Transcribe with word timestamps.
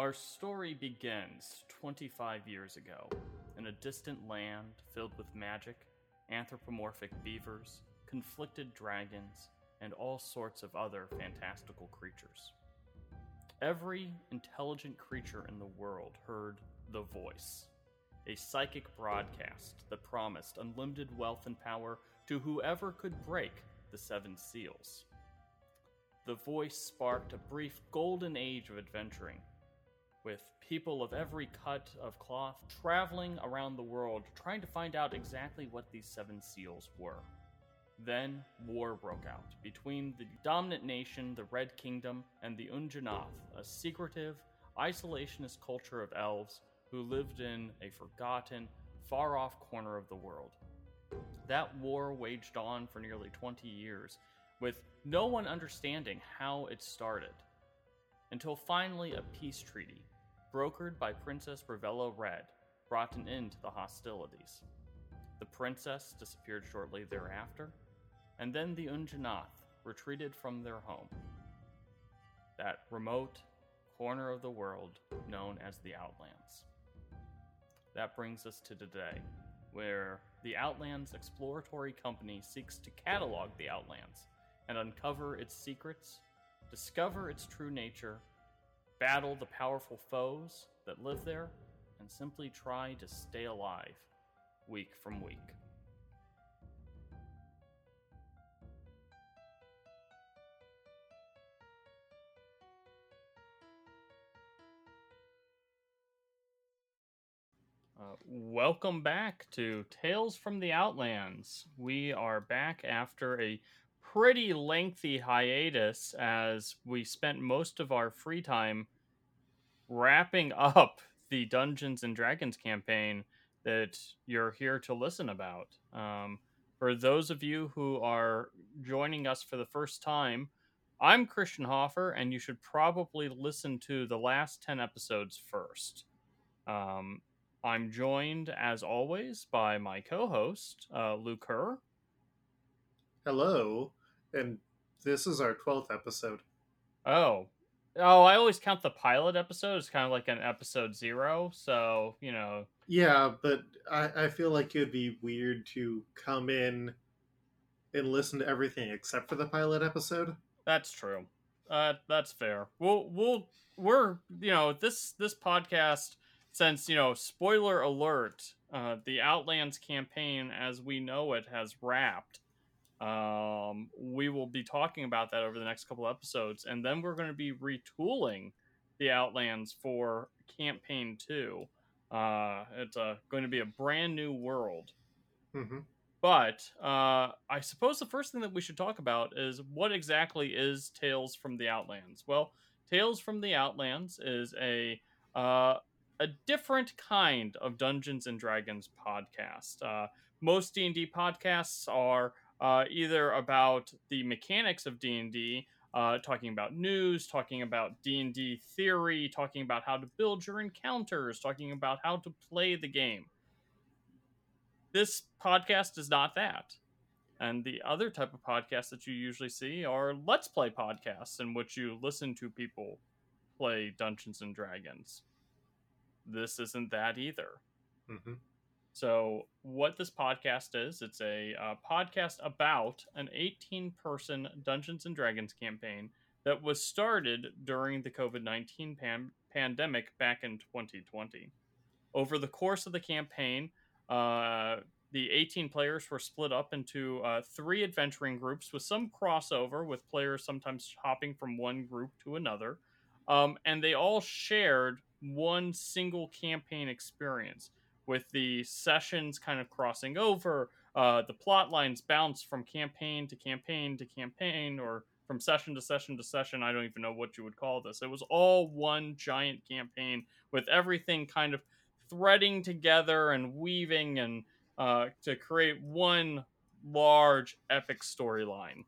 Our 0.00 0.14
story 0.14 0.72
begins 0.72 1.64
25 1.68 2.48
years 2.48 2.78
ago 2.78 3.10
in 3.58 3.66
a 3.66 3.72
distant 3.72 4.26
land 4.26 4.68
filled 4.94 5.12
with 5.18 5.26
magic, 5.34 5.76
anthropomorphic 6.30 7.10
beavers, 7.22 7.82
conflicted 8.06 8.72
dragons, 8.72 9.50
and 9.82 9.92
all 9.92 10.18
sorts 10.18 10.62
of 10.62 10.74
other 10.74 11.06
fantastical 11.18 11.88
creatures. 11.88 12.54
Every 13.60 14.08
intelligent 14.32 14.96
creature 14.96 15.44
in 15.50 15.58
the 15.58 15.78
world 15.78 16.16
heard 16.26 16.62
the 16.94 17.02
voice, 17.02 17.66
a 18.26 18.34
psychic 18.36 18.86
broadcast 18.96 19.84
that 19.90 20.02
promised 20.02 20.56
unlimited 20.56 21.14
wealth 21.14 21.44
and 21.44 21.60
power 21.60 21.98
to 22.26 22.38
whoever 22.38 22.92
could 22.92 23.26
break 23.26 23.52
the 23.92 23.98
seven 23.98 24.34
seals. 24.34 25.04
The 26.24 26.36
voice 26.36 26.78
sparked 26.78 27.34
a 27.34 27.50
brief 27.50 27.82
golden 27.92 28.34
age 28.38 28.70
of 28.70 28.78
adventuring, 28.78 29.42
with 30.24 30.40
people 30.68 31.02
of 31.02 31.12
every 31.12 31.48
cut 31.64 31.88
of 32.00 32.18
cloth 32.18 32.56
traveling 32.80 33.38
around 33.42 33.76
the 33.76 33.82
world 33.82 34.24
trying 34.40 34.60
to 34.60 34.66
find 34.66 34.94
out 34.94 35.14
exactly 35.14 35.68
what 35.70 35.90
these 35.90 36.06
seven 36.06 36.40
seals 36.40 36.88
were. 36.98 37.22
Then 38.04 38.44
war 38.66 38.94
broke 38.94 39.24
out 39.28 39.54
between 39.62 40.14
the 40.18 40.26
dominant 40.42 40.84
nation, 40.84 41.34
the 41.34 41.44
Red 41.44 41.76
Kingdom, 41.76 42.24
and 42.42 42.56
the 42.56 42.68
Unjanath, 42.72 43.34
a 43.58 43.64
secretive, 43.64 44.36
isolationist 44.78 45.58
culture 45.64 46.02
of 46.02 46.12
elves 46.16 46.60
who 46.90 47.02
lived 47.02 47.40
in 47.40 47.70
a 47.82 47.90
forgotten, 47.98 48.68
far 49.08 49.36
off 49.36 49.58
corner 49.60 49.96
of 49.96 50.08
the 50.08 50.14
world. 50.14 50.50
That 51.48 51.76
war 51.78 52.14
waged 52.14 52.56
on 52.56 52.86
for 52.86 53.00
nearly 53.00 53.28
20 53.30 53.66
years, 53.66 54.18
with 54.60 54.80
no 55.04 55.26
one 55.26 55.46
understanding 55.46 56.20
how 56.38 56.66
it 56.66 56.82
started. 56.82 57.34
Until 58.32 58.54
finally, 58.54 59.14
a 59.14 59.22
peace 59.38 59.60
treaty, 59.60 60.04
brokered 60.52 60.98
by 60.98 61.12
Princess 61.12 61.64
Ravello 61.68 62.12
Red, 62.16 62.44
brought 62.88 63.14
an 63.16 63.28
end 63.28 63.52
to 63.52 63.62
the 63.62 63.70
hostilities. 63.70 64.62
The 65.38 65.46
princess 65.46 66.14
disappeared 66.18 66.64
shortly 66.70 67.04
thereafter, 67.04 67.70
and 68.38 68.52
then 68.52 68.74
the 68.74 68.86
Unjanath 68.86 69.54
retreated 69.84 70.34
from 70.34 70.62
their 70.62 70.80
home. 70.80 71.08
That 72.58 72.80
remote 72.90 73.38
corner 73.96 74.30
of 74.30 74.42
the 74.42 74.50
world 74.50 74.98
known 75.30 75.58
as 75.66 75.78
the 75.78 75.94
Outlands. 75.94 76.64
That 77.94 78.16
brings 78.16 78.46
us 78.46 78.60
to 78.60 78.74
today, 78.74 79.20
where 79.72 80.20
the 80.42 80.56
Outlands 80.56 81.14
Exploratory 81.14 81.92
Company 81.92 82.40
seeks 82.42 82.78
to 82.78 82.90
catalog 82.90 83.50
the 83.56 83.68
Outlands 83.68 84.28
and 84.68 84.78
uncover 84.78 85.36
its 85.36 85.54
secrets, 85.54 86.20
discover 86.70 87.28
its 87.28 87.46
true 87.46 87.70
nature, 87.70 88.20
battle 89.00 89.34
the 89.40 89.46
powerful 89.46 89.98
foes 90.10 90.66
that 90.86 91.02
live 91.02 91.24
there, 91.24 91.48
and 92.00 92.10
simply 92.10 92.50
try 92.50 92.94
to 93.00 93.08
stay 93.08 93.46
alive 93.46 93.98
week 94.68 94.90
from 95.02 95.22
week. 95.22 95.38
Uh, 107.98 108.16
welcome 108.26 109.02
back 109.02 109.46
to 109.50 109.84
Tales 110.02 110.36
from 110.36 110.60
the 110.60 110.72
Outlands. 110.72 111.66
We 111.78 112.12
are 112.12 112.42
back 112.42 112.82
after 112.86 113.40
a 113.40 113.60
pretty 114.12 114.52
lengthy 114.52 115.18
hiatus 115.18 116.14
as 116.18 116.74
we 116.84 117.04
spent 117.04 117.38
most 117.38 117.78
of 117.78 117.92
our 117.92 118.10
free 118.10 118.42
time 118.42 118.86
wrapping 119.88 120.52
up 120.56 121.00
the 121.30 121.44
Dungeons 121.44 122.02
and 122.02 122.16
Dragons 122.16 122.56
campaign 122.56 123.24
that 123.64 123.96
you're 124.26 124.50
here 124.50 124.78
to 124.80 124.94
listen 124.94 125.28
about. 125.28 125.68
Um, 125.92 126.38
for 126.78 126.94
those 126.94 127.30
of 127.30 127.42
you 127.42 127.70
who 127.74 128.00
are 128.00 128.48
joining 128.82 129.26
us 129.26 129.42
for 129.42 129.56
the 129.56 129.66
first 129.66 130.02
time, 130.02 130.48
I'm 131.00 131.26
Christian 131.26 131.64
Hoffer, 131.64 132.10
and 132.10 132.32
you 132.32 132.38
should 132.38 132.60
probably 132.62 133.28
listen 133.28 133.78
to 133.86 134.06
the 134.06 134.18
last 134.18 134.62
10 134.62 134.80
episodes 134.80 135.40
first. 135.46 136.04
Um, 136.66 137.20
I'm 137.62 137.90
joined, 137.90 138.52
as 138.58 138.82
always, 138.82 139.46
by 139.52 139.78
my 139.78 140.00
co 140.00 140.26
host, 140.26 140.88
uh, 140.94 141.14
Luke 141.14 141.46
Kerr. 141.46 141.78
Hello, 143.24 143.92
and 144.34 144.58
this 145.04 145.26
is 145.26 145.40
our 145.40 145.56
12th 145.66 145.92
episode. 145.92 146.40
Oh. 147.06 147.46
Oh, 147.96 148.22
I 148.22 148.36
always 148.36 148.58
count 148.58 148.82
the 148.82 148.90
pilot 148.90 149.34
episode 149.34 149.76
as 149.76 149.90
kind 149.90 150.04
of 150.04 150.12
like 150.12 150.28
an 150.28 150.38
episode 150.40 150.94
zero. 150.94 151.50
So, 151.52 152.16
you 152.20 152.32
know. 152.32 152.66
Yeah, 152.86 153.32
but 153.42 153.62
I, 153.90 154.24
I 154.24 154.28
feel 154.28 154.50
like 154.50 154.74
it'd 154.76 154.92
be 154.92 155.18
weird 155.22 155.66
to 155.74 156.02
come 156.14 156.50
in 156.50 156.94
and 157.92 158.12
listen 158.12 158.38
to 158.38 158.48
everything 158.48 158.90
except 158.90 159.28
for 159.28 159.34
the 159.34 159.46
pilot 159.46 159.82
episode. 159.82 160.36
That's 160.64 160.92
true. 160.92 161.26
Uh, 161.68 161.94
that's 162.08 162.32
fair. 162.32 162.68
We'll, 162.78 163.08
we'll, 163.10 163.48
we're, 163.76 164.18
you 164.40 164.52
know, 164.52 164.72
this, 164.72 165.14
this 165.18 165.34
podcast 165.34 166.16
since 166.52 166.88
you 166.88 166.96
know 166.96 167.14
spoiler 167.14 167.80
alert 167.80 168.54
uh, 168.72 168.96
the 169.04 169.20
outlands 169.20 169.78
campaign 169.78 170.50
as 170.50 170.80
we 170.80 171.00
know 171.00 171.32
it 171.32 171.46
has 171.50 171.76
wrapped 171.80 172.40
um, 173.00 173.88
we 173.98 174.28
will 174.28 174.46
be 174.46 174.62
talking 174.62 175.04
about 175.04 175.30
that 175.30 175.42
over 175.42 175.58
the 175.58 175.64
next 175.64 175.88
couple 175.88 176.06
episodes 176.08 176.66
and 176.68 176.84
then 176.84 177.00
we're 177.00 177.14
going 177.14 177.28
to 177.28 177.34
be 177.34 177.52
retooling 177.52 178.52
the 178.98 179.10
outlands 179.10 179.74
for 179.80 180.28
campaign 180.58 181.16
2 181.26 181.64
uh, 182.10 182.64
it's 182.76 182.96
uh, 182.96 183.14
going 183.30 183.42
to 183.42 183.48
be 183.48 183.60
a 183.60 183.64
brand 183.66 184.14
new 184.14 184.32
world 184.32 184.92
mm-hmm. 185.54 185.78
but 186.20 186.62
uh, 186.82 187.32
i 187.48 187.60
suppose 187.60 187.98
the 187.98 188.06
first 188.06 188.32
thing 188.32 188.40
that 188.40 188.52
we 188.52 188.60
should 188.60 188.76
talk 188.76 188.98
about 188.98 189.32
is 189.36 189.60
what 189.72 189.92
exactly 189.92 190.48
is 190.48 190.90
tales 190.90 191.34
from 191.34 191.56
the 191.56 191.68
outlands 191.68 192.24
well 192.26 192.52
tales 192.90 193.20
from 193.20 193.40
the 193.40 193.54
outlands 193.54 194.18
is 194.22 194.54
a 194.60 195.00
uh, 195.34 195.76
a 196.20 196.26
different 196.46 196.92
kind 196.96 197.56
of 197.56 197.78
Dungeons 197.78 198.26
and 198.26 198.38
Dragons 198.38 198.90
podcast. 199.06 199.76
Uh, 199.82 200.06
most 200.40 200.74
D 200.74 200.86
and 200.86 200.94
D 200.94 201.10
podcasts 201.10 201.88
are 201.88 202.34
uh, 202.60 202.84
either 202.90 203.32
about 203.32 203.92
the 204.08 204.22
mechanics 204.22 204.86
of 204.86 204.98
D 204.98 205.18
and 205.18 205.32
D, 205.32 205.66
uh, 205.94 206.18
talking 206.18 206.52
about 206.52 206.76
news, 206.76 207.26
talking 207.26 207.62
about 207.62 207.92
D 208.02 208.20
and 208.20 208.32
D 208.34 208.60
theory, 208.76 209.30
talking 209.34 209.62
about 209.62 209.82
how 209.84 209.96
to 209.96 210.08
build 210.18 210.46
your 210.46 210.60
encounters, 210.60 211.40
talking 211.40 211.72
about 211.72 211.98
how 212.02 212.16
to 212.18 212.34
play 212.48 212.76
the 212.76 212.88
game. 212.88 213.26
This 214.92 215.22
podcast 215.44 215.98
is 215.98 216.08
not 216.08 216.34
that. 216.34 216.74
And 217.40 217.64
the 217.64 217.80
other 217.86 218.10
type 218.10 218.34
of 218.34 218.42
podcast 218.42 218.90
that 218.90 219.06
you 219.06 219.14
usually 219.14 219.48
see 219.48 219.84
are 219.84 220.14
let's 220.26 220.48
play 220.48 220.68
podcasts 220.70 221.40
in 221.40 221.54
which 221.54 221.76
you 221.76 221.98
listen 222.02 222.34
to 222.34 222.50
people 222.50 222.98
play 223.56 223.94
Dungeons 223.96 224.42
and 224.42 224.54
Dragons 224.54 225.22
this 226.26 226.58
isn't 226.58 226.90
that 226.90 227.18
either. 227.18 227.48
Mm-hmm. 228.10 228.34
So, 229.00 229.46
what 229.62 229.96
this 229.96 230.10
podcast 230.10 230.74
is, 230.74 231.00
it's 231.00 231.22
a 231.22 231.54
uh, 231.58 231.74
podcast 231.90 232.36
about 232.44 233.02
an 233.14 233.30
18 233.32 233.92
person 233.92 234.46
Dungeons 234.62 235.06
and 235.06 235.16
Dragons 235.16 235.54
campaign 235.54 236.10
that 236.44 236.62
was 236.62 236.84
started 236.84 237.46
during 237.64 238.02
the 238.02 238.10
COVID 238.10 238.42
19 238.42 238.96
pan- 238.96 239.30
pandemic 239.50 240.12
back 240.18 240.40
in 240.42 240.58
2020. 240.58 241.50
Over 242.12 242.36
the 242.36 242.46
course 242.46 242.84
of 242.84 242.92
the 242.92 243.00
campaign, 243.00 243.70
uh, 244.10 244.80
the 245.12 245.30
18 245.30 245.70
players 245.70 246.10
were 246.10 246.18
split 246.18 246.52
up 246.52 246.74
into 246.74 247.22
uh, 247.22 247.40
three 247.56 247.82
adventuring 247.82 248.38
groups 248.38 248.70
with 248.70 248.82
some 248.82 249.10
crossover, 249.18 249.86
with 249.86 250.06
players 250.10 250.44
sometimes 250.44 250.94
hopping 251.02 251.32
from 251.32 251.56
one 251.56 251.86
group 251.86 252.10
to 252.24 252.36
another. 252.36 252.76
Um, 253.28 253.56
and 253.64 253.82
they 253.82 253.94
all 253.94 254.20
shared 254.20 254.98
one 255.22 255.72
single 255.72 256.28
campaign 256.38 256.90
experience 256.90 257.70
with 258.06 258.28
the 258.30 258.64
sessions 258.64 259.38
kind 259.38 259.60
of 259.60 259.70
crossing 259.70 260.18
over. 260.18 260.70
Uh, 260.94 261.22
the 261.26 261.34
plot 261.34 261.70
lines 261.70 262.00
bounce 262.00 262.42
from 262.42 262.64
campaign 262.64 263.26
to 263.28 263.36
campaign 263.36 263.96
to 263.96 264.04
campaign 264.04 264.78
or 264.78 265.04
from 265.26 265.38
session 265.38 265.74
to 265.76 265.80
session 265.80 266.16
to 266.16 266.22
session. 266.24 266.62
I 266.62 266.72
don't 266.72 266.84
even 266.84 267.02
know 267.02 267.12
what 267.12 267.38
you 267.38 267.44
would 267.44 267.56
call 267.56 267.80
this. 267.80 268.02
It 268.02 268.10
was 268.10 268.22
all 268.30 268.68
one 268.68 269.14
giant 269.16 269.60
campaign 269.68 270.24
with 270.50 270.68
everything 270.68 271.26
kind 271.26 271.54
of 271.54 271.62
threading 272.08 272.62
together 272.62 273.30
and 273.30 273.54
weaving 273.54 274.18
and 274.18 274.42
uh, 274.76 275.06
to 275.22 275.36
create 275.36 275.80
one 275.82 276.44
large 276.84 277.58
epic 277.70 278.02
storyline. 278.02 278.84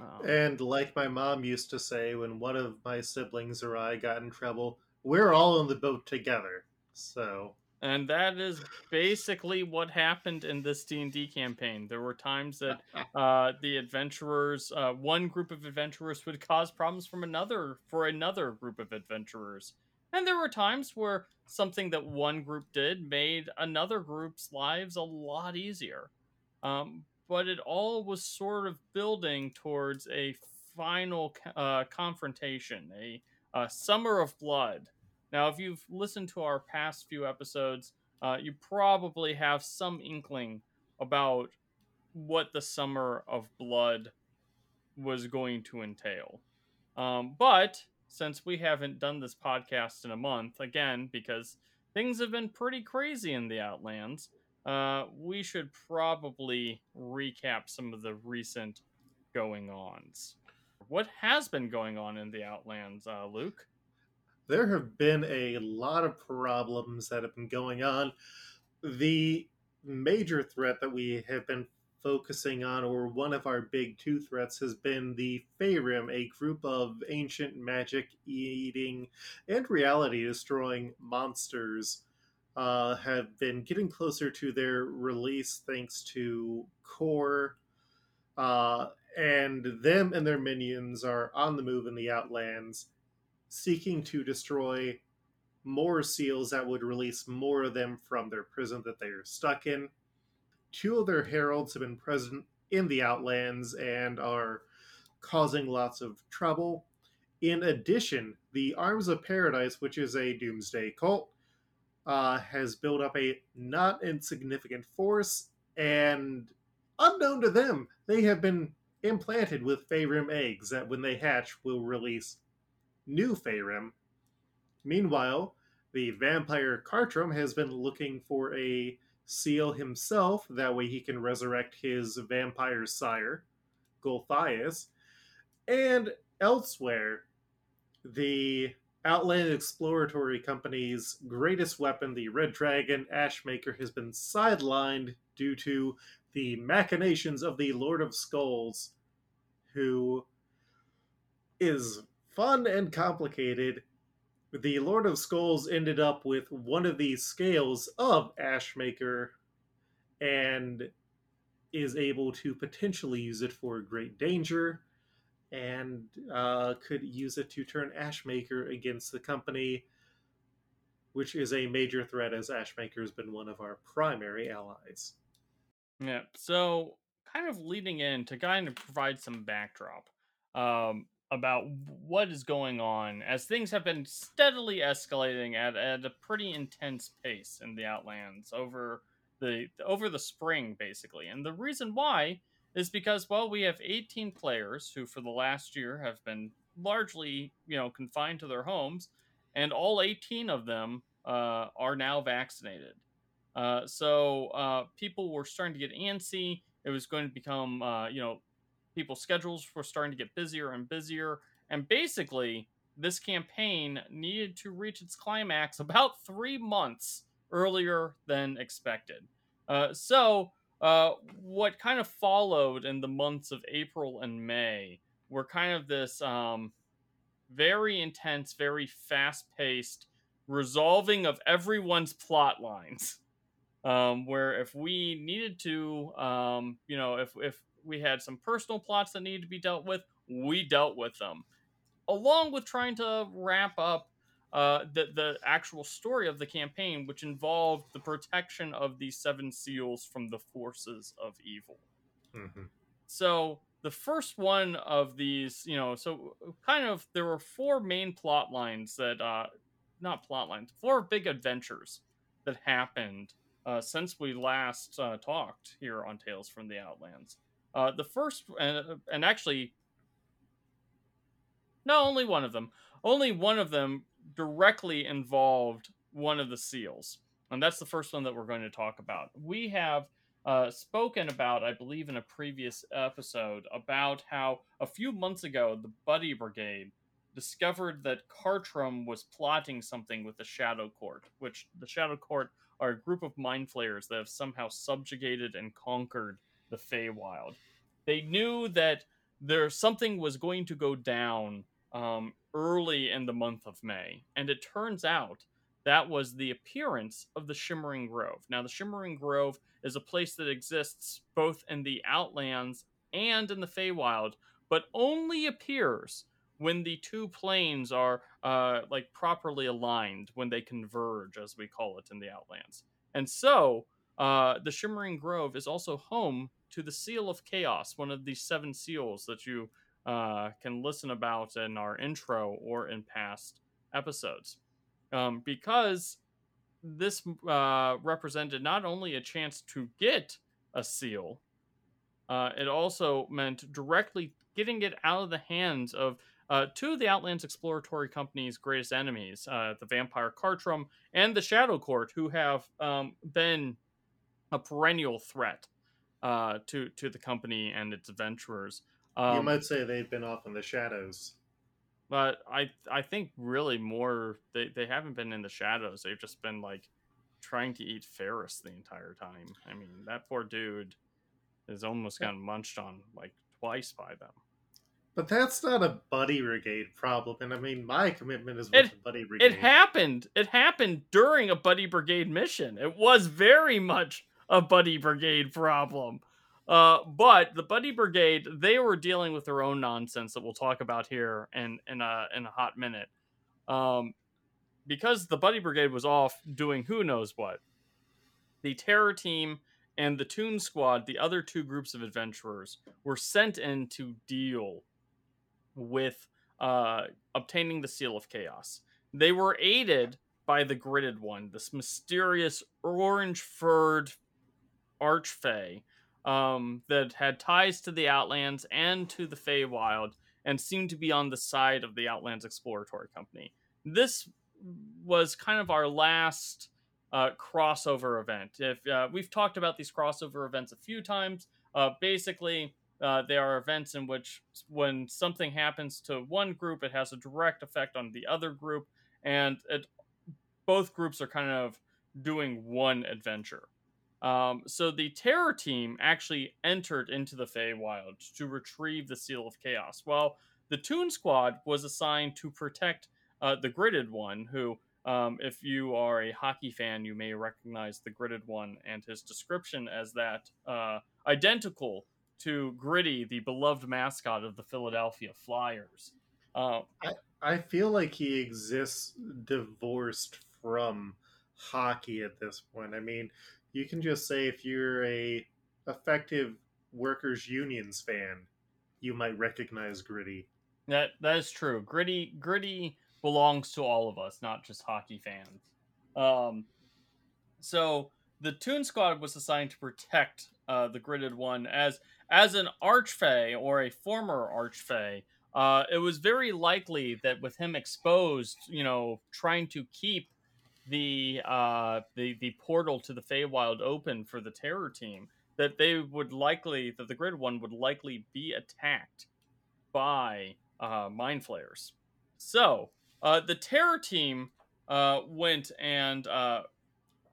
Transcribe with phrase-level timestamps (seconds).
[0.00, 3.96] Um, and like my mom used to say, when one of my siblings or I
[3.96, 6.64] got in trouble, we're all in the boat together.
[6.92, 12.80] So and that is basically what happened in this d&d campaign there were times that
[13.14, 18.52] uh, the adventurers uh, one group of adventurers would cause problems from another for another
[18.52, 19.74] group of adventurers
[20.12, 25.02] And there were times where something that one group did made another group's lives a
[25.02, 26.10] lot easier.
[26.62, 30.34] Um, but it all was sort of building towards a
[30.76, 33.22] final uh, confrontation, a,
[33.54, 34.88] a, summer of blood.
[35.32, 37.92] Now, if you've listened to our past few episodes,
[38.22, 40.60] uh, you probably have some inkling
[41.00, 41.50] about
[42.12, 44.10] what the summer of blood
[44.96, 46.40] was going to entail.
[46.96, 51.56] Um, but since we haven't done this podcast in a month, again, because
[51.94, 54.28] things have been pretty crazy in the Outlands,
[54.66, 58.80] uh, we should probably recap some of the recent
[59.32, 60.34] going ons.
[60.88, 63.66] What has been going on in the Outlands, uh, Luke?
[64.50, 68.12] There have been a lot of problems that have been going on.
[68.82, 69.46] The
[69.84, 71.68] major threat that we have been
[72.02, 76.64] focusing on, or one of our big two threats, has been the Faerûn, a group
[76.64, 79.06] of ancient magic eating
[79.46, 82.02] and reality destroying monsters.
[82.56, 87.54] Uh, have been getting closer to their release thanks to Kor.
[88.36, 92.86] Uh, and them and their minions are on the move in the Outlands,
[93.50, 94.98] seeking to destroy
[95.64, 99.66] more seals that would release more of them from their prison that they are stuck
[99.66, 99.88] in
[100.72, 104.62] two of their heralds have been present in the Outlands and are
[105.20, 106.84] causing lots of trouble.
[107.40, 111.30] In addition, the Arms of Paradise, which is a doomsday cult,
[112.06, 116.48] uh, has built up a not insignificant force, and
[116.98, 121.82] unknown to them, they have been implanted with Faerûn eggs that, when they hatch, will
[121.82, 122.36] release
[123.10, 123.90] new Faerûn.
[124.84, 125.54] Meanwhile,
[125.92, 128.96] the vampire Cartrum has been looking for a
[129.26, 130.46] seal himself.
[130.50, 133.44] That way he can resurrect his vampire sire,
[134.02, 134.86] Gulthias.
[135.68, 136.10] And
[136.40, 137.24] elsewhere,
[138.04, 138.74] the
[139.04, 145.96] Outland Exploratory Company's greatest weapon, the Red Dragon Ashmaker, has been sidelined due to
[146.32, 148.90] the machinations of the Lord of Skulls,
[149.74, 150.24] who
[151.58, 152.02] is
[152.34, 153.82] fun and complicated
[154.52, 159.28] the Lord of Skulls ended up with one of these scales of Ashmaker
[160.20, 160.90] and
[161.72, 164.80] is able to potentially use it for great danger
[165.52, 169.84] and uh, could use it to turn Ashmaker against the company,
[171.12, 175.14] which is a major threat as Ashmaker has been one of our primary allies.
[176.00, 176.94] Yeah, so
[177.32, 180.08] kind of leading in to kind of provide some backdrop.
[180.54, 181.64] Um, about
[182.06, 187.12] what is going on as things have been steadily escalating at, at a pretty intense
[187.22, 189.02] pace in the Outlands over
[189.40, 191.28] the over the spring basically.
[191.28, 192.40] And the reason why
[192.74, 196.50] is because well we have 18 players who for the last year have been
[196.80, 199.08] largely, you know, confined to their homes
[199.54, 202.94] and all 18 of them uh, are now vaccinated.
[203.54, 206.62] Uh, so uh, people were starting to get antsy.
[206.84, 208.40] It was going to become, uh, you know,
[209.00, 211.38] people's schedules were starting to get busier and busier.
[211.70, 212.68] And basically,
[212.98, 219.24] this campaign needed to reach its climax about three months earlier than expected.
[219.66, 220.52] Uh, so,
[220.82, 221.12] uh,
[221.42, 225.00] what kind of followed in the months of April and May
[225.30, 226.72] were kind of this um,
[227.54, 230.06] very intense, very fast paced
[230.46, 233.16] resolving of everyone's plot lines.
[233.82, 238.78] Um, where if we needed to, um, you know, if, if we had some personal
[238.78, 240.02] plots that needed to be dealt with.
[240.28, 241.44] We dealt with them,
[242.08, 244.10] along with trying to wrap up
[244.52, 249.52] uh, the the actual story of the campaign, which involved the protection of the seven
[249.52, 251.78] seals from the forces of evil.
[252.34, 252.62] Mm-hmm.
[253.06, 258.12] So the first one of these, you know, so kind of there were four main
[258.12, 259.46] plot lines that, uh,
[260.00, 262.00] not plot lines, four big adventures
[262.44, 263.34] that happened
[263.66, 267.36] uh, since we last uh, talked here on Tales from the Outlands.
[267.74, 269.72] Uh, the first, and, and actually,
[271.84, 272.70] no, only one of them.
[273.02, 277.18] Only one of them directly involved one of the seals.
[277.50, 279.30] And that's the first one that we're going to talk about.
[279.40, 280.06] We have
[280.44, 285.78] uh, spoken about, I believe, in a previous episode, about how a few months ago
[285.80, 286.92] the Buddy Brigade
[287.34, 292.50] discovered that Cartrum was plotting something with the Shadow Court, which the Shadow Court
[292.80, 296.38] are a group of mind flayers that have somehow subjugated and conquered
[296.70, 297.56] the Feywild.
[298.06, 299.04] They knew that
[299.40, 304.48] there something was going to go down um, early in the month of May, and
[304.50, 305.44] it turns out
[305.84, 308.44] that was the appearance of the Shimmering Grove.
[308.50, 313.60] Now, the Shimmering Grove is a place that exists both in the Outlands and in
[313.60, 314.34] the Feywild,
[314.68, 316.24] but only appears
[316.58, 321.98] when the two planes are uh, like properly aligned when they converge, as we call
[321.98, 322.84] it in the Outlands.
[323.14, 323.86] And so,
[324.18, 328.34] uh, the Shimmering Grove is also home to the Seal of Chaos, one of the
[328.34, 329.68] seven seals that you
[330.06, 333.60] uh, can listen about in our intro or in past
[333.94, 334.56] episodes.
[335.12, 336.18] Um, because
[336.82, 340.38] this uh, represented not only a chance to get
[340.74, 341.40] a seal,
[342.28, 346.16] uh, it also meant directly getting it out of the hands of
[346.48, 351.42] uh, two of the Outlands Exploratory Company's greatest enemies, uh, the Vampire Cartrum and the
[351.42, 353.76] Shadow Court, who have um, been
[354.50, 355.68] a perennial threat
[356.22, 358.82] uh, to to the company and its adventurers.
[359.16, 361.32] Um, you might say they've been off in the shadows.
[362.08, 366.02] But I I think really more they, they haven't been in the shadows.
[366.02, 366.88] They've just been like
[367.40, 369.54] trying to eat Ferris the entire time.
[369.66, 370.94] I mean, that poor dude
[371.68, 374.32] is almost gotten munched on like twice by them.
[375.14, 378.90] But that's not a buddy brigade problem, and I mean my commitment is with It-
[378.90, 379.52] the buddy brigade.
[379.52, 380.26] It happened.
[380.34, 382.78] It happened during a buddy brigade mission.
[382.78, 386.20] It was very much a buddy brigade problem.
[386.68, 390.80] Uh, but the buddy brigade, they were dealing with their own nonsense that we'll talk
[390.80, 393.08] about here in in a in a hot minute.
[393.66, 394.14] Um,
[394.86, 397.60] because the buddy brigade was off doing who knows what.
[398.62, 399.60] The terror team
[399.96, 404.82] and the Toon Squad, the other two groups of adventurers, were sent in to deal
[405.74, 406.26] with
[406.58, 407.02] uh,
[407.34, 408.80] obtaining the Seal of Chaos.
[409.12, 414.12] They were aided by the Gridded One, this mysterious orange furred
[415.00, 415.82] archfey
[416.24, 420.12] um, that had ties to the Outlands and to the Feywild
[420.44, 423.52] and seemed to be on the side of the Outlands Exploratory Company.
[423.84, 424.28] This
[425.04, 426.68] was kind of our last
[427.12, 428.52] uh, crossover event.
[428.58, 433.36] If uh, we've talked about these crossover events a few times, uh, basically uh, they
[433.36, 437.96] are events in which when something happens to one group, it has a direct effect
[437.96, 438.86] on the other group,
[439.22, 439.86] and it,
[440.66, 441.78] both groups are kind of
[442.22, 443.62] doing one adventure.
[444.22, 449.58] Um, so the terror team actually entered into the Feywild to retrieve the Seal of
[449.62, 450.36] Chaos, while
[450.68, 453.08] the Toon Squad was assigned to protect
[453.40, 458.00] uh, the Gridded One, who, um, if you are a hockey fan, you may recognize
[458.00, 462.04] the Gridded One and his description as that uh, identical
[462.40, 466.12] to Gritty, the beloved mascot of the Philadelphia Flyers.
[466.54, 466.80] Uh,
[467.42, 471.14] I feel like he exists divorced from
[471.54, 472.94] hockey at this point.
[472.94, 473.30] I mean,
[473.72, 475.46] you can just say if you're a
[475.88, 476.54] effective
[476.92, 478.38] workers unions fan,
[479.00, 480.46] you might recognize Gritty.
[480.88, 481.82] That that is true.
[481.82, 485.62] Gritty gritty belongs to all of us, not just hockey fans.
[486.16, 486.64] Um,
[487.60, 488.10] so
[488.40, 492.00] the Toon Squad was assigned to protect uh, the gridded one as
[492.30, 495.22] as an archfey or a former archfey.
[495.54, 500.28] Uh, it was very likely that with him exposed, you know, trying to keep
[500.90, 505.98] the uh, the the portal to the Feywild open for the Terror Team, that they
[505.98, 509.26] would likely that the Grid One would likely be attacked
[509.92, 511.92] by uh, mind flayers.
[512.36, 512.90] So
[513.22, 514.50] uh, the Terror Team
[514.88, 516.62] uh, went and uh,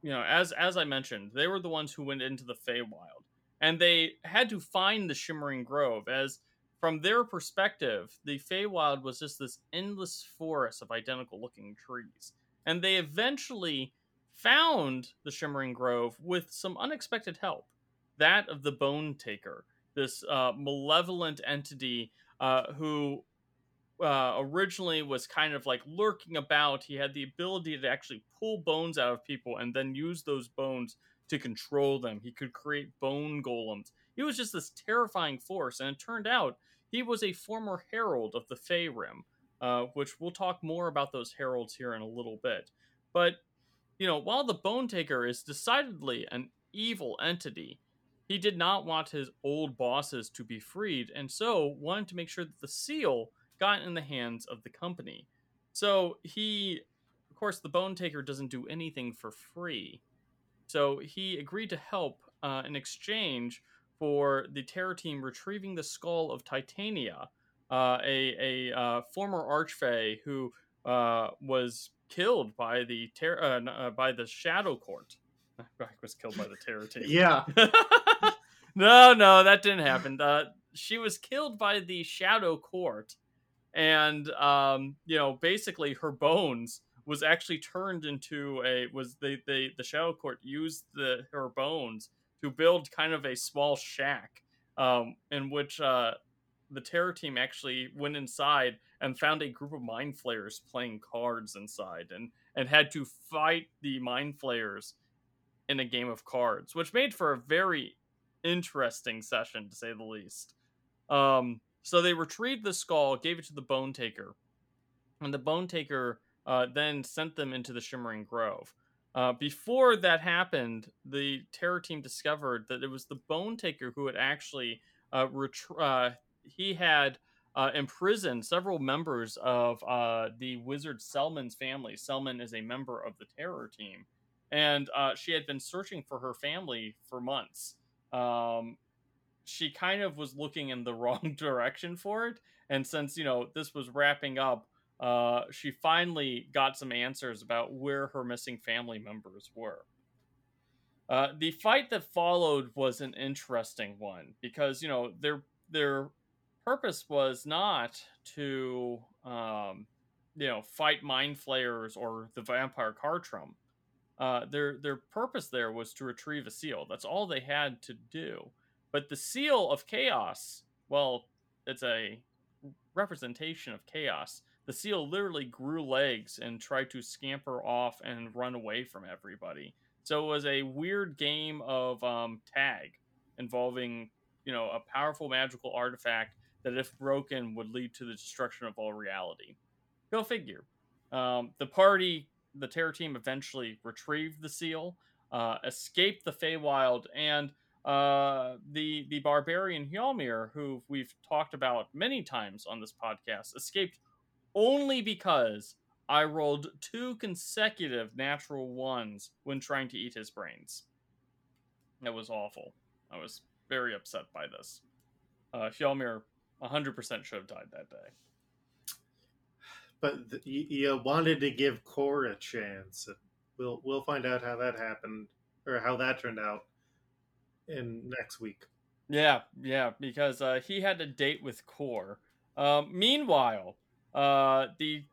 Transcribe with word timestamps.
you 0.01 0.11
know, 0.11 0.23
as 0.23 0.51
as 0.51 0.77
I 0.77 0.83
mentioned, 0.83 1.31
they 1.33 1.47
were 1.47 1.59
the 1.59 1.69
ones 1.69 1.93
who 1.93 2.03
went 2.03 2.21
into 2.21 2.43
the 2.43 2.55
Feywild, 2.55 3.25
and 3.61 3.79
they 3.79 4.13
had 4.23 4.49
to 4.49 4.59
find 4.59 5.09
the 5.09 5.15
Shimmering 5.15 5.63
Grove. 5.63 6.07
As 6.07 6.39
from 6.79 7.01
their 7.01 7.23
perspective, 7.23 8.11
the 8.23 8.39
Feywild 8.39 9.01
was 9.01 9.19
just 9.19 9.39
this 9.39 9.59
endless 9.73 10.27
forest 10.37 10.81
of 10.81 10.91
identical 10.91 11.41
looking 11.41 11.75
trees, 11.75 12.33
and 12.67 12.81
they 12.81 12.97
eventually 12.97 13.93
found 14.33 15.09
the 15.23 15.31
Shimmering 15.31 15.73
Grove 15.73 16.15
with 16.21 16.51
some 16.51 16.77
unexpected 16.77 17.39
help. 17.41 17.65
That 18.17 18.49
of 18.49 18.61
the 18.61 18.73
Bone 18.73 19.15
Taker, 19.15 19.63
this 19.95 20.23
uh, 20.29 20.51
malevolent 20.55 21.39
entity 21.47 22.11
uh, 22.41 22.73
who 22.73 23.23
uh, 24.03 24.35
originally 24.37 25.01
was 25.01 25.25
kind 25.25 25.53
of 25.53 25.65
like 25.65 25.81
lurking 25.87 26.35
about. 26.35 26.83
He 26.83 26.95
had 26.95 27.13
the 27.13 27.23
ability 27.23 27.77
to 27.79 27.87
actually 27.87 28.21
pull 28.37 28.57
bones 28.59 28.97
out 28.97 29.13
of 29.13 29.25
people 29.25 29.57
and 29.57 29.73
then 29.73 29.95
use 29.95 30.23
those 30.23 30.49
bones 30.49 30.97
to 31.29 31.39
control 31.39 31.99
them. 31.99 32.19
He 32.21 32.31
could 32.31 32.53
create 32.53 32.99
bone 32.99 33.41
golems. 33.41 33.91
He 34.15 34.23
was 34.23 34.35
just 34.35 34.51
this 34.51 34.71
terrifying 34.71 35.37
force, 35.37 35.79
and 35.79 35.89
it 35.89 35.99
turned 35.99 36.27
out 36.27 36.57
he 36.89 37.01
was 37.01 37.23
a 37.23 37.33
former 37.33 37.83
herald 37.91 38.35
of 38.35 38.47
the 38.49 38.55
Feyrim, 38.55 39.23
uh, 39.61 39.85
which 39.93 40.19
we'll 40.19 40.31
talk 40.31 40.63
more 40.63 40.87
about 40.87 41.11
those 41.11 41.33
heralds 41.37 41.73
here 41.73 41.93
in 41.93 42.01
a 42.01 42.07
little 42.07 42.39
bit. 42.43 42.71
But 43.13 43.35
you 43.99 44.07
know, 44.07 44.19
while 44.19 44.43
the 44.43 44.53
Bone 44.53 44.87
Taker 44.87 45.25
is 45.25 45.41
decidedly 45.41 46.27
an 46.31 46.49
evil 46.71 47.17
entity, 47.21 47.79
he 48.27 48.37
did 48.37 48.57
not 48.57 48.85
want 48.85 49.09
his 49.09 49.29
old 49.43 49.77
bosses 49.77 50.29
to 50.31 50.43
be 50.43 50.59
freed, 50.59 51.11
and 51.15 51.31
so 51.31 51.75
wanted 51.79 52.07
to 52.09 52.15
make 52.15 52.29
sure 52.29 52.45
that 52.45 52.59
the 52.59 52.67
seal 52.67 53.31
got 53.59 53.81
in 53.81 53.93
the 53.93 54.01
hands 54.01 54.45
of 54.45 54.61
the 54.63 54.69
company. 54.69 55.25
So 55.73 56.17
he, 56.23 56.81
of 57.29 57.35
course, 57.35 57.59
the 57.59 57.69
Bone 57.69 57.95
Taker 57.95 58.21
doesn't 58.21 58.51
do 58.51 58.67
anything 58.67 59.13
for 59.13 59.31
free. 59.31 60.01
So 60.67 60.99
he 60.99 61.37
agreed 61.37 61.69
to 61.69 61.77
help 61.77 62.19
uh, 62.43 62.63
in 62.65 62.75
exchange 62.75 63.63
for 63.97 64.45
the 64.51 64.63
Terror 64.63 64.93
Team 64.93 65.23
retrieving 65.23 65.75
the 65.75 65.83
skull 65.83 66.31
of 66.31 66.43
Titania, 66.43 67.29
uh, 67.71 67.97
a, 68.03 68.69
a 68.71 68.77
uh, 68.77 69.01
former 69.13 69.43
Archfey 69.43 70.17
who 70.23 70.53
uh, 70.85 71.29
was 71.41 71.89
killed 72.09 72.55
by 72.55 72.83
the 72.83 73.11
ter- 73.15 73.39
uh, 73.41 73.69
uh, 73.69 73.89
by 73.91 74.11
the 74.11 74.25
Shadow 74.25 74.75
Court. 74.75 75.17
was 76.01 76.13
killed 76.13 76.37
by 76.37 76.45
the 76.45 76.55
Terror 76.55 76.85
Team. 76.87 77.03
Yeah, 77.07 77.43
no, 78.75 79.13
no, 79.13 79.43
that 79.43 79.61
didn't 79.61 79.85
happen. 79.85 80.19
Uh, 80.21 80.45
she 80.73 80.97
was 80.97 81.17
killed 81.17 81.57
by 81.57 81.79
the 81.79 82.03
Shadow 82.03 82.57
Court, 82.57 83.15
and 83.73 84.29
um, 84.31 84.95
you 85.05 85.17
know, 85.17 85.37
basically 85.41 85.93
her 85.95 86.11
bones 86.11 86.81
was 87.05 87.23
actually 87.23 87.57
turned 87.59 88.05
into 88.05 88.61
a 88.65 88.87
was 88.93 89.15
the 89.15 89.37
the 89.47 89.69
the 89.77 89.83
Shadow 89.83 90.13
Court 90.13 90.39
used 90.43 90.83
the 90.93 91.25
her 91.31 91.49
bones 91.49 92.09
to 92.43 92.51
build 92.51 92.91
kind 92.91 93.13
of 93.13 93.25
a 93.25 93.35
small 93.35 93.75
shack, 93.75 94.43
um, 94.77 95.15
in 95.31 95.49
which 95.49 95.81
uh, 95.81 96.11
the 96.71 96.81
terror 96.81 97.13
team 97.13 97.37
actually 97.37 97.89
went 97.95 98.15
inside 98.15 98.77
and 99.01 99.17
found 99.17 99.41
a 99.41 99.49
group 99.49 99.73
of 99.73 99.81
mind 99.81 100.17
flayers 100.17 100.61
playing 100.69 100.99
cards 100.99 101.55
inside 101.55 102.07
and 102.11 102.31
and 102.55 102.67
had 102.67 102.91
to 102.91 103.05
fight 103.29 103.67
the 103.81 103.99
mind 103.99 104.39
flayers 104.39 104.95
in 105.69 105.79
a 105.79 105.85
game 105.85 106.09
of 106.09 106.25
cards 106.25 106.75
which 106.75 106.93
made 106.93 107.13
for 107.13 107.33
a 107.33 107.37
very 107.37 107.95
interesting 108.43 109.21
session 109.21 109.69
to 109.69 109.75
say 109.75 109.93
the 109.93 110.03
least. 110.03 110.53
Um 111.09 111.61
so 111.83 112.01
they 112.01 112.13
retrieved 112.13 112.63
the 112.63 112.73
skull 112.73 113.15
gave 113.15 113.39
it 113.39 113.45
to 113.45 113.53
the 113.53 113.61
bone 113.61 113.93
taker 113.93 114.35
and 115.21 115.33
the 115.33 115.39
bone 115.39 115.67
taker 115.67 116.19
uh, 116.45 116.65
then 116.73 117.03
sent 117.03 117.35
them 117.35 117.53
into 117.53 117.73
the 117.73 117.81
shimmering 117.81 118.23
grove. 118.23 118.73
Uh, 119.13 119.33
before 119.33 119.95
that 119.97 120.21
happened, 120.21 120.89
the 121.03 121.41
terror 121.51 121.79
team 121.79 122.01
discovered 122.01 122.65
that 122.69 122.83
it 122.83 122.87
was 122.87 123.05
the 123.05 123.19
Bone 123.27 123.57
Taker 123.57 123.91
who 123.95 124.05
had 124.05 124.15
actually 124.15 124.79
uh, 125.11 125.27
retr- 125.27 125.81
uh, 125.81 126.11
he 126.47 126.73
had 126.73 127.17
uh, 127.55 127.71
imprisoned 127.73 128.45
several 128.45 128.79
members 128.79 129.37
of 129.37 129.83
uh, 129.83 130.29
the 130.37 130.57
wizard 130.57 131.01
Selman's 131.01 131.55
family. 131.55 131.97
Selman 131.97 132.39
is 132.39 132.53
a 132.53 132.61
member 132.61 132.99
of 133.01 133.17
the 133.17 133.25
terror 133.37 133.69
team, 133.75 134.05
and 134.51 134.89
uh, 134.95 135.15
she 135.15 135.31
had 135.31 135.45
been 135.45 135.59
searching 135.59 136.03
for 136.07 136.19
her 136.19 136.33
family 136.33 136.95
for 137.09 137.19
months. 137.19 137.75
Um, 138.13 138.77
she 139.45 139.71
kind 139.71 140.01
of 140.01 140.17
was 140.17 140.35
looking 140.35 140.69
in 140.69 140.83
the 140.83 140.93
wrong 140.93 141.35
direction 141.37 141.95
for 141.95 142.27
it, 142.27 142.39
and 142.69 142.85
since 142.85 143.17
you 143.17 143.23
know 143.23 143.47
this 143.53 143.73
was 143.73 143.89
wrapping 143.89 144.37
up 144.37 144.67
uh, 144.99 145.41
she 145.51 145.71
finally 145.71 146.47
got 146.53 146.77
some 146.77 146.91
answers 146.91 147.41
about 147.41 147.73
where 147.73 148.07
her 148.07 148.23
missing 148.23 148.57
family 148.57 148.97
members 148.97 149.51
were. 149.53 149.85
Uh, 151.09 151.29
the 151.37 151.51
fight 151.51 151.89
that 151.89 152.03
followed 152.03 152.69
was 152.75 152.99
an 152.99 153.13
interesting 153.13 153.95
one 153.99 154.33
because 154.41 154.81
you 154.81 154.89
know 154.89 155.11
their 155.21 155.43
their 155.69 156.09
purpose 156.67 157.05
was 157.07 157.45
not 157.45 158.01
to 158.35 158.99
um, 159.23 159.85
you 160.35 160.47
know 160.47 160.61
fight 160.61 161.01
mind 161.01 161.39
flayers 161.39 161.95
or 161.95 162.29
the 162.35 162.41
vampire 162.41 162.93
Cartrum. 162.93 163.53
Uh, 164.19 164.45
their 164.49 164.77
their 164.77 164.97
purpose 164.97 165.47
there 165.47 165.71
was 165.71 165.93
to 165.93 166.03
retrieve 166.03 166.45
a 166.45 166.51
seal. 166.51 166.85
That's 166.89 167.05
all 167.05 167.25
they 167.25 167.39
had 167.39 167.81
to 167.83 167.93
do. 168.11 168.49
But 168.91 169.07
the 169.07 169.15
seal 169.15 169.69
of 169.69 169.87
chaos, 169.87 170.63
well, 170.89 171.25
it's 171.65 171.83
a 171.83 172.19
representation 172.95 173.73
of 173.73 173.85
chaos 173.85 174.41
the 174.67 174.73
seal 174.73 175.09
literally 175.09 175.45
grew 175.45 175.81
legs 175.81 176.39
and 176.41 176.59
tried 176.59 176.89
to 176.89 177.01
scamper 177.01 177.65
off 177.65 178.01
and 178.03 178.35
run 178.35 178.53
away 178.53 178.83
from 178.83 179.03
everybody. 179.09 179.73
So 180.03 180.25
it 180.25 180.27
was 180.27 180.45
a 180.45 180.61
weird 180.61 181.17
game 181.17 181.61
of 181.61 182.03
um, 182.03 182.41
tag 182.53 182.91
involving, 183.39 184.09
you 184.43 184.51
know, 184.51 184.65
a 184.65 184.81
powerful 184.93 185.29
magical 185.29 185.71
artifact 185.73 186.36
that, 186.67 186.77
if 186.77 186.97
broken, 186.97 187.55
would 187.55 187.73
lead 187.73 187.93
to 187.95 188.05
the 188.05 188.13
destruction 188.13 188.67
of 188.67 188.73
all 188.77 188.93
reality. 188.93 189.55
Go 190.11 190.23
figure. 190.23 190.65
Um, 191.11 191.51
the 191.59 191.65
party, 191.65 192.27
the 192.55 192.67
terror 192.67 192.91
team, 192.91 193.15
eventually 193.15 193.79
retrieved 193.83 194.41
the 194.41 194.49
seal, 194.49 194.97
uh, 195.31 195.57
escaped 195.65 196.25
the 196.25 196.31
Feywild, 196.31 197.05
and 197.15 197.51
uh, 197.85 198.55
the 198.71 199.07
the 199.09 199.19
barbarian 199.19 199.85
Hjalmir, 199.87 200.49
who 200.53 200.81
we've 200.89 201.13
talked 201.27 201.53
about 201.53 201.87
many 201.93 202.21
times 202.21 202.65
on 202.69 202.81
this 202.81 202.93
podcast, 202.93 203.55
escaped 203.55 203.99
only 204.53 205.01
because 205.01 205.75
I 206.09 206.23
rolled 206.23 206.67
two 206.81 207.15
consecutive 207.15 208.15
natural 208.15 208.73
ones 208.73 209.31
when 209.43 209.59
trying 209.59 209.87
to 209.89 209.97
eat 209.97 210.15
his 210.15 210.29
brains. 210.29 210.83
That 212.01 212.13
was 212.13 212.29
awful. 212.29 212.73
I 213.11 213.17
was 213.17 213.41
very 213.69 213.95
upset 213.95 214.23
by 214.33 214.45
this. 214.47 214.81
Uh, 215.53 215.69
Hjalmir 215.69 216.21
100% 216.61 217.23
should 217.23 217.37
have 217.37 217.47
died 217.47 217.67
that 217.71 217.89
day. 217.89 218.07
But 220.01 220.29
the, 220.29 220.41
you, 220.43 220.65
you, 220.69 221.01
wanted 221.03 221.39
to 221.41 221.51
give 221.51 221.83
Kor 221.83 222.25
a 222.25 222.35
chance. 222.35 223.09
We'll 223.57 223.81
we'll 223.83 224.03
find 224.03 224.25
out 224.27 224.43
how 224.43 224.55
that 224.57 224.77
happened 224.77 225.27
or 225.65 225.79
how 225.79 225.97
that 225.97 226.21
turned 226.21 226.39
out 226.39 226.65
in 227.67 228.03
next 228.19 228.39
week. 228.39 228.65
Yeah, 229.09 229.41
yeah, 229.61 229.91
because 229.99 230.41
uh, 230.41 230.59
he 230.65 230.81
had 230.81 231.01
a 231.01 231.07
date 231.07 231.41
with 231.41 231.65
Kor. 231.65 232.19
Um, 232.57 232.89
meanwhile, 232.93 233.77
uh, 234.13 234.67
the 234.77 235.05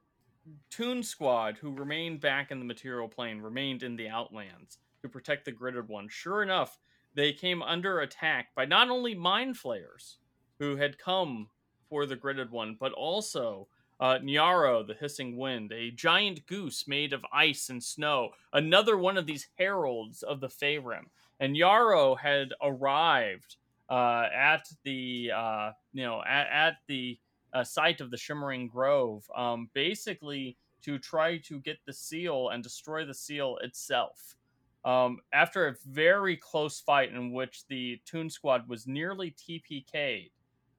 Toon 0.70 1.02
Squad, 1.02 1.56
who 1.58 1.72
remained 1.72 2.20
back 2.20 2.50
in 2.50 2.58
the 2.58 2.64
material 2.64 3.08
plane, 3.08 3.40
remained 3.40 3.82
in 3.82 3.96
the 3.96 4.08
Outlands 4.08 4.78
to 5.02 5.08
protect 5.08 5.44
the 5.44 5.52
gridded 5.52 5.88
one. 5.88 6.08
Sure 6.08 6.42
enough, 6.42 6.78
they 7.14 7.32
came 7.32 7.62
under 7.62 8.00
attack 8.00 8.54
by 8.54 8.64
not 8.64 8.90
only 8.90 9.14
mind 9.14 9.56
flayers 9.56 10.18
who 10.58 10.76
had 10.76 10.98
come 10.98 11.48
for 11.88 12.06
the 12.06 12.16
gridded 12.16 12.50
one, 12.50 12.76
but 12.78 12.92
also 12.92 13.68
uh, 14.00 14.18
Nyaro, 14.18 14.86
the 14.86 14.94
hissing 14.94 15.36
wind, 15.36 15.72
a 15.72 15.90
giant 15.90 16.44
goose 16.46 16.88
made 16.88 17.12
of 17.12 17.24
ice 17.32 17.70
and 17.70 17.82
snow, 17.82 18.30
another 18.52 18.98
one 18.98 19.16
of 19.16 19.26
these 19.26 19.48
heralds 19.58 20.22
of 20.22 20.40
the 20.40 20.48
Faerun. 20.48 21.04
And 21.40 21.54
Nyaro 21.54 22.18
had 22.18 22.52
arrived 22.62 23.56
uh, 23.88 24.26
at 24.34 24.66
the 24.84 25.30
uh, 25.34 25.70
you 25.92 26.04
know 26.04 26.22
at, 26.26 26.46
at 26.50 26.76
the 26.86 27.18
uh, 27.52 27.64
site 27.64 28.00
of 28.00 28.10
the 28.10 28.16
Shimmering 28.16 28.68
Grove, 28.68 29.24
um, 29.36 29.68
basically 29.74 30.56
to 30.82 30.98
try 30.98 31.38
to 31.38 31.60
get 31.60 31.78
the 31.86 31.92
seal 31.92 32.50
and 32.50 32.62
destroy 32.62 33.04
the 33.04 33.14
seal 33.14 33.58
itself. 33.62 34.36
Um, 34.84 35.20
after 35.32 35.68
a 35.68 35.76
very 35.86 36.36
close 36.36 36.80
fight 36.80 37.10
in 37.10 37.32
which 37.32 37.66
the 37.68 38.00
Toon 38.04 38.28
Squad 38.28 38.68
was 38.68 38.86
nearly 38.86 39.30
TPK'd, 39.30 40.30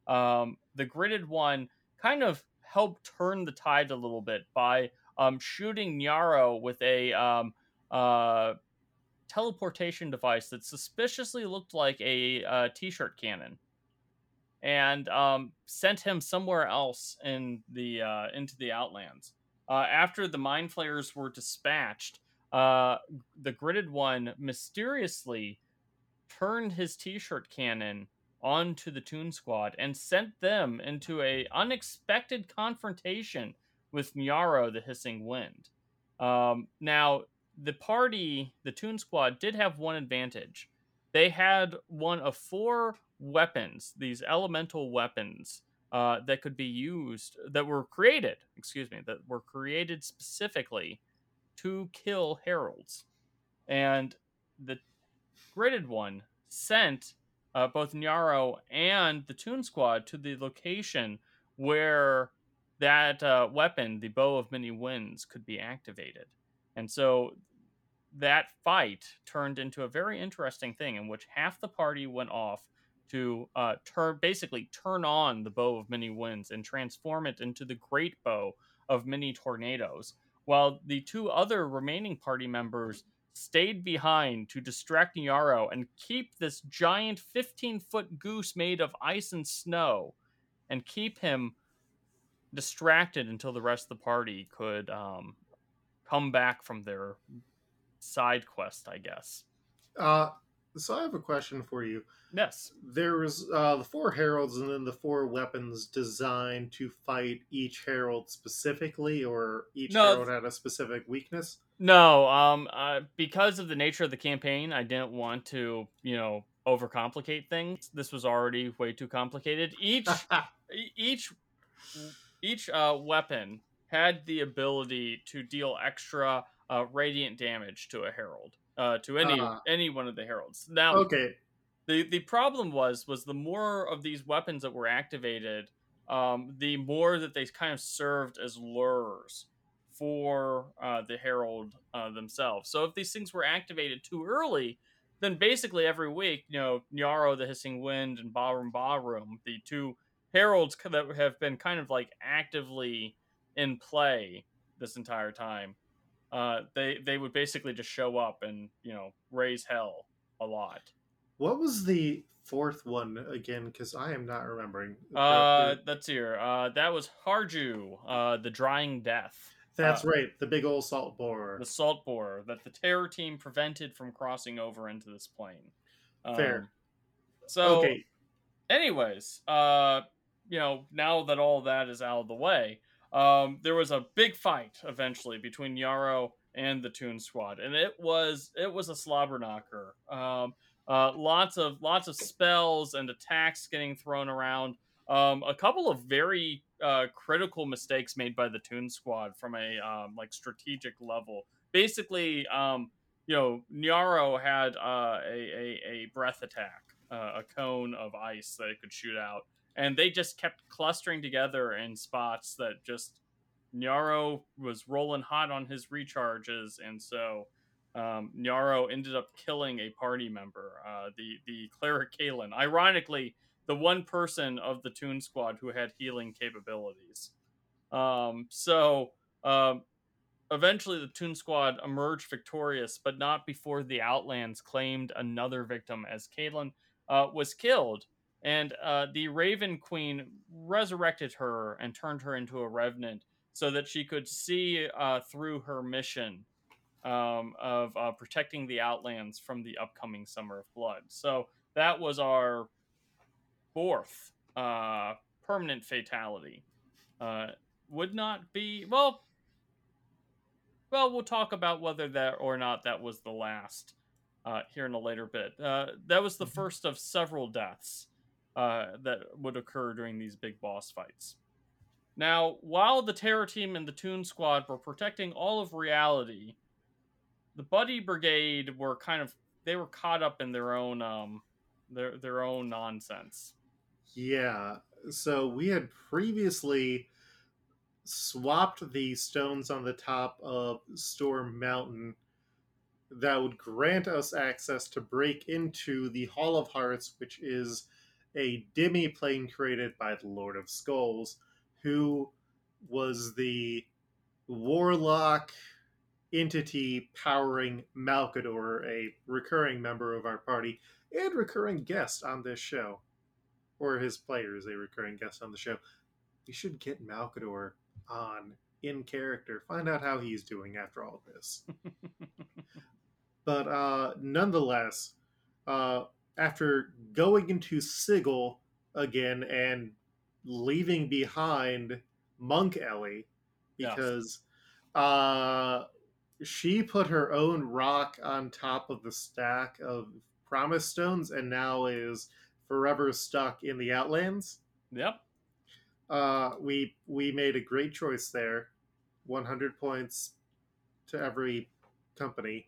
um, 0.08 0.58
the 0.76 0.86
Gridded 0.86 1.26
One 1.26 1.70
kind 2.02 2.24
of 2.24 2.44
helped 2.62 3.10
turn 3.18 3.46
the 3.46 3.52
tide 3.52 3.92
a 3.92 3.96
little 3.96 4.22
bit 4.22 4.46
by 4.54 4.92
um, 5.18 5.40
shooting 5.40 6.00
Nyaro 6.00 6.60
with 6.60 6.82
a 6.82 7.14
um, 7.14 7.54
uh, 7.90 8.54
teleportation 9.28 10.10
device 10.12 10.50
that 10.50 10.64
suspiciously 10.64 11.46
looked 11.46 11.74
like 11.74 12.00
a 12.02 12.44
uh, 12.44 12.70
t-shirt 12.76 13.20
cannon 13.20 13.58
and 14.62 15.08
um, 15.10 15.52
sent 15.66 16.00
him 16.00 16.20
somewhere 16.20 16.68
else 16.68 17.18
in 17.24 17.62
the 17.72 18.02
uh, 18.02 18.28
into 18.34 18.56
the 18.58 18.72
Outlands. 18.72 19.34
Uh, 19.70 19.86
after 19.92 20.28
the 20.28 20.38
mind 20.38 20.72
flayers 20.72 21.16
were 21.16 21.30
dispatched, 21.30 22.20
uh, 22.52 22.98
the 23.42 23.52
gridded 23.54 23.90
one 23.90 24.34
mysteriously 24.38 25.60
turned 26.30 26.74
his 26.74 26.96
T-shirt 26.96 27.50
cannon 27.50 28.08
onto 28.46 28.92
the 28.92 29.02
Toon 29.02 29.32
Squad 29.32 29.76
and 29.80 29.98
sent 29.98 30.40
them 30.40 30.80
into 30.80 31.20
a 31.24 31.48
unexpected 31.52 32.48
confrontation 32.56 33.56
with 33.92 34.14
Nyaro, 34.14 34.72
the 34.72 34.82
Hissing 34.82 35.26
Wind. 35.26 35.70
Um, 36.20 36.68
now, 36.80 37.24
the 37.62 37.74
party, 37.74 38.54
the 38.64 38.72
Toon 38.72 39.00
Squad, 39.00 39.40
did 39.40 39.56
have 39.56 39.80
one 39.80 39.96
advantage. 39.96 40.70
They 41.12 41.30
had 41.30 41.76
one 41.88 42.20
of 42.20 42.38
four 42.38 42.98
weapons, 43.20 43.94
these 43.98 44.22
elemental 44.22 44.92
weapons 44.92 45.64
uh, 45.92 46.20
that 46.28 46.44
could 46.44 46.56
be 46.56 46.66
used, 46.66 47.38
that 47.52 47.66
were 47.66 47.86
created, 47.86 48.38
excuse 48.58 48.92
me, 48.92 49.00
that 49.08 49.28
were 49.28 49.40
created 49.40 50.04
specifically 50.04 51.00
to 51.58 51.90
kill 51.94 52.40
heralds. 52.46 53.06
And 53.68 54.16
the 54.64 54.78
gridded 55.58 55.88
one 55.88 56.22
sent 56.48 57.16
uh, 57.56 57.68
both 57.68 57.94
Nyaro 57.94 58.58
and 58.70 59.24
the 59.28 59.34
Toon 59.34 59.64
Squad 59.64 60.06
to 60.08 60.18
the 60.18 60.36
location 60.36 61.18
where 61.56 62.32
that 62.80 63.24
uh, 63.24 63.48
weapon, 63.52 64.02
the 64.02 64.10
Bow 64.10 64.38
of 64.38 64.52
Many 64.52 64.72
Winds, 64.72 65.24
could 65.24 65.46
be 65.46 65.60
activated. 65.60 66.26
And 66.76 66.92
so 66.92 67.38
that 68.18 68.48
fight 68.64 69.06
turned 69.26 69.58
into 69.58 69.84
a 69.84 69.88
very 69.88 70.20
interesting 70.20 70.74
thing 70.74 70.98
in 70.98 71.08
which 71.08 71.28
half 71.34 71.60
the 71.62 71.68
party 71.70 72.06
went 72.06 72.30
off 72.30 72.64
to 73.10 73.48
uh, 73.56 73.76
basically 74.22 74.70
turn 74.72 75.06
on 75.06 75.44
the 75.44 75.50
bow 75.50 75.78
of 75.78 75.90
many 75.90 76.10
winds 76.10 76.52
and 76.52 76.66
transform 76.66 77.28
it 77.28 77.40
into 77.40 77.64
the 77.64 77.78
great 77.90 78.16
bow 78.24 78.54
of 78.90 79.06
many 79.06 79.32
tornadoes, 79.32 80.14
while 80.46 80.80
the 80.86 81.02
two 81.02 81.30
other 81.30 81.68
remaining 81.68 82.18
party 82.18 82.48
members 82.48 83.04
stayed 83.36 83.84
behind 83.84 84.48
to 84.48 84.62
distract 84.62 85.18
Nyaro 85.18 85.68
and 85.72 85.88
keep 85.98 86.38
this 86.40 86.62
giant 86.62 87.20
15 87.20 87.82
foot 87.82 88.18
goose 88.18 88.56
made 88.56 88.80
of 88.80 88.96
ice 89.02 89.34
and 89.34 89.46
snow 89.46 90.14
and 90.70 90.86
keep 90.86 91.20
him 91.20 91.54
distracted 92.54 93.28
until 93.28 93.52
the 93.52 93.62
rest 93.62 93.86
of 93.86 93.98
the 93.98 94.04
party 94.04 94.48
could 94.56 94.90
um, 94.90 95.36
come 96.10 96.32
back 96.32 96.64
from 96.64 96.84
their 96.84 97.18
side 98.00 98.46
quest, 98.46 98.88
I 98.88 99.00
guess. 99.00 99.44
Uh, 100.00 100.30
so 100.78 100.98
I 100.98 101.02
have 101.02 101.14
a 101.14 101.20
question 101.20 101.62
for 101.62 101.84
you. 101.84 102.04
Yes. 102.34 102.72
There 102.84 103.18
was 103.18 103.48
uh, 103.54 103.76
the 103.78 103.84
four 103.84 104.12
heralds 104.12 104.58
and 104.58 104.70
then 104.70 104.86
the 104.86 104.94
four 104.94 105.28
weapons 105.28 105.88
designed 105.88 106.72
to 106.74 106.90
fight 107.06 107.42
each 107.52 107.84
herald 107.86 108.30
specifically, 108.30 109.26
or 109.26 109.66
each 109.74 109.94
no, 109.94 110.04
herald 110.04 110.30
had 110.30 110.46
a 110.46 110.52
specific 110.52 111.04
weakness. 111.08 111.58
No, 111.78 112.28
um, 112.30 112.70
uh, 112.72 113.02
because 113.18 113.60
of 113.60 113.68
the 113.68 113.76
nature 113.76 114.06
of 114.06 114.12
the 114.12 114.18
campaign, 114.18 114.72
I 114.72 114.84
didn't 114.84 115.12
want 115.12 115.46
to, 115.48 115.88
you 116.04 116.16
know, 116.16 116.46
overcomplicate 116.66 117.50
things. 117.50 117.90
This 117.94 118.12
was 118.12 118.24
already 118.26 118.74
way 118.78 118.94
too 118.94 119.08
complicated. 119.08 119.76
Each 119.80 120.08
each 120.96 121.34
each 122.42 122.70
uh, 122.70 122.98
weapon 123.00 123.62
had 123.88 124.26
the 124.26 124.42
ability 124.42 125.22
to 125.26 125.44
deal 125.44 125.78
extra 125.84 126.46
uh, 126.70 126.86
radiant 126.92 127.38
damage 127.38 127.90
to 127.90 128.04
a 128.04 128.12
herald, 128.12 128.56
uh, 128.78 128.98
to 129.00 129.18
any 129.18 129.40
Ah. 129.40 129.62
any 129.68 129.90
one 129.90 130.08
of 130.08 130.16
the 130.16 130.26
heralds. 130.26 130.68
Now, 130.72 130.96
okay, 130.98 131.36
the 131.88 132.04
the 132.04 132.20
problem 132.20 132.72
was 132.72 133.06
was 133.08 133.26
the 133.26 133.34
more 133.34 133.88
of 133.88 134.02
these 134.02 134.26
weapons 134.26 134.62
that 134.64 134.74
were 134.74 134.88
activated, 134.88 135.70
um, 136.08 136.56
the 136.58 136.78
more 136.78 137.20
that 137.20 137.34
they 137.34 137.46
kind 137.46 137.74
of 137.74 137.80
served 137.82 138.38
as 138.38 138.58
lures 138.58 139.48
for 139.98 140.66
uh, 140.82 141.02
the 141.08 141.18
herald 141.18 141.74
uh, 141.94 142.10
themselves. 142.12 142.70
So 142.70 142.84
if 142.84 142.94
these 142.96 143.12
things 143.12 143.34
were 143.34 143.46
activated 143.46 144.04
too 144.04 144.26
early, 144.26 144.78
then 145.22 145.38
basically 145.38 145.86
every 145.86 146.12
week, 146.12 146.44
you 146.48 146.60
know, 146.60 146.82
Nyaro, 146.94 147.38
the 147.38 147.48
Hissing 147.48 147.82
Wind, 147.82 148.20
and 148.20 148.34
Ballroom 148.34 148.72
Ballroom, 148.72 149.40
the 149.46 149.58
two 149.66 149.96
heralds 150.34 150.76
that 150.84 151.16
have 151.16 151.40
been 151.40 151.58
kind 151.58 151.80
of 151.80 151.90
like 151.90 152.10
actively 152.22 153.16
in 153.56 153.78
play 153.78 154.44
this 154.80 154.98
entire 154.98 155.32
time, 155.32 155.76
uh, 156.32 156.62
they 156.76 156.98
they 157.06 157.18
would 157.18 157.32
basically 157.32 157.74
just 157.74 157.90
show 157.90 158.18
up 158.18 158.40
and 158.42 158.70
you 158.84 158.94
know 158.94 159.14
raise 159.32 159.66
hell 159.66 160.06
a 160.42 160.46
lot. 160.46 160.82
what 161.38 161.60
was 161.60 161.86
the 161.86 162.24
fourth 162.44 162.86
one 162.86 163.26
again? 163.32 163.66
Because 163.66 163.96
I 163.96 164.14
am 164.14 164.26
not 164.26 164.42
remembering. 164.42 164.96
Uh, 165.16 165.76
that's 165.86 166.08
here. 166.08 166.38
Uh, 166.38 166.70
that 166.70 166.94
was 166.94 167.10
Harju, 167.26 167.98
uh, 168.08 168.38
the 168.38 168.50
Drying 168.50 169.02
Death, 169.02 169.55
That's 169.76 170.06
uh, 170.06 170.10
right, 170.10 170.40
the 170.40 170.48
big 170.48 170.66
old 170.66 170.86
salt 170.86 171.18
borer. 171.18 171.58
the 171.60 171.66
salt 171.66 172.06
borer 172.06 172.44
that 172.48 172.64
the 172.64 172.70
terror 172.70 173.08
team 173.08 173.38
prevented 173.38 173.94
from 173.94 174.12
crossing 174.12 174.60
over 174.60 174.90
into 174.90 175.10
this 175.10 175.28
plane. 175.28 175.72
Fair. 176.36 176.58
Um, 176.58 176.70
So, 177.48 177.80
okay, 177.80 178.06
anyways, 178.70 179.42
uh, 179.48 180.02
you 180.50 180.60
know, 180.60 180.86
now 180.92 181.24
that 181.24 181.40
all 181.40 181.62
that 181.62 181.90
is 181.90 182.02
out 182.02 182.22
of 182.22 182.28
the 182.28 182.34
way, 182.34 182.80
um, 183.14 183.60
there 183.62 183.76
was 183.76 183.92
a 183.92 184.06
big 184.16 184.36
fight 184.36 184.78
eventually 184.84 185.38
between 185.38 185.76
Nyaro 185.76 186.32
and 186.56 186.84
the 186.84 186.90
Toon 186.90 187.20
Squad, 187.20 187.60
and 187.60 187.76
it 187.76 187.94
was 188.00 188.52
it 188.56 188.72
was 188.72 188.90
a 188.90 188.96
slobber 188.96 189.40
knocker. 189.40 189.96
Um, 190.10 190.54
uh, 190.88 191.12
lots 191.16 191.58
of 191.58 191.82
lots 191.82 192.08
of 192.08 192.16
spells 192.16 192.94
and 192.94 193.10
attacks 193.10 193.68
getting 193.68 193.96
thrown 193.96 194.30
around. 194.30 194.76
Um, 195.08 195.44
a 195.44 195.54
couple 195.54 195.90
of 195.90 196.02
very 196.02 196.64
uh, 196.84 197.06
critical 197.14 197.66
mistakes 197.66 198.18
made 198.18 198.36
by 198.36 198.50
the 198.50 198.60
Toon 198.60 198.90
Squad 198.90 199.36
from 199.36 199.56
a 199.56 199.80
um, 199.80 200.16
like 200.18 200.34
strategic 200.34 200.94
level. 201.00 201.46
Basically, 201.72 202.46
um, 202.48 202.92
you 203.28 203.36
know, 203.36 203.62
Nyaro 203.74 204.42
had 204.42 204.76
uh, 204.76 205.20
a, 205.26 205.34
a 205.34 205.82
a 205.90 206.12
breath 206.14 206.42
attack, 206.42 206.84
uh, 207.12 207.40
a 207.40 207.44
cone 207.44 207.94
of 207.96 208.14
ice 208.16 208.56
that 208.60 208.70
it 208.70 208.82
could 208.82 208.94
shoot 208.94 209.18
out, 209.18 209.46
and 209.76 209.98
they 209.98 210.10
just 210.10 210.38
kept 210.40 210.68
clustering 210.70 211.22
together 211.22 211.74
in 211.74 211.96
spots 211.96 212.56
that 212.56 212.84
just 212.86 213.20
Nyaro 213.76 214.42
was 214.58 214.88
rolling 214.88 215.22
hot 215.22 215.52
on 215.52 215.66
his 215.66 215.88
recharges, 215.88 216.80
and 216.86 217.02
so 217.02 217.48
um, 217.96 218.32
Nyaro 218.38 218.92
ended 218.92 219.16
up 219.16 219.30
killing 219.36 219.80
a 219.80 219.90
party 219.90 220.30
member, 220.30 220.74
uh, 220.88 221.10
the 221.18 221.38
the 221.48 221.70
cleric 221.80 222.10
Kalen. 222.12 222.54
Ironically, 222.54 223.36
the 223.68 223.76
one 223.76 224.04
person 224.04 224.60
of 224.60 224.84
the 224.84 224.90
Toon 224.90 225.22
Squad 225.22 225.58
who 225.60 225.72
had 225.72 225.94
healing 225.98 226.34
capabilities. 226.40 227.32
Um, 227.92 228.48
so 228.50 229.12
um, 229.44 229.84
eventually, 230.52 231.00
the 231.00 231.08
Toon 231.08 231.36
Squad 231.36 231.80
emerged 231.84 232.30
victorious, 232.30 233.00
but 233.04 233.18
not 233.18 233.46
before 233.46 233.84
the 233.84 234.02
Outlands 234.02 234.62
claimed 234.62 235.12
another 235.16 235.64
victim 235.64 236.06
as 236.10 236.28
Kalen 236.28 236.72
uh, 237.10 237.28
was 237.34 237.54
killed. 237.54 238.06
And 238.44 238.74
uh, 238.84 239.08
the 239.14 239.28
Raven 239.28 239.78
Queen 239.78 240.28
resurrected 240.54 241.34
her 241.34 241.78
and 241.82 241.96
turned 241.96 242.22
her 242.22 242.36
into 242.36 242.60
a 242.60 242.68
revenant 242.68 243.24
so 243.54 243.72
that 243.72 243.88
she 243.88 244.04
could 244.04 244.28
see 244.28 244.88
uh, 244.98 245.22
through 245.32 245.62
her 245.62 245.82
mission 245.82 246.46
um, 247.04 247.54
of 247.60 247.96
uh, 247.96 248.12
protecting 248.12 248.68
the 248.68 248.82
Outlands 248.82 249.40
from 249.40 249.64
the 249.64 249.78
upcoming 249.78 250.26
Summer 250.26 250.60
of 250.60 250.74
Blood. 250.76 251.04
So 251.08 251.48
that 251.76 252.00
was 252.00 252.20
our 252.20 252.68
fourth 253.76 254.32
uh, 254.56 255.14
permanent 255.46 255.86
fatality. 255.86 256.64
Uh, 257.22 257.48
would 257.90 258.16
not 258.16 258.52
be 258.54 258.86
well. 258.90 259.22
Well, 260.92 261.12
we'll 261.12 261.24
talk 261.24 261.52
about 261.52 261.82
whether 261.82 262.08
that 262.10 262.36
or 262.40 262.58
not 262.58 262.84
that 262.86 263.02
was 263.02 263.20
the 263.20 263.32
last 263.32 263.94
uh, 264.46 264.62
here 264.74 264.86
in 264.86 264.94
a 264.94 265.00
later 265.00 265.26
bit. 265.26 265.60
Uh, 265.60 265.88
that 266.08 266.24
was 266.24 266.38
the 266.38 266.46
Mhm. 266.46 266.54
first 266.54 266.86
of 266.86 266.98
several 266.98 267.48
deaths 267.48 268.08
uh, 268.56 268.96
that 269.02 269.38
would 269.38 269.58
occur 269.58 269.94
during 269.94 270.18
these 270.18 270.36
big 270.36 270.60
boss 270.62 270.90
fights. 270.92 271.36
Now, 272.16 272.58
while 272.62 273.02
the 273.02 273.12
Terror 273.14 273.46
Team 273.46 273.76
and 273.76 273.86
the 273.88 273.92
Toon 273.92 274.24
Squad 274.24 274.68
were 274.70 274.78
protecting 274.78 275.34
all 275.34 275.60
of 275.60 275.74
reality, 275.74 276.56
the 277.56 277.64
Buddy 277.64 278.00
Brigade 278.00 278.78
were 278.78 278.96
kind 278.96 279.22
of 279.22 279.36
they 279.66 279.76
were 279.76 279.88
caught 279.88 280.24
up 280.24 280.42
in 280.42 280.52
their 280.54 280.74
own 280.74 281.02
um 281.02 281.44
their 281.90 282.18
their 282.18 282.42
own 282.44 282.70
nonsense. 282.70 283.56
Yeah. 284.16 284.78
So 285.12 285.48
we 285.48 285.68
had 285.68 285.90
previously 286.10 287.10
swapped 288.06 288.92
the 288.92 289.14
stones 289.16 289.70
on 289.70 289.84
the 289.84 289.94
top 289.94 290.40
of 290.42 290.82
Storm 290.96 291.60
Mountain 291.60 292.16
that 293.12 293.42
would 293.42 293.58
grant 293.58 294.08
us 294.08 294.34
access 294.34 294.88
to 294.90 295.02
break 295.02 295.48
into 295.48 296.10
the 296.10 296.26
Hall 296.26 296.58
of 296.58 296.68
Hearts, 296.70 297.14
which 297.20 297.40
is 297.42 297.88
a 298.36 298.66
demi 298.76 299.08
plane 299.08 299.48
created 299.48 299.94
by 299.98 300.16
the 300.16 300.28
Lord 300.28 300.56
of 300.56 300.70
Skulls, 300.70 301.38
who 301.80 302.30
was 302.88 303.34
the 303.36 303.86
warlock 304.48 305.52
entity 306.34 307.10
powering 307.22 307.84
Malkador, 307.96 308.86
a 308.86 309.14
recurring 309.28 309.82
member 309.82 310.16
of 310.16 310.26
our 310.26 310.40
party 310.40 310.80
and 311.18 311.34
recurring 311.34 311.84
guest 311.84 312.24
on 312.24 312.44
this 312.44 312.60
show. 312.60 313.00
Or 313.80 313.98
his 314.00 314.18
players, 314.18 314.66
a 314.68 314.78
recurring 314.78 315.18
guest 315.18 315.44
on 315.44 315.52
the 315.52 315.58
show. 315.58 315.78
We 316.48 316.54
should 316.54 316.80
get 316.80 317.06
Malkador 317.06 317.72
on 318.10 318.54
in 318.84 319.04
character, 319.04 319.64
find 319.68 319.90
out 319.90 320.02
how 320.02 320.20
he's 320.20 320.44
doing 320.44 320.78
after 320.78 321.04
all 321.04 321.22
of 321.26 321.34
this. 321.34 321.64
But 323.46 323.68
uh, 323.68 324.14
nonetheless, 324.20 325.12
uh, 325.68 326.06
after 326.38 326.94
going 327.14 327.50
into 327.52 327.80
Sigil 327.80 328.60
again 328.96 329.44
and 329.44 329.92
leaving 330.46 331.08
behind 331.08 332.00
Monk 332.40 332.78
Ellie, 332.78 333.28
Yes. 333.78 333.94
because 333.96 334.40
uh, 334.96 335.84
she 336.42 336.82
put 336.82 337.08
her 337.08 337.34
own 337.34 337.62
rock 337.62 338.18
on 338.24 338.50
top 338.50 338.90
of 338.90 339.04
the 339.04 339.12
stack 339.12 339.80
of 339.86 340.08
Promise 340.48 340.86
Stones 340.86 341.32
and 341.32 341.50
now 341.50 341.86
is 341.86 342.30
forever 342.68 343.12
stuck 343.12 343.64
in 343.64 343.78
the 343.78 343.92
Outlands. 343.92 344.60
Yep. 344.92 345.20
Uh, 346.10 346.52
we 346.60 346.96
we 347.08 347.32
made 347.32 347.56
a 347.56 347.62
great 347.62 347.94
choice 347.94 348.30
there. 348.30 348.70
100 349.26 349.80
points 349.80 350.32
to 351.08 351.20
every 351.20 351.70
company. 352.18 352.68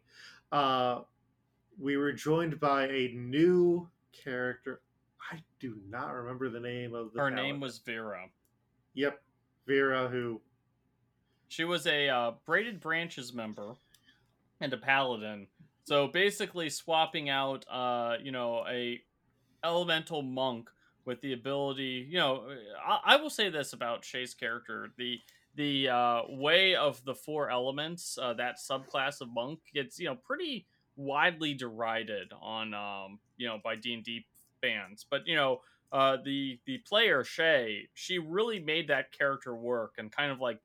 Uh, 0.51 1.01
we 1.79 1.97
were 1.97 2.12
joined 2.12 2.60
by 2.60 2.88
a 2.88 3.10
new 3.13 3.88
character. 4.12 4.81
I 5.31 5.39
do 5.60 5.77
not 5.89 6.13
remember 6.13 6.49
the 6.49 6.60
name 6.60 6.95
of 6.95 7.13
the. 7.13 7.19
Her 7.19 7.29
name 7.29 7.60
was 7.60 7.79
Vera. 7.79 8.25
Yep, 8.93 9.21
Vera. 9.67 10.07
Who? 10.07 10.41
She 11.49 11.63
was 11.63 11.86
a 11.86 12.10
uh, 12.10 12.31
Braided 12.45 12.79
Branches 12.79 13.33
member 13.33 13.75
and 14.60 14.73
a 14.73 14.77
paladin. 14.77 15.47
So 15.83 16.07
basically, 16.07 16.69
swapping 16.69 17.29
out, 17.29 17.65
uh, 17.69 18.15
you 18.21 18.31
know, 18.31 18.65
a 18.67 19.01
elemental 19.63 20.22
monk 20.22 20.70
with 21.06 21.22
the 21.22 21.34
ability. 21.34 22.08
You 22.10 22.20
know, 22.20 22.43
I, 22.86 23.00
I 23.13 23.15
will 23.17 23.30
say 23.30 23.50
this 23.50 23.74
about 23.74 24.06
Shay's 24.06 24.34
character: 24.34 24.91
the 24.98 25.20
the 25.56 25.89
uh, 25.89 26.22
way 26.30 26.76
of 26.76 27.04
the 27.04 27.15
four 27.15 27.50
elements, 27.50 28.17
uh, 28.22 28.34
that 28.34 28.58
subclass 28.58 29.22
of 29.22 29.30
monk, 29.30 29.60
gets 29.74 30.00
you 30.00 30.08
know 30.08 30.15
pretty 30.15 30.67
widely 30.96 31.54
derided 31.54 32.32
on, 32.41 32.74
um, 32.74 33.20
you 33.38 33.48
know, 33.48 33.60
by 33.63 33.76
D 33.76 33.93
and 33.93 34.04
D 34.04 34.26
fans. 34.62 35.06
But 35.10 35.28
you 35.28 35.36
know, 35.36 35.62
uh, 35.91 36.17
the 36.24 36.60
the 36.65 36.80
player 36.80 37.24
Shay, 37.24 37.89
she 37.93 38.20
really 38.20 38.60
made 38.60 38.89
that 38.89 39.12
character 39.17 39.56
work 39.56 39.96
and 39.98 40.12
kind 40.12 40.32
of 40.32 40.39
like 40.39 40.60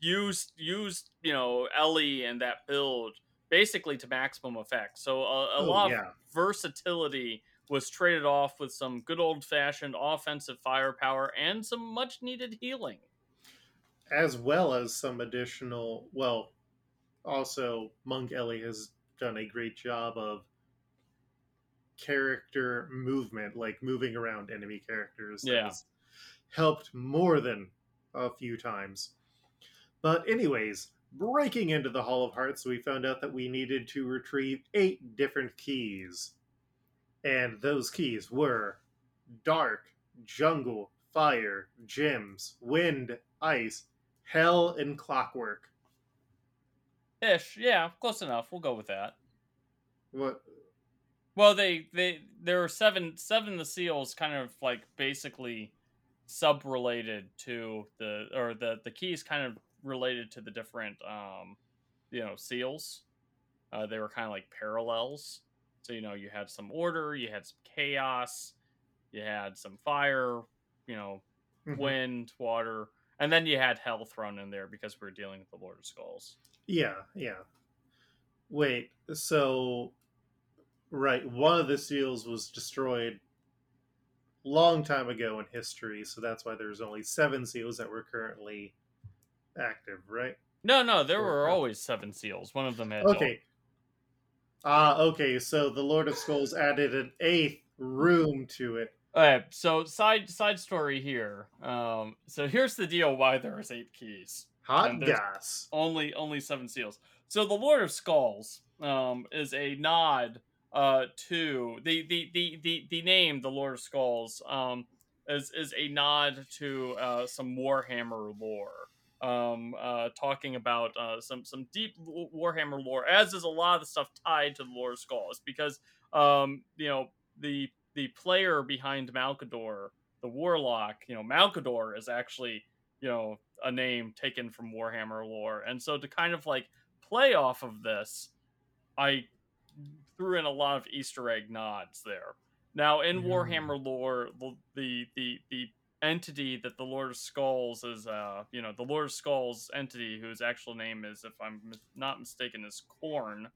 used 0.00 0.52
used 0.56 1.10
you 1.22 1.32
know 1.32 1.68
Ellie 1.76 2.24
and 2.24 2.40
that 2.40 2.66
build 2.66 3.12
basically 3.50 3.96
to 3.98 4.06
maximum 4.08 4.56
effect. 4.56 4.98
So 4.98 5.22
a, 5.22 5.44
a 5.46 5.56
Oh, 5.58 5.64
lot 5.64 5.90
yeah. 5.90 6.00
of 6.08 6.14
versatility 6.32 7.42
was 7.68 7.88
traded 7.90 8.24
off 8.24 8.58
with 8.60 8.72
some 8.72 9.00
good 9.02 9.20
old 9.20 9.44
fashioned 9.44 9.94
offensive 9.98 10.58
firepower 10.60 11.32
and 11.38 11.64
some 11.64 11.80
much 11.80 12.22
needed 12.22 12.56
healing. 12.60 12.98
as 14.10 14.36
well 14.36 14.74
as 14.74 14.94
some 14.94 15.20
additional. 15.20 16.08
Well, 16.12 16.52
also 17.24 17.92
Monk 18.04 18.32
Ellie 18.32 18.62
has 18.62 18.90
done 19.20 19.36
a 19.36 19.46
great 19.46 19.76
job 19.76 20.16
of 20.18 20.44
character 21.96 22.88
movement, 22.90 23.56
like 23.56 23.82
moving 23.82 24.16
around 24.16 24.50
enemy 24.50 24.82
characters. 24.88 25.44
Yeah. 25.46 25.64
has 25.64 25.84
helped 26.48 26.92
more 26.94 27.40
than 27.40 27.70
a 28.14 28.30
few 28.30 28.56
times. 28.56 29.10
But, 30.02 30.28
anyways, 30.28 30.88
breaking 31.12 31.70
into 31.70 31.90
the 31.90 32.02
Hall 32.02 32.24
of 32.24 32.34
Hearts, 32.34 32.64
we 32.64 32.78
found 32.78 33.04
out 33.04 33.20
that 33.20 33.32
we 33.32 33.48
needed 33.48 33.88
to 33.88 34.06
retrieve 34.06 34.62
eight 34.74 35.16
different 35.16 35.56
keys. 35.56 36.32
And 37.24 37.60
those 37.60 37.90
keys 37.90 38.30
were 38.30 38.78
dark, 39.44 39.86
jungle, 40.24 40.90
fire, 41.12 41.68
gems, 41.86 42.54
wind, 42.60 43.18
ice, 43.42 43.84
hell, 44.22 44.70
and 44.78 44.96
clockwork. 44.96 45.68
Ish, 47.20 47.58
yeah, 47.58 47.90
close 48.00 48.22
enough. 48.22 48.48
We'll 48.50 48.60
go 48.60 48.74
with 48.74 48.86
that. 48.86 49.16
What? 50.12 50.42
Well, 51.34 51.54
they 51.54 51.86
they 51.92 52.22
there 52.42 52.64
are 52.64 52.68
seven 52.68 53.16
seven 53.16 53.54
of 53.54 53.58
the 53.58 53.64
seals 53.64 54.14
kind 54.14 54.34
of 54.34 54.50
like 54.62 54.80
basically 54.96 55.72
sub 56.26 56.62
related 56.64 57.26
to 57.38 57.86
the 57.98 58.26
or 58.34 58.54
the 58.54 58.80
the 58.84 58.90
keys 58.90 59.22
kind 59.22 59.44
of 59.44 59.58
related 59.82 60.30
to 60.32 60.40
the 60.40 60.50
different 60.50 60.98
um 61.04 61.56
you 62.10 62.20
know 62.20 62.36
seals. 62.36 63.04
Uh, 63.72 63.86
they 63.86 63.98
were 63.98 64.08
kind 64.08 64.26
of 64.26 64.32
like 64.32 64.50
parallels. 64.58 65.42
So 65.82 65.92
you 65.92 66.00
know 66.02 66.14
you 66.14 66.30
had 66.30 66.50
some 66.50 66.70
order, 66.72 67.14
you 67.16 67.30
had 67.30 67.46
some 67.46 67.58
chaos, 67.64 68.54
you 69.12 69.22
had 69.22 69.58
some 69.58 69.78
fire, 69.84 70.42
you 70.86 70.96
know, 70.96 71.24
Mhm. 71.66 71.76
wind, 71.80 72.32
water, 72.38 72.88
and 73.20 73.32
then 73.32 73.46
you 73.46 73.58
had 73.58 73.78
hell 73.78 74.04
thrown 74.06 74.38
in 74.38 74.50
there 74.50 74.68
because 74.68 75.00
we 75.00 75.08
are 75.08 75.12
dealing 75.12 75.40
with 75.40 75.50
the 75.50 75.56
Lord 75.56 75.78
of 75.80 75.86
Skulls. 75.86 76.38
Yeah, 76.66 77.02
yeah. 77.14 77.42
Wait, 78.50 78.92
so 79.14 79.94
right, 80.90 81.28
one 81.30 81.60
of 81.60 81.68
the 81.68 81.78
seals 81.78 82.26
was 82.26 82.50
destroyed 82.50 83.20
long 84.44 84.82
time 84.84 85.08
ago 85.08 85.38
in 85.40 85.46
history, 85.46 86.04
so 86.04 86.20
that's 86.20 86.44
why 86.44 86.54
there's 86.54 86.80
only 86.80 87.02
seven 87.02 87.44
seals 87.46 87.76
that 87.78 87.90
were 87.90 88.02
currently 88.04 88.74
active, 89.60 90.00
right? 90.08 90.36
No, 90.64 90.82
no, 90.82 91.04
there 91.04 91.20
Or- 91.20 91.24
were 91.24 91.48
always 91.48 91.80
seven 91.80 92.12
seals. 92.12 92.54
One 92.54 92.66
of 92.66 92.76
them 92.76 92.90
had 92.90 93.04
Okay. 93.06 93.42
Ah, 94.64 94.98
okay, 94.98 95.38
so 95.38 95.70
the 95.70 95.82
Lord 95.82 96.06
of 96.08 96.16
Skulls 96.18 96.52
added 96.54 96.94
an 96.94 97.12
eighth 97.20 97.62
room 97.78 98.46
to 98.58 98.76
it. 98.76 98.94
All 99.14 99.22
right. 99.22 99.44
so 99.50 99.84
side 99.84 100.28
side 100.28 100.60
story 100.60 101.00
here. 101.00 101.48
Um, 101.62 102.16
so 102.26 102.46
here's 102.46 102.76
the 102.76 102.86
deal: 102.86 103.16
why 103.16 103.38
there 103.38 103.58
is 103.58 103.70
eight 103.70 103.92
keys, 103.92 104.46
Hot 104.62 105.00
gas. 105.00 105.68
only 105.72 106.12
only 106.14 106.40
seven 106.40 106.68
seals. 106.68 106.98
So 107.28 107.44
the 107.46 107.54
Lord 107.54 107.82
of 107.82 107.90
Skulls 107.90 108.60
um, 108.80 109.26
is 109.32 109.54
a 109.54 109.74
nod 109.76 110.40
uh, 110.72 111.06
to 111.28 111.78
the, 111.82 112.06
the 112.06 112.30
the 112.34 112.60
the 112.62 112.86
the 112.90 113.02
name 113.02 113.40
the 113.40 113.50
Lord 113.50 113.74
of 113.74 113.80
Skulls 113.80 114.42
um, 114.46 114.86
is 115.26 115.50
is 115.56 115.72
a 115.76 115.88
nod 115.88 116.46
to 116.58 116.92
uh, 117.00 117.26
some 117.26 117.56
Warhammer 117.56 118.38
lore. 118.38 118.89
Um, 119.22 119.74
uh, 119.78 120.08
talking 120.18 120.56
about 120.56 120.96
uh, 120.96 121.20
some 121.20 121.44
some 121.44 121.66
deep 121.74 121.94
Warhammer 121.98 122.82
lore, 122.82 123.06
as 123.06 123.34
is 123.34 123.42
a 123.42 123.48
lot 123.48 123.74
of 123.74 123.80
the 123.82 123.86
stuff 123.86 124.08
tied 124.26 124.54
to 124.56 124.64
the 124.64 124.70
Lord 124.74 124.94
of 124.94 124.98
Skulls, 124.98 125.42
because 125.44 125.78
um, 126.14 126.62
you 126.76 126.88
know 126.88 127.08
the 127.38 127.68
the 127.94 128.08
player 128.08 128.62
behind 128.62 129.12
Malkador, 129.12 129.88
the 130.22 130.28
Warlock, 130.28 131.04
you 131.06 131.14
know 131.14 131.22
Malkador 131.22 131.98
is 131.98 132.08
actually 132.08 132.64
you 133.02 133.08
know 133.08 133.38
a 133.62 133.70
name 133.70 134.14
taken 134.18 134.48
from 134.48 134.72
Warhammer 134.72 135.22
lore, 135.26 135.60
and 135.68 135.82
so 135.82 135.98
to 135.98 136.08
kind 136.08 136.32
of 136.32 136.46
like 136.46 136.66
play 137.06 137.34
off 137.34 137.62
of 137.62 137.82
this, 137.82 138.30
I 138.96 139.24
threw 140.16 140.38
in 140.38 140.46
a 140.46 140.50
lot 140.50 140.78
of 140.78 140.86
Easter 140.90 141.28
egg 141.28 141.50
nods 141.50 142.02
there. 142.06 142.36
Now 142.74 143.02
in 143.02 143.22
Mm. 143.22 143.26
Warhammer 143.26 143.84
lore, 143.84 144.30
the 144.74 145.06
the, 145.14 145.38
the 145.50 145.68
entity 146.02 146.58
that 146.62 146.76
the 146.76 146.84
Lord 146.84 147.10
of 147.10 147.16
Skulls 147.16 147.84
is, 147.84 148.06
uh, 148.06 148.44
you 148.52 148.62
know, 148.62 148.72
the 148.76 148.82
Lord 148.82 149.06
of 149.06 149.12
Skulls 149.12 149.70
entity 149.74 150.18
whose 150.20 150.40
actual 150.40 150.74
name 150.74 151.04
is, 151.04 151.24
if 151.24 151.32
I'm 151.40 151.60
mis- 151.64 151.78
not 151.94 152.20
mistaken, 152.20 152.64
is 152.64 152.82
Khorne. 153.02 153.46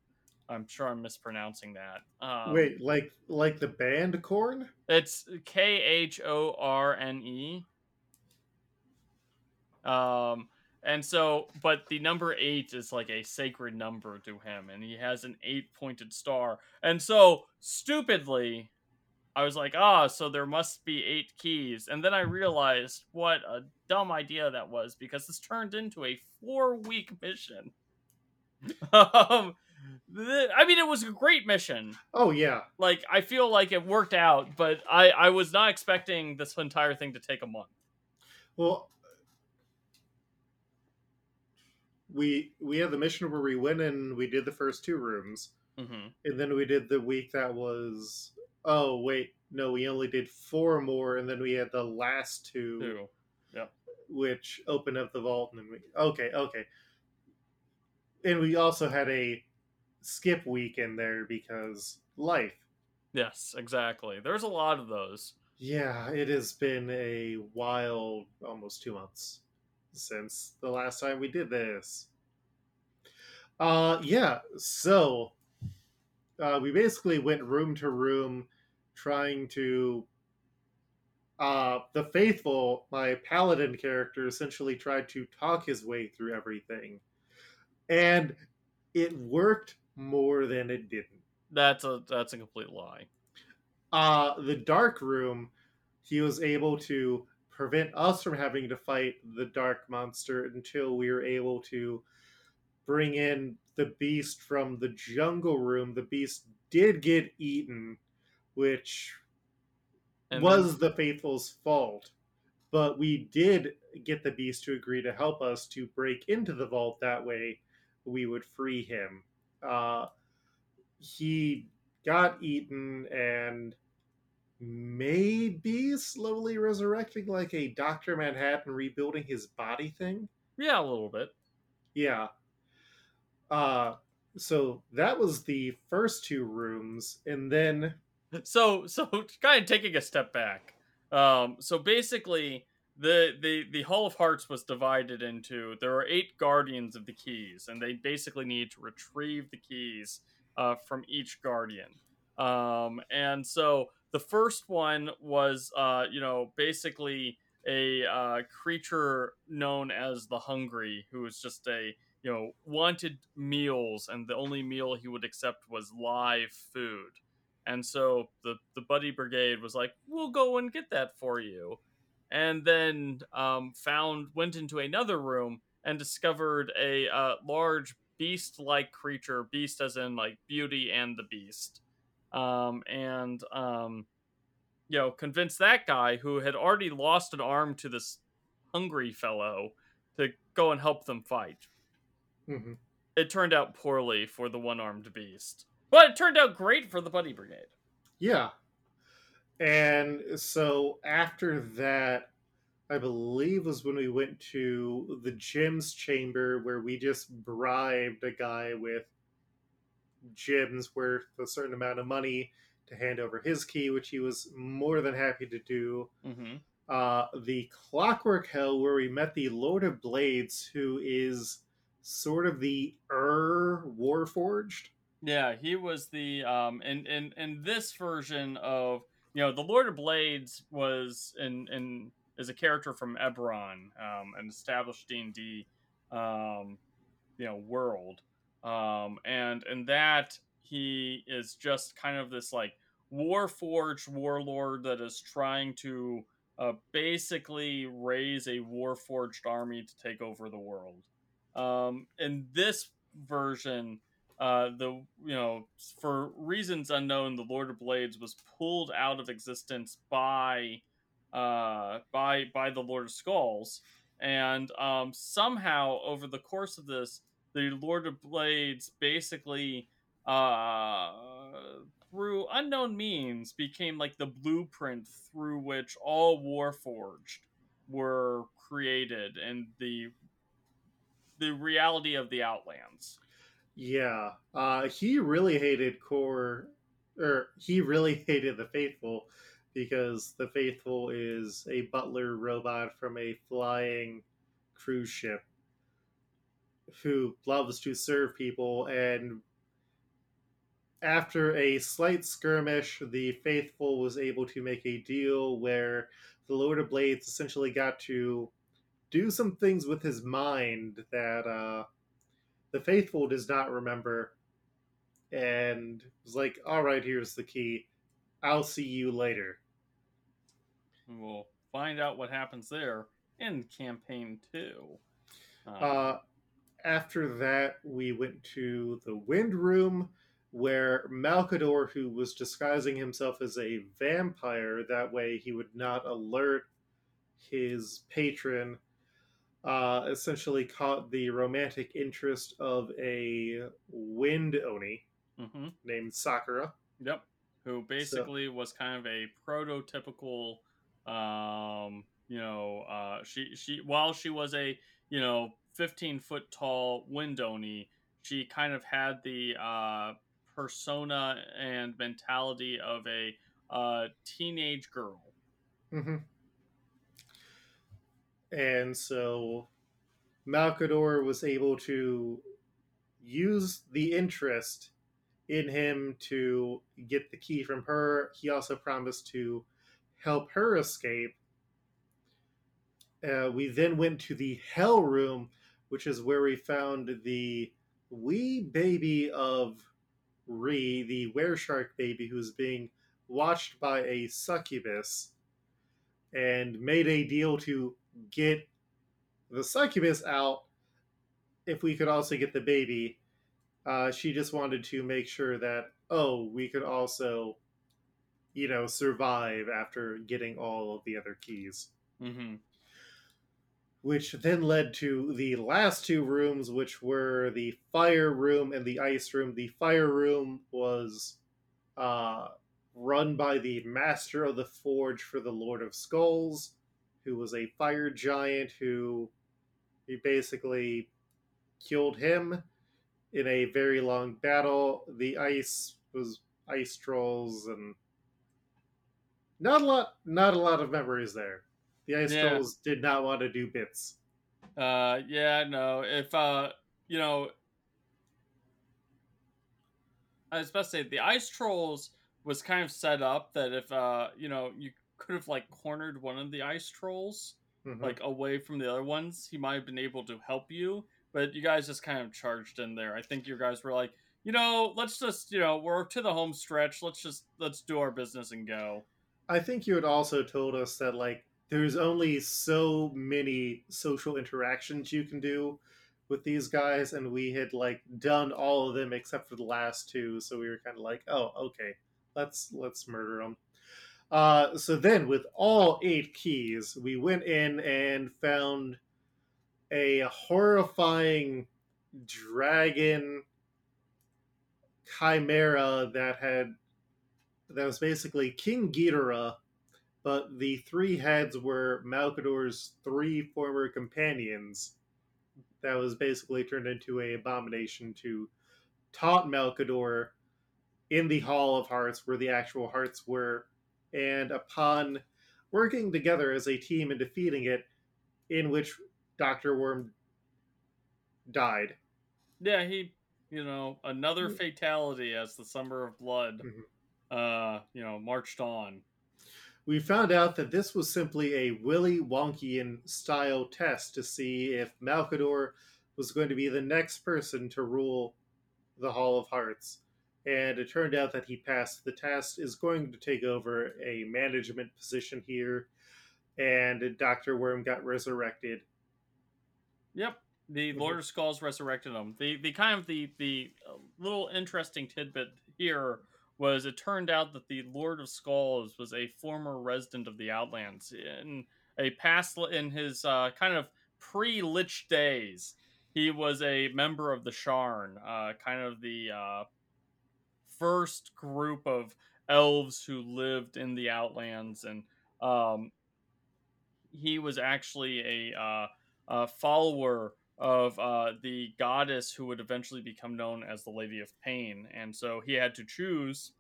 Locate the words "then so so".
137.53-139.07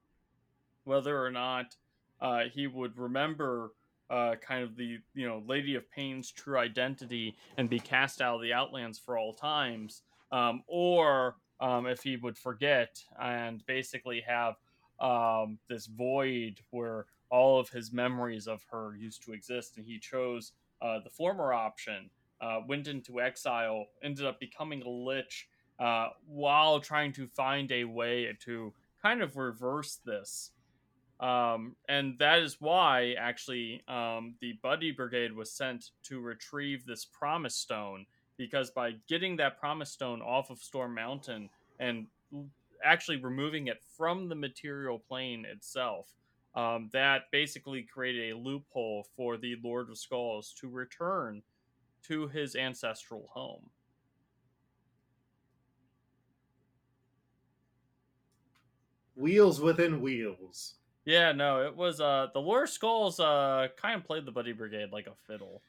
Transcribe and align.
whether 0.85 1.23
or 1.23 1.31
not 1.31 1.77
uh, 2.21 2.45
he 2.53 2.67
would 2.67 2.99
remember 2.99 3.73
uh, 4.11 4.35
kind 4.37 4.63
of 4.63 4.77
the 4.77 4.99
you 5.15 5.27
know 5.27 5.43
Lady 5.47 5.75
of 5.75 5.91
Pain's 5.91 6.31
true 6.31 6.59
identity 6.59 7.37
and 7.57 7.71
be 7.71 7.81
cast 7.81 8.21
out 8.21 8.37
of 8.37 8.43
the 8.43 8.53
Outlands 8.53 8.99
for 8.99 9.17
all 9.17 9.33
times, 9.33 10.03
um, 10.31 10.63
or 10.67 11.37
um, 11.61 11.87
if 11.87 12.03
he 12.03 12.17
would 12.17 12.37
forget 12.37 13.03
and 13.21 13.65
basically 13.67 14.21
have 14.21 14.57
um, 15.01 15.59
this 15.69 15.87
void 15.87 16.61
where 16.71 17.07
all 17.31 17.59
of 17.59 17.69
his 17.69 17.93
memories 17.93 18.47
of 18.47 18.65
her 18.71 18.95
used 18.97 19.23
to 19.25 19.33
exist, 19.33 19.77
and 19.77 19.85
he 19.85 19.99
chose 19.99 20.53
uh, 20.83 21.01
the 21.03 21.11
former 21.11 21.53
option 21.53 22.11
uh, 22.41 22.61
went 22.67 22.87
into 22.87 23.21
exile, 23.21 23.87
ended 24.03 24.27
up 24.27 24.39
becoming 24.39 24.83
a 24.83 24.89
lich 24.89 25.49
uh, 25.81 26.09
while 26.27 26.79
trying 26.81 27.13
to 27.13 27.27
find 27.27 27.73
a 27.73 27.85
way 27.85 28.31
to 28.41 28.73
kind 29.03 29.23
of 29.23 29.37
reverse 29.37 29.99
this. 30.05 30.51
Um, 31.21 31.77
and 31.89 32.19
that 32.19 32.41
is 32.41 32.61
why, 32.61 33.15
actually, 33.19 33.83
um, 33.89 34.35
the 34.41 34.55
Buddy 34.63 34.91
Brigade 34.91 35.33
was 35.33 35.51
sent 35.51 35.91
to 36.05 36.21
retrieve 36.21 36.85
this 36.85 37.05
Promise 37.05 37.55
Stone, 37.55 38.07
because 38.37 38.71
by 38.71 38.93
getting 39.09 39.37
that 39.37 39.59
Promise 39.59 39.91
Stone 39.91 40.23
off 40.23 40.51
of 40.51 40.59
Storm 40.59 40.95
Mountain 40.95 41.51
and 41.79 42.07
actually 42.83 43.17
removing 43.17 43.69
it 43.69 43.83
from 43.97 44.29
the 44.29 44.35
material 44.35 44.99
plane 44.99 45.45
itself, 45.45 46.13
um, 46.55 46.91
that 46.93 47.23
basically 47.33 47.83
created 47.83 48.33
a 48.33 48.37
loophole 48.37 49.07
for 49.17 49.37
the 49.37 49.57
Lord 49.63 49.91
of 49.91 49.99
Skulls 49.99 50.55
to 50.61 50.69
return 50.69 51.43
to 52.05 52.29
his 52.29 52.55
ancestral 52.55 53.29
home. 53.33 53.71
Wheels 59.17 59.61
within 59.61 60.01
wheels. 60.01 60.75
Yeah, 61.05 61.33
no, 61.33 61.65
it 61.65 61.77
was 61.77 62.01
uh 62.01 62.29
the 62.33 62.41
Lord 62.41 62.69
Skulls 62.69 63.21
uh 63.21 63.69
kind 63.77 64.01
of 64.01 64.07
played 64.07 64.25
the 64.25 64.33
Buddy 64.33 64.53
Brigade 64.53 64.91
like 64.91 65.07
a 65.07 65.15
fiddle. 65.27 65.63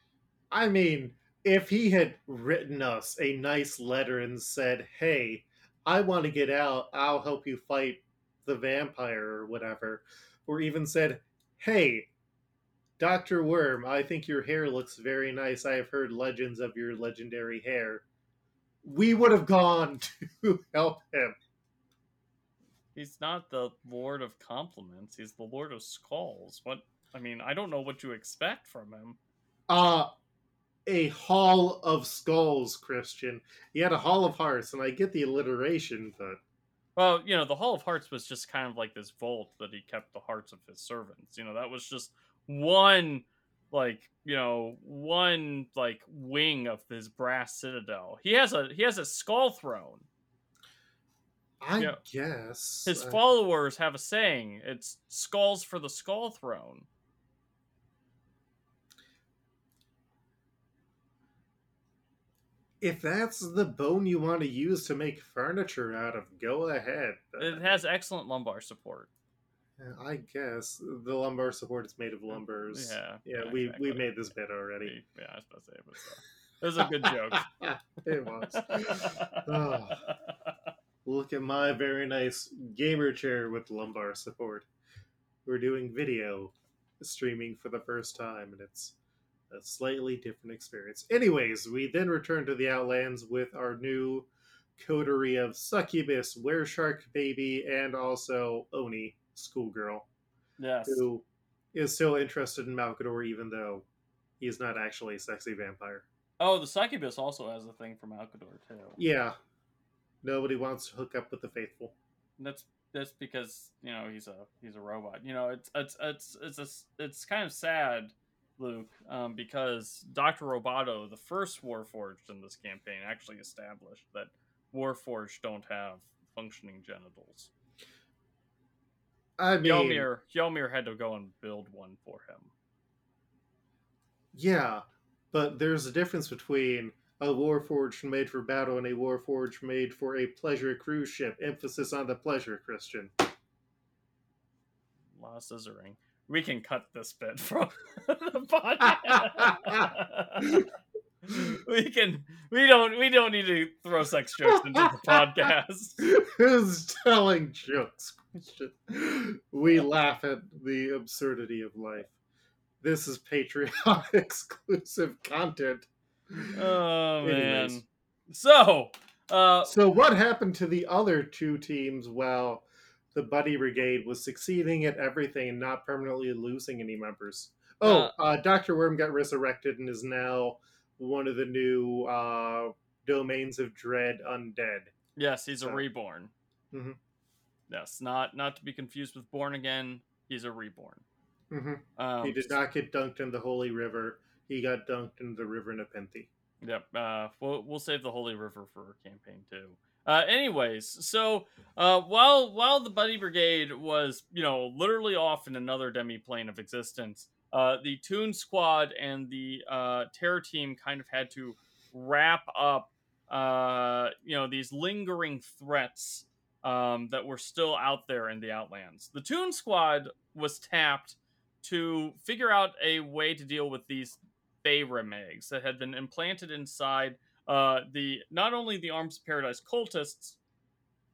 I 0.52 0.68
mean, 0.68 1.12
if 1.46 1.70
he 1.70 1.90
had 1.90 2.16
written 2.28 2.82
us 2.82 3.18
a 3.22 3.38
nice 3.38 3.80
letter 3.80 4.20
and 4.20 4.42
said, 4.42 4.88
"Hey, 5.00 5.46
I 5.86 6.02
want 6.02 6.26
to 6.26 6.32
get 6.32 6.50
out. 6.50 6.90
I'll 6.94 7.22
help 7.22 7.48
you 7.48 7.58
fight 7.58 8.04
the 8.46 8.56
vampire 8.56 9.24
or 9.24 9.46
whatever," 9.46 10.04
or 10.48 10.60
even 10.60 10.86
said, 10.86 11.22
"Hey, 11.58 12.08
Dr. 12.98 13.44
Worm, 13.44 13.86
I 13.86 14.02
think 14.02 14.28
your 14.28 14.42
hair 14.42 14.70
looks 14.70 14.96
very 14.98 15.32
nice. 15.32 15.66
I 15.66 15.74
have 15.74 15.90
heard 15.90 16.12
legends 16.12 16.60
of 16.60 16.76
your 16.76 16.96
legendary 16.96 17.60
hair. 17.62 18.04
We 18.84 19.14
would 19.14 19.32
have 19.32 19.46
gone 19.46 20.00
to 20.44 20.64
help 20.74 21.00
him. 21.14 21.36
He's 22.96 23.18
not 23.20 23.50
the 23.50 23.70
Lord 23.90 24.22
of 24.22 24.40
Compliments. 24.40 25.18
He's 25.18 25.34
the 25.34 25.44
Lord 25.44 25.74
of 25.74 25.84
Skulls. 25.84 26.62
What? 26.64 26.80
I 27.14 27.20
mean, 27.20 27.42
I 27.42 27.54
don't 27.54 27.70
know 27.70 27.82
what 27.82 28.04
you 28.04 28.12
expect 28.12 28.68
from 28.68 28.94
him. 28.94 29.16
Uh, 29.68 30.08
a 30.88 31.10
Hall 31.10 31.80
of 31.84 32.06
Skulls, 32.06 32.78
Christian. 32.78 33.42
He 33.74 33.80
had 33.80 33.94
a 33.94 33.98
Hall 33.98 34.26
of 34.26 34.36
Hearts, 34.36 34.74
and 34.74 34.82
I 34.82 34.90
get 34.90 35.12
the 35.14 35.24
alliteration, 35.24 36.14
but. 36.18 36.36
Well, 36.96 37.22
you 37.26 37.36
know, 37.36 37.44
the 37.44 37.56
Hall 37.56 37.76
of 37.76 37.82
Hearts 37.82 38.10
was 38.10 38.26
just 38.26 38.50
kind 38.50 38.70
of 38.70 38.78
like 38.78 38.94
this 38.94 39.12
vault 39.20 39.52
that 39.60 39.72
he 39.72 39.82
kept 39.90 40.14
the 40.14 40.20
hearts 40.20 40.54
of 40.54 40.60
his 40.70 40.80
servants. 40.80 41.38
You 41.38 41.44
know, 41.44 41.54
that 41.54 41.70
was 41.70 41.88
just 41.88 42.12
one 42.48 43.24
like 43.72 44.10
you 44.24 44.36
know 44.36 44.78
one 44.84 45.66
like 45.76 46.02
wing 46.08 46.68
of 46.68 46.82
his 46.90 47.10
brass 47.10 47.60
citadel. 47.60 48.18
He 48.24 48.34
has 48.34 48.54
a 48.54 48.70
he 48.74 48.84
has 48.84 48.98
a 48.98 49.06
skull 49.06 49.52
throne. 49.52 50.00
I 51.62 51.80
you 51.80 51.86
know, 51.88 51.96
guess 52.12 52.84
his 52.86 53.04
followers 53.04 53.78
have 53.78 53.96
a 53.96 54.00
saying. 54.00 54.62
It's 54.66 54.98
skulls 55.10 55.64
for 55.64 55.80
the 55.80 55.90
skull 55.90 56.32
throne. 56.32 56.84
If 62.86 63.02
that's 63.02 63.40
the 63.40 63.66
bone 63.66 64.06
you 64.06 64.20
want 64.20 64.42
to 64.42 64.48
use 64.48 64.86
to 64.86 64.96
make 64.96 65.20
furniture 65.20 65.96
out 65.96 66.16
of, 66.16 66.26
go 66.40 66.70
ahead. 66.70 67.16
It 67.42 67.60
has 67.64 67.84
excellent 67.84 68.28
lumbar 68.28 68.62
support. 68.62 69.10
I 70.06 70.20
guess 70.32 70.80
the 71.04 71.16
lumbar 71.16 71.52
support 71.52 71.88
is 71.88 71.96
made 71.98 72.14
of 72.14 72.22
lumbers. 72.22 72.92
Yeah, 72.92 73.18
yeah, 73.26 73.38
yeah 73.44 73.52
we 73.52 73.64
exactly. 73.66 73.92
we 73.92 73.98
made 73.98 74.16
this 74.16 74.30
bit 74.30 74.50
already. 74.52 75.04
Yeah, 75.18 75.26
I 75.32 75.36
was 75.36 75.44
about 75.50 75.66
to 75.66 75.72
say, 75.72 75.78
but 75.84 75.96
uh, 75.98 76.62
it 76.62 76.66
was 76.66 76.78
a 76.78 76.88
good 76.92 77.04
joke. 77.06 77.78
it 78.06 78.26
was. 78.26 78.56
Oh, 79.48 79.88
look 81.08 81.34
at 81.34 81.42
my 81.42 81.72
very 81.72 82.06
nice 82.06 82.50
gamer 82.76 83.12
chair 83.14 83.50
with 83.50 83.72
lumbar 83.72 84.14
support. 84.14 84.66
We're 85.48 85.58
doing 85.58 85.92
video 85.92 86.52
streaming 87.02 87.58
for 87.62 87.70
the 87.70 87.80
first 87.80 88.16
time, 88.16 88.54
and 88.54 88.62
it's 88.62 88.94
a 89.60 89.64
slightly 89.64 90.18
different 90.18 90.54
experience. 90.54 91.06
Anyways, 91.12 91.68
we 91.68 91.90
then 91.92 92.10
return 92.10 92.46
to 92.46 92.56
the 92.56 92.70
Outlands 92.70 93.26
with 93.26 93.56
our 93.56 93.78
new 93.78 94.26
coterie 94.86 95.38
of 95.38 95.56
Succubus, 95.56 96.38
Wereshark 96.38 97.02
Baby, 97.14 97.66
and 97.70 97.96
also 97.96 98.68
Oni 98.74 99.16
schoolgirl. 99.36 100.06
Yes. 100.60 100.88
Who 100.98 101.24
is 101.74 101.94
still 101.94 102.16
interested 102.16 102.68
in 102.68 102.76
Malcador 102.76 103.26
even 103.26 103.50
though 103.50 103.84
he's 104.40 104.60
not 104.60 104.78
actually 104.78 105.16
a 105.16 105.20
sexy 105.20 105.54
vampire. 105.54 106.04
Oh, 106.40 106.60
the 106.60 106.68
succubus 106.68 107.18
also 107.18 107.50
has 107.52 107.66
a 107.66 107.74
thing 107.74 107.96
for 108.00 108.08
Malcador 108.08 108.60
too. 108.68 108.80
Yeah. 108.98 109.34
Nobody 110.24 110.56
wants 110.56 110.90
to 110.90 110.96
hook 110.96 111.16
up 111.16 111.32
with 111.32 111.42
the 111.42 111.50
faithful. 111.50 111.94
that's 112.40 112.64
that's 112.94 113.12
because 113.12 113.72
you 113.84 113.92
know 113.92 114.08
he's 114.12 114.28
a 114.28 114.36
he's 114.62 114.76
a 114.76 114.80
robot. 114.80 115.20
You 115.24 115.34
know, 115.34 115.50
it's 115.50 115.70
it's 115.76 115.98
it's 116.02 116.38
it's 116.42 116.60
a, 116.60 117.04
it's 117.04 117.26
kind 117.26 117.44
of 117.44 117.52
sad, 117.52 118.12
Luke, 118.60 118.92
um, 119.10 119.34
because 119.34 120.06
Doctor 120.14 120.46
Roboto, 120.46 121.10
the 121.10 121.18
first 121.18 121.64
Warforged 121.64 122.30
in 122.30 122.42
this 122.42 122.56
campaign, 122.56 123.00
actually 123.06 123.38
established 123.38 124.06
that 124.14 124.28
Warforged 124.74 125.42
don't 125.42 125.66
have 125.70 126.00
functioning 126.36 126.82
genitals. 126.86 127.50
I 129.38 129.58
mean, 129.58 129.72
Yelmir 129.72 130.20
Yelmir 130.34 130.72
had 130.72 130.86
to 130.86 130.96
go 130.96 131.16
and 131.16 131.30
build 131.42 131.68
one 131.72 131.98
for 132.06 132.20
him. 132.30 132.42
yeah, 134.34 134.82
but 135.32 135.60
there's 135.60 135.86
a 135.86 135.92
difference 135.92 136.30
between 136.30 136.92
a 137.22 137.28
warforged 137.28 138.04
made 138.04 138.30
for 138.30 138.42
battle 138.42 138.78
and 138.78 138.88
a 138.88 138.92
warforged 138.92 139.64
made 139.64 139.94
for 139.94 140.18
a 140.18 140.28
pleasure 140.28 140.76
cruise 140.76 141.10
ship. 141.10 141.38
Emphasis 141.44 141.94
on 141.94 142.08
the 142.08 142.16
pleasure, 142.16 142.62
Christian. 142.66 143.10
A 143.20 143.26
lot 145.22 145.38
of 145.38 145.44
scissoring. 145.44 145.96
We 146.28 146.42
can 146.42 146.62
cut 146.62 146.86
this 146.94 147.14
bit 147.14 147.40
from 147.50 147.70
the 148.08 148.16
podcast. 148.48 150.64
we 151.68 151.90
can. 151.92 152.24
We 152.52 152.68
don't. 152.68 152.98
We 153.00 153.10
don't 153.10 153.32
need 153.32 153.46
to 153.48 153.68
throw 153.84 154.04
sex 154.04 154.36
jokes 154.38 154.66
into 154.66 154.80
the 154.82 155.00
podcast. 155.08 156.24
Who's 156.38 156.86
telling 157.04 157.52
jokes? 157.52 158.14
We 159.52 159.80
laugh 159.80 160.24
at 160.24 160.40
the 160.64 160.96
absurdity 160.96 161.62
of 161.62 161.76
life. 161.76 162.06
This 162.82 163.08
is 163.08 163.20
Patreon 163.20 164.04
exclusive 164.14 165.16
content. 165.24 165.86
Oh 166.60 167.26
Anyways. 167.28 167.72
man. 167.74 167.84
So, 168.32 168.90
uh, 169.30 169.64
So, 169.64 169.90
what 169.90 170.16
happened 170.16 170.56
to 170.56 170.68
the 170.68 170.86
other 170.88 171.24
two 171.24 171.58
teams 171.58 172.10
while 172.10 172.64
the 173.16 173.24
Buddy 173.24 173.56
Brigade 173.56 174.06
was 174.06 174.24
succeeding 174.24 174.86
at 174.86 174.98
everything 174.98 175.50
and 175.50 175.60
not 175.60 175.86
permanently 175.86 176.32
losing 176.34 176.82
any 176.82 176.96
members? 176.96 177.50
Oh, 177.82 178.10
uh, 178.20 178.38
Dr. 178.38 178.76
Worm 178.76 178.96
got 178.98 179.12
resurrected 179.12 179.80
and 179.80 179.90
is 179.90 180.04
now 180.04 180.58
one 180.98 181.28
of 181.28 181.36
the 181.36 181.46
new 181.46 182.04
uh, 182.04 182.72
domains 183.08 183.58
of 183.60 183.74
dread 183.74 184.20
undead. 184.30 184.82
yes, 185.18 185.46
he's 185.46 185.62
a 185.64 185.66
So- 185.66 185.72
reborn. 185.74 186.30
Mhm. 186.74 186.96
Yes, 187.72 188.00
not 188.02 188.36
not 188.36 188.56
to 188.58 188.64
be 188.66 188.72
confused 188.74 189.16
with 189.16 189.30
born 189.32 189.56
again. 189.56 190.02
He's 190.30 190.44
a 190.44 190.52
reborn. 190.52 191.00
hmm 191.50 191.74
Um, 191.98 192.26
he 192.26 192.32
did 192.32 192.50
not 192.50 192.72
get 192.74 192.92
dunked 192.92 193.20
in 193.20 193.32
the 193.32 193.40
Holy 193.40 193.72
River. 193.72 194.20
He 194.48 194.62
got 194.62 194.88
dunked 194.88 195.20
in 195.22 195.36
the 195.36 195.46
River 195.46 195.74
Nepenthe. 195.74 196.28
Yep. 196.66 196.88
Uh, 196.94 197.30
we'll 197.40 197.64
we'll 197.64 197.80
save 197.80 198.04
the 198.04 198.12
Holy 198.12 198.36
River 198.36 198.66
for 198.74 198.82
our 198.82 198.96
campaign 199.04 199.44
too. 199.50 199.68
Uh, 200.06 200.24
anyways, 200.28 201.06
so 201.06 201.46
uh, 201.78 202.00
while 202.02 202.54
while 202.54 202.80
the 202.80 202.90
Buddy 202.90 203.18
Brigade 203.18 203.74
was 203.74 204.24
you 204.32 204.44
know 204.44 204.72
literally 204.76 205.16
off 205.16 205.48
in 205.48 205.56
another 205.56 205.92
demi 205.92 206.18
plane 206.18 206.48
of 206.48 206.60
existence, 206.60 207.28
uh, 207.52 207.78
the 207.84 207.98
Toon 207.98 208.34
Squad 208.34 208.94
and 209.00 209.30
the 209.30 209.62
uh, 209.70 210.06
Terror 210.14 210.42
Team 210.42 210.76
kind 210.76 211.02
of 211.02 211.08
had 211.12 211.32
to 211.32 211.56
wrap 211.94 212.44
up 212.58 212.92
uh, 213.32 214.10
you 214.24 214.36
know 214.36 214.48
these 214.48 214.72
lingering 214.72 215.42
threats 215.60 216.26
um, 216.64 217.10
that 217.12 217.26
were 217.26 217.38
still 217.38 217.76
out 217.76 218.08
there 218.08 218.30
in 218.30 218.40
the 218.40 218.52
Outlands. 218.52 219.10
The 219.14 219.22
Toon 219.22 219.52
Squad 219.52 220.10
was 220.36 220.60
tapped 220.60 221.16
to 221.64 222.14
figure 222.24 222.52
out 222.52 222.72
a 222.84 223.00
way 223.00 223.34
to 223.34 223.44
deal 223.44 223.70
with 223.70 223.88
these 223.88 224.18
Feyrim 224.64 225.14
eggs 225.14 225.50
that 225.50 225.64
had 225.64 225.80
been 225.80 225.94
implanted 225.94 226.52
inside 226.52 227.16
uh, 227.48 227.82
the 227.92 228.20
not 228.32 228.54
only 228.54 228.78
the 228.78 228.90
Arms 228.90 229.18
of 229.18 229.26
Paradise 229.26 229.62
cultists, 229.62 230.34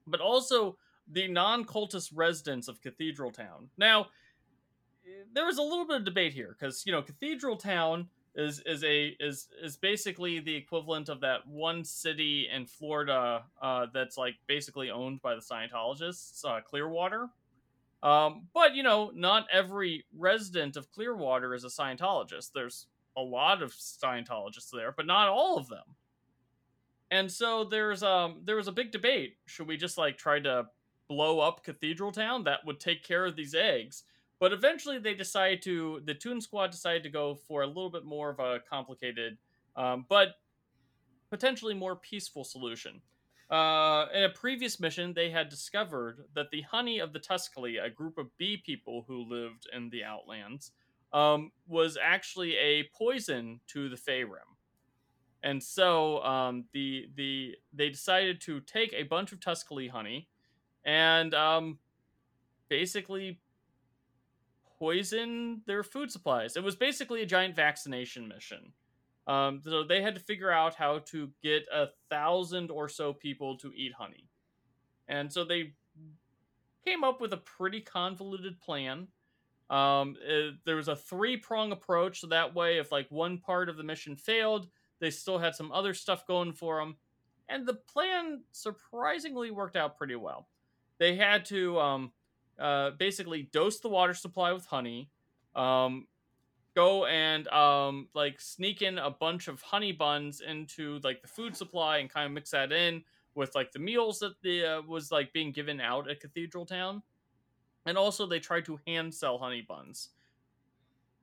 but 0.08 0.22
also 0.22 0.78
the 1.08 1.28
non-cultist 1.28 2.12
residents 2.14 2.68
of 2.68 2.82
Cathedral 2.82 3.32
Town. 3.32 3.70
Now, 3.78 4.08
there 5.34 5.46
was 5.46 5.58
a 5.58 5.62
little 5.62 5.86
bit 5.86 5.98
of 5.98 6.06
debate 6.06 6.34
here 6.34 6.56
because 6.58 6.86
you 6.86 6.92
know 6.92 7.02
Cathedral 7.02 7.58
Town 7.58 8.08
is 8.36 8.62
is 8.66 8.84
a 8.84 9.16
is 9.20 9.50
is 9.62 9.76
basically 9.78 10.40
the 10.40 10.56
equivalent 10.56 11.10
of 11.10 11.20
that 11.22 11.46
one 11.48 11.84
city 11.84 12.48
in 12.54 12.66
Florida 12.66 13.44
uh, 13.62 13.88
that's 13.94 14.18
like 14.18 14.36
basically 14.48 14.90
owned 14.90 15.22
by 15.22 15.36
the 15.36 15.42
Scientologists, 15.42 16.46
uh, 16.46 16.62
Clearwater. 16.62 17.30
Um, 18.04 18.48
but 18.54 18.76
you 18.76 18.84
know, 18.84 19.12
not 19.14 19.48
every 19.52 20.06
resident 20.18 20.78
of 20.78 20.92
Clearwater 20.92 21.54
is 21.54 21.64
a 21.64 21.68
Scientologist. 21.68 22.52
There's 22.54 22.88
a 23.18 23.22
lot 23.22 23.62
of 23.62 23.72
Scientologists 23.74 24.72
there, 24.72 24.92
but 24.92 25.06
not 25.06 25.28
all 25.28 25.58
of 25.58 25.68
them. 25.68 25.84
And 27.12 27.30
so 27.30 27.66
there's 27.66 28.04
um 28.04 28.42
there 28.46 28.56
was 28.56 28.68
a 28.68 28.72
big 28.72 28.92
debate. 28.92 29.36
Should 29.46 29.68
we 29.68 29.78
just 29.78 29.98
like 29.98 30.18
try 30.18 30.40
to 30.40 30.68
blow 31.08 31.40
up 31.40 31.64
Cathedral 31.64 32.12
Town? 32.12 32.44
That 32.46 32.66
would 32.66 32.80
take 32.80 33.04
care 33.04 33.26
of 33.26 33.36
these 33.36 33.54
eggs. 33.54 34.04
But 34.40 34.54
eventually 34.54 34.98
they 34.98 35.14
decided 35.14 35.62
to 35.64 36.02
the 36.06 36.16
Toon 36.16 36.42
Squad 36.42 36.72
decided 36.72 37.04
to 37.04 37.10
go 37.10 37.36
for 37.36 37.62
a 37.62 37.68
little 37.68 37.92
bit 37.92 38.06
more 38.06 38.30
of 38.30 38.40
a 38.40 38.60
complicated 38.68 39.38
um, 39.76 40.06
but 40.10 40.36
potentially 41.30 41.74
more 41.74 41.96
peaceful 41.96 42.44
solution. 42.44 43.02
Uh, 43.50 44.06
in 44.14 44.24
a 44.24 44.30
previous 44.30 44.80
mission, 44.80 45.14
they 45.14 45.30
had 45.30 45.50
discovered 45.50 46.24
that 46.36 46.50
the 46.52 46.62
honey 46.62 47.00
of 47.00 47.12
the 47.12 47.20
Tusculi, 47.20 47.78
a 47.78 47.90
group 47.90 48.18
of 48.18 48.36
bee 48.38 48.58
people 48.58 49.04
who 49.08 49.26
lived 49.30 49.68
in 49.76 49.90
the 49.90 50.04
Outlands, 50.04 50.72
um, 51.12 51.52
was 51.68 51.98
actually 52.02 52.56
a 52.56 52.90
poison 52.98 53.60
to 53.68 53.90
the 53.90 53.98
Feyrim. 53.98 54.51
And 55.44 55.62
so 55.62 56.24
um, 56.24 56.66
the 56.74 57.08
the 57.16 57.56
they 57.74 57.90
decided 57.90 58.42
to 58.42 58.60
take 58.62 58.94
a 58.94 59.04
bunch 59.04 59.32
of 59.32 59.40
Tusculi 59.40 59.90
honey 59.90 60.28
and 60.86 61.34
um, 61.34 61.80
basically 62.70 63.40
poison 64.78 65.62
their 65.66 65.84
food 65.84 66.12
supplies. 66.12 66.56
It 66.56 66.64
was 66.64 66.76
basically 66.76 67.22
a 67.22 67.26
giant 67.26 67.56
vaccination 67.56 68.28
mission. 68.28 68.74
Um, 69.28 69.62
so 69.64 69.84
they 69.84 70.02
had 70.02 70.16
to 70.16 70.22
figure 70.22 70.52
out 70.52 70.76
how 70.76 71.00
to 71.12 71.30
get 71.44 71.66
a 71.72 71.88
thousand 72.10 72.72
or 72.72 72.90
so 72.90 73.14
people 73.14 73.58
to 73.58 73.72
eat 73.76 73.94
honey. 73.94 74.28
And 75.08 75.32
so 75.32 75.44
they 75.44 75.74
came 76.86 77.04
up 77.04 77.22
with 77.22 77.34
a 77.34 77.38
pretty 77.38 77.82
convoluted 77.82 78.60
plan. 78.60 79.08
Um, 79.70 80.18
uh, 80.28 80.52
there 80.66 80.76
was 80.76 80.88
a 80.88 80.96
three 80.96 81.38
prong 81.38 81.72
approach, 81.72 82.20
so 82.20 82.28
that 82.28 82.56
way, 82.56 82.80
if 82.80 82.92
like 82.92 83.08
one 83.10 83.38
part 83.38 83.70
of 83.70 83.78
the 83.78 83.84
mission 83.84 84.16
failed, 84.16 84.68
they 85.02 85.10
still 85.10 85.40
had 85.40 85.56
some 85.56 85.72
other 85.74 85.94
stuff 85.94 86.26
going 86.26 86.54
for 86.54 86.80
them. 86.80 86.96
And 87.50 87.68
the 87.68 87.74
plan 87.74 88.44
surprisingly 88.54 89.52
worked 89.52 89.76
out 89.76 89.98
pretty 89.98 90.16
well. 90.16 90.48
They 91.00 91.16
had 91.16 91.44
to 91.46 91.80
um, 91.80 92.12
uh, 92.58 92.92
basically 92.92 93.50
dose 93.52 93.80
the 93.80 93.90
water 93.90 94.14
supply 94.14 94.54
with 94.54 94.66
honey, 94.66 95.10
um, 95.56 96.08
go 96.76 97.06
and 97.06 97.48
um, 97.50 98.08
like 98.14 98.40
sneak 98.40 98.82
in 98.82 98.98
a 99.00 99.10
bunch 99.10 99.48
of 99.50 99.62
honey 99.62 99.92
buns 99.92 100.40
into 100.40 101.00
like 101.04 101.22
the 101.22 101.28
food 101.28 101.58
supply 101.58 101.98
and 101.98 102.10
kind 102.10 102.28
of 102.28 102.32
mix 102.32 102.52
that 102.52 102.72
in 102.72 103.04
with 103.36 103.56
like 103.56 103.72
the 103.72 103.80
meals 103.80 104.20
that 104.20 104.40
the 104.44 104.66
uh, 104.66 104.82
was 104.84 105.12
like 105.12 105.34
being 105.34 105.52
given 105.52 105.82
out 105.82 106.10
at 106.10 106.20
Cathedral 106.20 106.66
Town, 106.66 107.02
and 107.86 107.98
also 107.98 108.26
they 108.26 108.40
tried 108.40 108.66
to 108.66 108.80
hand 108.86 109.14
sell 109.14 109.40
honey 109.40 109.66
buns. 109.68 110.10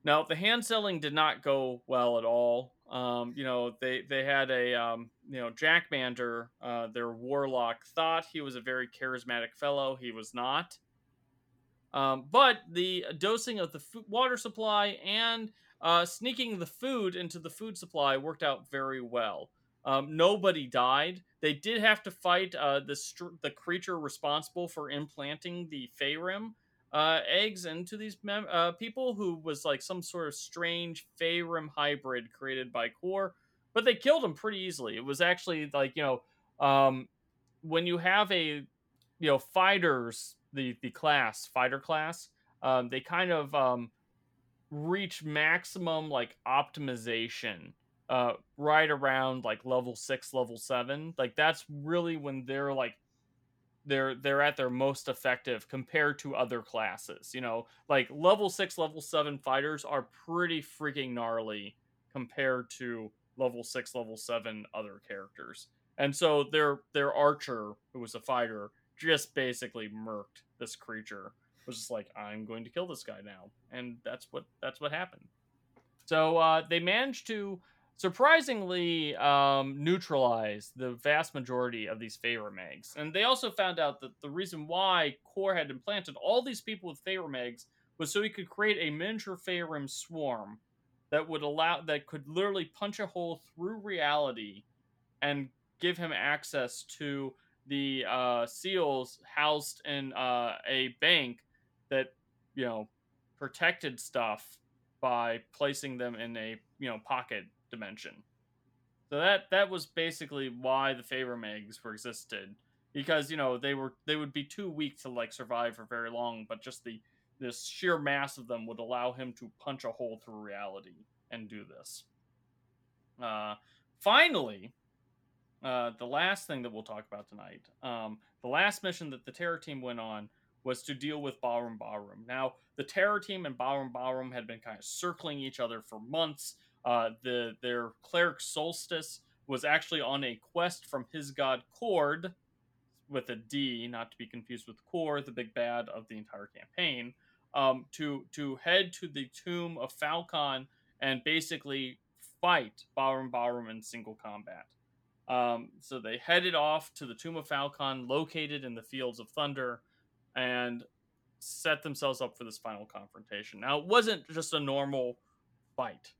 Now 0.03 0.23
the 0.23 0.35
hand 0.35 0.65
selling 0.65 0.99
did 0.99 1.13
not 1.13 1.41
go 1.41 1.81
well 1.87 2.17
at 2.17 2.25
all. 2.25 2.73
Um, 2.89 3.33
you 3.35 3.43
know 3.43 3.75
they 3.81 4.01
they 4.09 4.23
had 4.23 4.49
a 4.49 4.73
um, 4.73 5.09
you 5.29 5.39
know 5.39 5.51
Jack 5.51 5.85
Mander, 5.91 6.49
uh, 6.61 6.87
their 6.87 7.11
warlock, 7.11 7.85
thought 7.85 8.25
he 8.31 8.41
was 8.41 8.55
a 8.55 8.61
very 8.61 8.87
charismatic 8.87 9.53
fellow. 9.55 9.97
He 9.99 10.11
was 10.11 10.33
not. 10.33 10.77
Um, 11.93 12.25
but 12.29 12.57
the 12.69 13.05
dosing 13.17 13.59
of 13.59 13.71
the 13.71 13.79
f- 13.79 14.03
water 14.07 14.37
supply 14.37 14.99
and 15.03 15.51
uh, 15.81 16.05
sneaking 16.05 16.59
the 16.59 16.65
food 16.65 17.15
into 17.15 17.39
the 17.39 17.49
food 17.49 17.77
supply 17.77 18.17
worked 18.17 18.43
out 18.43 18.69
very 18.69 19.01
well. 19.01 19.49
Um, 19.85 20.15
nobody 20.15 20.67
died. 20.67 21.23
They 21.41 21.53
did 21.53 21.81
have 21.81 22.03
to 22.03 22.11
fight 22.11 22.53
uh, 22.53 22.81
the 22.81 22.95
str- 22.95 23.35
the 23.41 23.49
creature 23.49 23.99
responsible 23.99 24.67
for 24.67 24.89
implanting 24.91 25.67
the 25.69 25.89
Feyrim 25.99 26.53
uh, 26.91 27.19
eggs 27.27 27.65
into 27.65 27.97
these 27.97 28.17
mem- 28.23 28.47
uh, 28.51 28.71
people, 28.73 29.13
who 29.13 29.35
was 29.35 29.65
like 29.65 29.81
some 29.81 30.01
sort 30.01 30.27
of 30.27 30.35
strange 30.35 31.07
Feyrim 31.19 31.67
hybrid 31.75 32.31
created 32.31 32.71
by 32.71 32.89
Kor. 32.89 33.35
But 33.73 33.85
they 33.85 33.95
killed 33.95 34.23
him 34.23 34.33
pretty 34.33 34.59
easily. 34.59 34.95
It 34.95 35.05
was 35.05 35.21
actually 35.21 35.69
like 35.73 35.93
you 35.95 36.03
know 36.03 36.21
um, 36.65 37.07
when 37.61 37.85
you 37.85 37.97
have 37.97 38.31
a 38.31 38.65
you 39.19 39.27
know 39.27 39.37
fighters 39.37 40.35
the 40.53 40.75
the 40.81 40.89
class 40.89 41.49
fighter 41.53 41.79
class 41.79 42.29
um, 42.61 42.89
they 42.89 42.99
kind 42.99 43.31
of 43.31 43.53
um, 43.53 43.91
reach 44.71 45.23
maximum 45.23 46.09
like 46.09 46.35
optimization 46.47 47.73
uh, 48.09 48.33
right 48.57 48.89
around 48.89 49.43
like 49.43 49.65
level 49.65 49.95
six 49.95 50.33
level 50.33 50.57
seven 50.57 51.13
like 51.17 51.35
that's 51.35 51.65
really 51.69 52.17
when 52.17 52.45
they're 52.45 52.73
like 52.73 52.95
they're 53.85 54.15
they're 54.15 54.41
at 54.41 54.57
their 54.57 54.69
most 54.69 55.07
effective 55.07 55.67
compared 55.67 56.19
to 56.19 56.35
other 56.35 56.61
classes 56.61 57.31
you 57.33 57.41
know 57.41 57.65
like 57.87 58.07
level 58.11 58.49
six 58.49 58.77
level 58.77 59.01
seven 59.01 59.37
fighters 59.37 59.85
are 59.85 60.07
pretty 60.25 60.61
freaking 60.61 61.13
gnarly 61.13 61.75
compared 62.11 62.69
to 62.69 63.11
level 63.37 63.63
six 63.63 63.95
level 63.95 64.17
seven 64.17 64.65
other 64.73 65.01
characters 65.07 65.67
and 65.97 66.15
so 66.15 66.43
their 66.51 66.79
their 66.93 67.13
archer 67.13 67.73
who 67.93 67.99
was 67.99 68.15
a 68.15 68.19
fighter 68.19 68.71
just 68.99 69.33
basically 69.33 69.89
murked 69.89 70.43
this 70.59 70.75
creature. 70.75 71.31
Was 71.65 71.77
just 71.77 71.91
like, 71.91 72.07
I'm 72.15 72.45
going 72.45 72.63
to 72.63 72.69
kill 72.69 72.87
this 72.87 73.03
guy 73.03 73.19
now, 73.23 73.51
and 73.71 73.97
that's 74.03 74.27
what 74.31 74.45
that's 74.59 74.81
what 74.81 74.91
happened. 74.91 75.27
So 76.05 76.37
uh, 76.37 76.63
they 76.67 76.79
managed 76.79 77.27
to 77.27 77.59
surprisingly 77.99 79.13
um, 79.17 79.83
neutralize 79.83 80.71
the 80.77 80.91
vast 81.03 81.35
majority 81.35 81.85
of 81.87 81.99
these 81.99 82.17
Megs. 82.23 82.95
And 82.95 83.13
they 83.13 83.23
also 83.23 83.51
found 83.51 83.77
out 83.77 83.99
that 83.99 84.11
the 84.21 84.29
reason 84.29 84.67
why 84.67 85.17
Kor 85.25 85.53
had 85.53 85.69
implanted 85.69 86.15
all 86.15 86.41
these 86.41 86.61
people 86.61 86.89
with 86.89 87.03
Megs 87.03 87.65
was 87.97 88.09
so 88.09 88.21
he 88.23 88.29
could 88.29 88.49
create 88.49 88.77
a 88.79 88.89
miniature 88.89 89.35
Feyrim 89.35 89.89
swarm 89.89 90.59
that 91.11 91.27
would 91.27 91.41
allow 91.41 91.81
that 91.81 92.07
could 92.07 92.25
literally 92.25 92.71
punch 92.73 93.01
a 93.01 93.05
hole 93.05 93.41
through 93.53 93.79
reality 93.79 94.63
and 95.21 95.49
give 95.81 95.97
him 95.97 96.13
access 96.13 96.83
to 96.83 97.33
the 97.67 98.05
uh, 98.09 98.45
seals 98.45 99.19
housed 99.35 99.81
in 99.85 100.13
uh, 100.13 100.53
a 100.65 100.95
bank 101.01 101.39
that 101.89 102.13
you 102.55 102.63
know 102.63 102.87
protected 103.37 103.99
stuff 103.99 104.57
by 105.01 105.41
placing 105.51 105.97
them 105.97 106.15
in 106.15 106.37
a 106.37 106.55
you 106.79 106.87
know 106.87 106.99
pocket 107.05 107.43
dimension. 107.69 108.23
So 109.09 109.17
that 109.17 109.45
that 109.51 109.69
was 109.69 109.85
basically 109.85 110.49
why 110.49 110.93
the 110.93 111.03
Feyrim 111.03 111.43
were 111.83 111.93
existed 111.93 112.55
because 112.93 113.31
you 113.31 113.37
know 113.37 113.57
they 113.57 113.73
were 113.73 113.93
they 114.05 114.15
would 114.15 114.33
be 114.33 114.43
too 114.43 114.69
weak 114.69 115.01
to 115.01 115.09
like 115.09 115.33
survive 115.33 115.75
for 115.75 115.85
very 115.85 116.11
long, 116.11 116.45
but 116.47 116.61
just 116.61 116.83
the 116.83 117.01
this 117.39 117.65
sheer 117.65 117.97
mass 117.97 118.37
of 118.37 118.47
them 118.47 118.65
would 118.67 118.79
allow 118.79 119.13
him 119.13 119.33
to 119.39 119.49
punch 119.59 119.85
a 119.85 119.91
hole 119.91 120.21
through 120.23 120.39
reality 120.39 121.05
and 121.31 121.47
do 121.47 121.63
this. 121.63 122.03
Uh, 123.21 123.55
finally, 123.99 124.73
uh, 125.63 125.91
the 125.97 126.05
last 126.05 126.47
thing 126.47 126.61
that 126.63 126.71
we'll 126.71 126.83
talk 126.83 127.05
about 127.11 127.27
tonight, 127.29 127.61
um, 127.81 128.17
the 128.41 128.49
last 128.49 128.83
mission 128.83 129.09
that 129.09 129.25
the 129.25 129.31
Terror 129.31 129.57
Team 129.57 129.81
went 129.81 129.99
on 129.99 130.29
was 130.63 130.81
to 130.83 130.93
deal 130.93 131.21
with 131.21 131.39
Ballroom 131.41 131.77
Ballroom. 131.77 132.25
Now, 132.27 132.53
the 132.75 132.83
Terror 132.83 133.19
Team 133.19 133.45
and 133.45 133.57
Ballroom 133.57 133.91
Ballroom 133.91 134.31
had 134.31 134.45
been 134.45 134.59
kind 134.59 134.77
of 134.77 134.83
circling 134.83 135.39
each 135.39 135.59
other 135.59 135.81
for 135.81 135.99
months. 135.99 136.55
Uh, 136.89 137.11
the 137.21 137.53
their 137.61 137.91
cleric 138.01 138.41
Solstice 138.41 139.19
was 139.45 139.63
actually 139.63 140.01
on 140.01 140.23
a 140.23 140.39
quest 140.51 140.87
from 140.87 141.05
his 141.11 141.29
god 141.29 141.61
Kord, 141.79 142.33
with 143.07 143.29
a 143.29 143.35
D, 143.35 143.87
not 143.87 144.09
to 144.09 144.17
be 144.17 144.25
confused 144.25 144.65
with 144.67 144.83
Kor, 144.85 145.21
the 145.21 145.31
big 145.31 145.53
bad 145.53 145.87
of 145.89 146.07
the 146.07 146.17
entire 146.17 146.47
campaign, 146.47 147.13
um, 147.53 147.85
to 147.91 148.25
to 148.31 148.55
head 148.63 148.91
to 148.93 149.07
the 149.07 149.29
tomb 149.43 149.77
of 149.77 149.91
Falcon 149.91 150.67
and 150.99 151.23
basically 151.23 151.99
fight 152.41 152.85
Ballroom 152.95 153.29
Ballroom 153.29 153.69
in 153.69 153.83
single 153.83 154.15
combat. 154.15 154.65
Um, 155.27 155.69
so 155.81 155.99
they 155.99 156.17
headed 156.17 156.55
off 156.55 156.91
to 156.95 157.05
the 157.05 157.13
tomb 157.13 157.35
of 157.35 157.47
Falcon, 157.47 158.07
located 158.07 158.63
in 158.63 158.73
the 158.73 158.81
Fields 158.81 159.19
of 159.19 159.29
Thunder, 159.29 159.81
and 160.35 160.83
set 161.37 161.83
themselves 161.83 162.19
up 162.19 162.35
for 162.35 162.45
this 162.45 162.57
final 162.57 162.87
confrontation. 162.87 163.59
Now, 163.59 163.77
it 163.77 163.85
wasn't 163.85 164.27
just 164.31 164.53
a 164.55 164.59
normal 164.59 165.19
fight. 165.75 166.13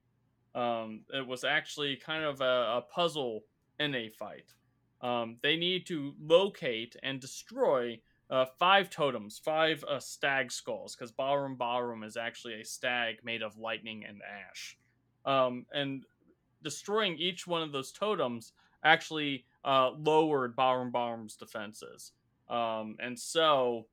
Um, 0.55 1.01
it 1.13 1.25
was 1.25 1.43
actually 1.43 1.95
kind 1.95 2.23
of 2.23 2.41
a, 2.41 2.77
a 2.77 2.83
puzzle 2.93 3.43
in 3.79 3.95
a 3.95 4.09
fight. 4.09 4.53
Um, 5.01 5.37
they 5.41 5.55
need 5.55 5.85
to 5.87 6.13
locate 6.19 6.95
and 7.03 7.19
destroy 7.19 7.99
uh, 8.29 8.45
five 8.57 8.89
totems, 8.89 9.39
five 9.43 9.83
uh, 9.85 9.99
stag 9.99 10.51
skulls, 10.51 10.95
because 10.95 11.11
Ballroom 11.11 11.55
Ballroom 11.55 12.03
is 12.03 12.17
actually 12.17 12.61
a 12.61 12.65
stag 12.65 13.17
made 13.23 13.41
of 13.41 13.57
lightning 13.57 14.03
and 14.07 14.21
ash. 14.49 14.77
Um, 15.25 15.65
and 15.73 16.03
destroying 16.63 17.17
each 17.17 17.47
one 17.47 17.61
of 17.61 17.71
those 17.71 17.91
totems 17.91 18.51
actually 18.83 19.45
uh, 19.63 19.91
lowered 19.91 20.55
Ballroom 20.55 20.91
Ballroom's 20.91 21.35
defenses. 21.35 22.11
Um, 22.49 22.97
and 22.99 23.17
so 23.17 23.87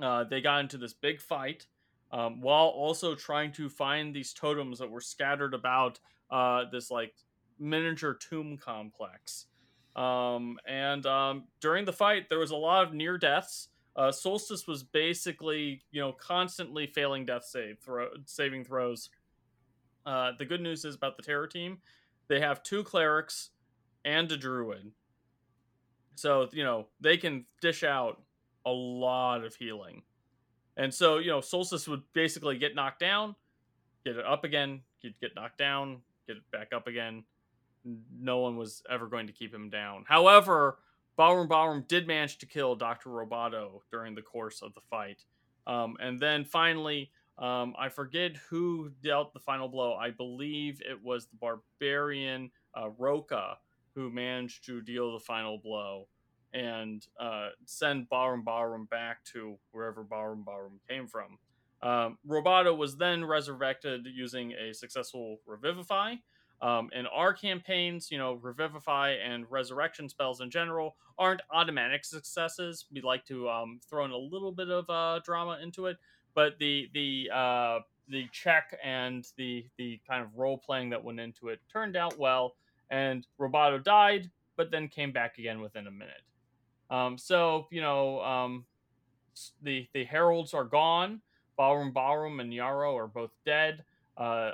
uh, 0.00 0.24
they 0.24 0.40
got 0.40 0.60
into 0.60 0.78
this 0.78 0.92
big 0.92 1.20
fight 1.20 1.66
um, 2.12 2.40
while 2.40 2.66
also 2.66 3.14
trying 3.14 3.52
to 3.52 3.68
find 3.68 4.14
these 4.14 4.32
totems 4.32 4.78
that 4.78 4.90
were 4.90 5.00
scattered 5.00 5.54
about 5.54 6.00
uh, 6.30 6.64
this 6.70 6.90
like 6.90 7.14
miniature 7.58 8.14
tomb 8.14 8.56
complex. 8.56 9.46
Um, 9.96 10.58
and 10.66 11.04
um, 11.06 11.44
during 11.60 11.84
the 11.84 11.92
fight, 11.92 12.28
there 12.28 12.38
was 12.38 12.52
a 12.52 12.56
lot 12.56 12.86
of 12.86 12.94
near 12.94 13.18
deaths. 13.18 13.68
Uh, 13.96 14.12
Solstice 14.12 14.66
was 14.66 14.82
basically, 14.82 15.82
you 15.90 16.00
know, 16.00 16.12
constantly 16.12 16.86
failing 16.86 17.26
death 17.26 17.44
save 17.44 17.78
throw 17.80 18.08
saving 18.24 18.64
throws. 18.64 19.10
Uh, 20.06 20.32
the 20.38 20.44
good 20.44 20.60
news 20.60 20.84
is 20.84 20.94
about 20.94 21.16
the 21.16 21.22
terror 21.22 21.46
team, 21.46 21.78
they 22.28 22.40
have 22.40 22.62
two 22.62 22.84
clerics 22.84 23.50
and 24.04 24.30
a 24.32 24.36
druid, 24.36 24.92
so 26.14 26.48
you 26.52 26.64
know 26.64 26.86
they 27.00 27.16
can 27.16 27.44
dish 27.60 27.82
out 27.82 28.22
a 28.64 28.70
lot 28.70 29.44
of 29.44 29.54
healing. 29.56 30.02
And 30.76 30.92
so, 30.92 31.18
you 31.18 31.30
know, 31.30 31.40
Solstice 31.40 31.88
would 31.88 32.02
basically 32.12 32.58
get 32.58 32.74
knocked 32.74 33.00
down, 33.00 33.34
get 34.04 34.16
it 34.16 34.24
up 34.24 34.44
again, 34.44 34.80
get 35.02 35.34
knocked 35.34 35.58
down, 35.58 35.98
get 36.26 36.36
it 36.36 36.50
back 36.50 36.72
up 36.72 36.86
again. 36.86 37.24
No 38.18 38.38
one 38.38 38.56
was 38.56 38.82
ever 38.90 39.06
going 39.06 39.26
to 39.26 39.32
keep 39.32 39.52
him 39.52 39.70
down. 39.70 40.04
However, 40.06 40.78
Ballroom 41.16 41.48
Ballroom 41.48 41.84
did 41.88 42.06
manage 42.06 42.38
to 42.38 42.46
kill 42.46 42.76
Dr. 42.76 43.10
Roboto 43.10 43.80
during 43.90 44.14
the 44.14 44.22
course 44.22 44.62
of 44.62 44.74
the 44.74 44.80
fight. 44.88 45.24
Um, 45.66 45.96
and 46.00 46.18
then 46.18 46.44
finally, 46.44 47.10
um, 47.38 47.74
I 47.78 47.88
forget 47.88 48.36
who 48.48 48.90
dealt 49.02 49.32
the 49.32 49.40
final 49.40 49.68
blow. 49.68 49.94
I 49.94 50.10
believe 50.10 50.80
it 50.80 51.02
was 51.02 51.26
the 51.26 51.36
barbarian 51.36 52.50
uh, 52.74 52.90
Roka 52.98 53.58
who 53.94 54.10
managed 54.10 54.64
to 54.66 54.80
deal 54.80 55.12
the 55.12 55.20
final 55.20 55.58
blow 55.58 56.06
and 56.52 57.06
uh, 57.18 57.50
send 57.64 58.08
Ballroom 58.08 58.42
Ballroom 58.42 58.86
back 58.90 59.24
to 59.32 59.56
wherever 59.72 60.02
Ballroom 60.02 60.42
Ballroom 60.44 60.80
came 60.88 61.06
from. 61.06 61.38
Um, 61.82 62.18
Roboto 62.28 62.76
was 62.76 62.96
then 62.96 63.24
resurrected 63.24 64.06
using 64.06 64.52
a 64.52 64.74
successful 64.74 65.40
Revivify. 65.46 66.16
Um, 66.62 66.90
in 66.92 67.06
our 67.06 67.32
campaigns, 67.32 68.10
you 68.10 68.18
know, 68.18 68.34
Revivify 68.34 69.12
and 69.12 69.50
Resurrection 69.50 70.08
spells 70.08 70.42
in 70.42 70.50
general 70.50 70.96
aren't 71.18 71.40
automatic 71.50 72.04
successes. 72.04 72.84
We 72.92 73.00
like 73.00 73.24
to 73.26 73.48
um, 73.48 73.80
throw 73.88 74.04
in 74.04 74.10
a 74.10 74.16
little 74.16 74.52
bit 74.52 74.68
of 74.68 74.88
uh, 74.90 75.20
drama 75.24 75.58
into 75.62 75.86
it, 75.86 75.96
but 76.34 76.58
the 76.58 76.90
the 76.92 77.30
uh, 77.34 77.78
the 78.08 78.26
check 78.32 78.76
and 78.84 79.26
the 79.36 79.64
the 79.78 80.00
kind 80.06 80.22
of 80.22 80.36
role 80.36 80.58
playing 80.58 80.90
that 80.90 81.02
went 81.02 81.20
into 81.20 81.48
it 81.48 81.60
turned 81.72 81.96
out 81.96 82.18
well. 82.18 82.56
And 82.90 83.26
Roboto 83.38 83.82
died, 83.82 84.30
but 84.56 84.70
then 84.70 84.88
came 84.88 85.12
back 85.12 85.38
again 85.38 85.60
within 85.60 85.86
a 85.86 85.90
minute. 85.90 86.22
Um, 86.90 87.16
so 87.16 87.68
you 87.70 87.80
know, 87.80 88.20
um, 88.20 88.64
the 89.62 89.88
the 89.94 90.04
heralds 90.04 90.54
are 90.54 90.64
gone. 90.64 91.20
Ballroom, 91.56 91.92
Ballroom, 91.92 92.40
and 92.40 92.52
Nyaro 92.52 92.96
are 92.96 93.06
both 93.06 93.32
dead. 93.44 93.84
Uh, 94.16 94.52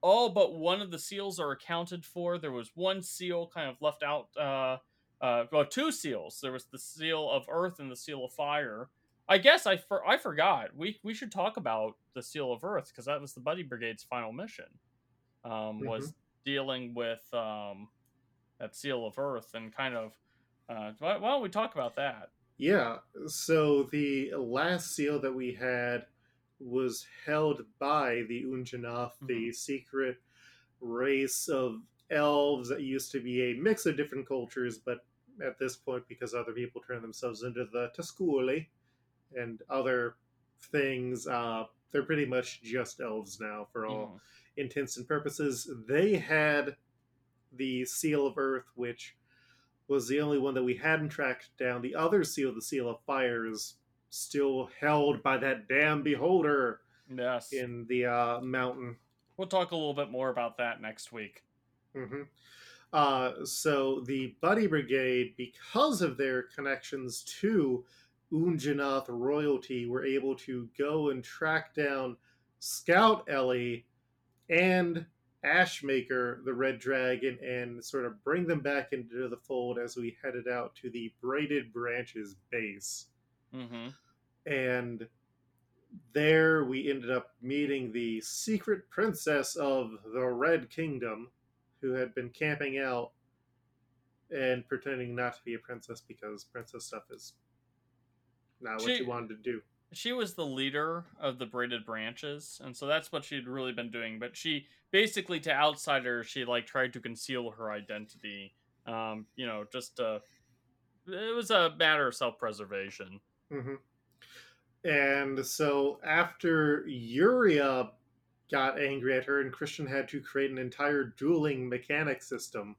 all 0.00 0.28
but 0.28 0.54
one 0.54 0.80
of 0.80 0.90
the 0.90 0.98
seals 0.98 1.40
are 1.40 1.50
accounted 1.50 2.04
for. 2.04 2.38
There 2.38 2.52
was 2.52 2.70
one 2.74 3.02
seal 3.02 3.50
kind 3.52 3.68
of 3.68 3.76
left 3.80 4.02
out. 4.02 4.28
Uh, 4.36 4.76
uh, 5.20 5.46
well, 5.50 5.64
two 5.64 5.90
seals. 5.90 6.40
There 6.42 6.52
was 6.52 6.66
the 6.66 6.78
seal 6.78 7.30
of 7.30 7.46
Earth 7.48 7.80
and 7.80 7.90
the 7.90 7.96
seal 7.96 8.24
of 8.24 8.32
Fire. 8.32 8.88
I 9.28 9.38
guess 9.38 9.66
I 9.66 9.78
for, 9.78 10.06
I 10.06 10.18
forgot. 10.18 10.76
We 10.76 10.98
we 11.02 11.14
should 11.14 11.32
talk 11.32 11.56
about 11.56 11.96
the 12.14 12.22
seal 12.22 12.52
of 12.52 12.62
Earth 12.62 12.88
because 12.88 13.06
that 13.06 13.20
was 13.20 13.32
the 13.32 13.40
Buddy 13.40 13.62
Brigade's 13.62 14.02
final 14.02 14.32
mission. 14.32 14.66
Um, 15.44 15.52
mm-hmm. 15.52 15.88
Was 15.88 16.12
dealing 16.44 16.94
with 16.94 17.22
um, 17.32 17.88
that 18.60 18.76
seal 18.76 19.06
of 19.06 19.18
Earth 19.18 19.54
and 19.54 19.74
kind 19.74 19.96
of 19.96 20.12
uh, 20.68 20.92
why, 20.98 21.16
why 21.16 21.30
don't 21.30 21.42
we 21.42 21.48
talk 21.48 21.74
about 21.74 21.96
that? 21.96 22.30
Yeah. 22.56 22.98
So 23.26 23.84
the 23.84 24.32
last 24.36 24.94
seal 24.94 25.20
that 25.20 25.34
we 25.34 25.54
had 25.54 26.06
was 26.60 27.06
held 27.26 27.62
by 27.78 28.22
the 28.28 28.44
Unjanath, 28.44 29.12
mm-hmm. 29.12 29.26
the 29.26 29.52
secret 29.52 30.16
race 30.80 31.48
of 31.48 31.76
elves 32.10 32.68
that 32.68 32.82
used 32.82 33.10
to 33.12 33.20
be 33.20 33.42
a 33.50 33.54
mix 33.54 33.86
of 33.86 33.96
different 33.96 34.28
cultures, 34.28 34.78
but 34.78 34.98
at 35.44 35.58
this 35.58 35.76
point, 35.76 36.04
because 36.08 36.34
other 36.34 36.52
people 36.52 36.80
turned 36.80 37.02
themselves 37.02 37.42
into 37.42 37.66
the 37.72 37.90
Tusculi 37.96 38.68
and 39.36 39.60
other 39.68 40.14
things, 40.70 41.26
uh, 41.26 41.64
they're 41.90 42.04
pretty 42.04 42.26
much 42.26 42.62
just 42.62 43.00
elves 43.00 43.40
now 43.40 43.66
for 43.72 43.86
all 43.86 44.14
mm. 44.14 44.62
intents 44.62 44.96
and 44.96 45.08
purposes. 45.08 45.68
They 45.88 46.16
had 46.16 46.76
the 47.52 47.84
Seal 47.84 48.26
of 48.26 48.38
Earth, 48.38 48.66
which 48.74 49.16
was 49.88 50.08
the 50.08 50.20
only 50.20 50.38
one 50.38 50.54
that 50.54 50.62
we 50.62 50.76
hadn't 50.76 51.10
tracked 51.10 51.50
down. 51.58 51.82
The 51.82 51.94
other 51.94 52.24
seal, 52.24 52.54
the 52.54 52.62
Seal 52.62 52.88
of 52.88 53.00
Fire, 53.06 53.46
is 53.46 53.74
still 54.10 54.70
held 54.80 55.22
by 55.22 55.36
that 55.38 55.68
damn 55.68 56.02
beholder. 56.02 56.80
Yes. 57.14 57.52
In 57.52 57.84
the 57.88 58.06
uh, 58.06 58.40
mountain. 58.40 58.96
We'll 59.36 59.48
talk 59.48 59.72
a 59.72 59.76
little 59.76 59.94
bit 59.94 60.10
more 60.10 60.30
about 60.30 60.56
that 60.58 60.80
next 60.80 61.12
week. 61.12 61.42
Mm-hmm. 61.94 62.22
Uh, 62.92 63.44
so 63.44 64.00
the 64.06 64.36
Buddy 64.40 64.66
Brigade, 64.66 65.34
because 65.36 66.00
of 66.00 66.16
their 66.16 66.44
connections 66.44 67.24
to 67.40 67.84
Unjanath 68.32 69.06
royalty, 69.08 69.86
were 69.86 70.04
able 70.04 70.34
to 70.36 70.68
go 70.78 71.10
and 71.10 71.22
track 71.22 71.74
down 71.74 72.16
Scout 72.60 73.24
Ellie 73.28 73.84
and 74.48 75.04
Ashmaker, 75.44 76.44
the 76.44 76.54
Red 76.54 76.78
Dragon, 76.78 77.38
and 77.44 77.84
sort 77.84 78.04
of 78.06 78.22
bring 78.24 78.46
them 78.46 78.60
back 78.60 78.92
into 78.92 79.28
the 79.28 79.36
fold 79.36 79.78
as 79.78 79.96
we 79.96 80.16
headed 80.22 80.48
out 80.48 80.74
to 80.76 80.90
the 80.90 81.12
Braided 81.20 81.72
Branches 81.72 82.36
base. 82.50 83.06
Mm-hmm. 83.54 83.88
And 84.50 85.06
there 86.12 86.64
we 86.64 86.90
ended 86.90 87.10
up 87.10 87.34
meeting 87.42 87.92
the 87.92 88.20
secret 88.20 88.88
princess 88.90 89.54
of 89.56 89.90
the 90.12 90.26
Red 90.26 90.70
Kingdom, 90.70 91.30
who 91.80 91.92
had 91.92 92.14
been 92.14 92.30
camping 92.30 92.78
out 92.78 93.12
and 94.34 94.66
pretending 94.66 95.14
not 95.14 95.34
to 95.34 95.42
be 95.44 95.54
a 95.54 95.58
princess 95.58 96.00
because 96.00 96.44
princess 96.44 96.86
stuff 96.86 97.04
is 97.10 97.34
not 98.60 98.76
what 98.80 98.82
She- 98.84 99.02
you 99.02 99.06
wanted 99.06 99.28
to 99.28 99.36
do. 99.36 99.62
she 99.92 100.12
was 100.12 100.34
the 100.34 100.46
leader 100.46 101.04
of 101.20 101.38
the 101.38 101.46
braided 101.46 101.84
branches 101.84 102.60
and 102.64 102.74
so 102.76 102.86
that's 102.86 103.12
what 103.12 103.22
she'd 103.24 103.46
really 103.46 103.70
been 103.72 103.90
doing 103.90 104.18
but 104.18 104.36
she 104.36 104.66
basically 104.94 105.40
to 105.40 105.52
outsiders 105.52 106.26
she 106.26 106.44
like 106.44 106.66
tried 106.66 106.92
to 106.92 107.00
conceal 107.00 107.50
her 107.50 107.72
identity 107.72 108.54
um 108.86 109.26
you 109.34 109.44
know 109.44 109.64
just 109.72 109.98
uh 109.98 110.20
it 111.08 111.34
was 111.34 111.50
a 111.50 111.74
matter 111.76 112.06
of 112.06 112.14
self-preservation 112.14 113.20
hmm 113.50 113.74
And 114.84 115.44
so 115.44 115.98
after 116.04 116.84
Yuria 116.88 117.90
got 118.52 118.78
angry 118.78 119.16
at 119.16 119.24
her, 119.24 119.40
and 119.40 119.52
Christian 119.52 119.86
had 119.86 120.08
to 120.08 120.20
create 120.20 120.50
an 120.50 120.58
entire 120.58 121.04
dueling 121.16 121.68
mechanic 121.68 122.22
system 122.22 122.76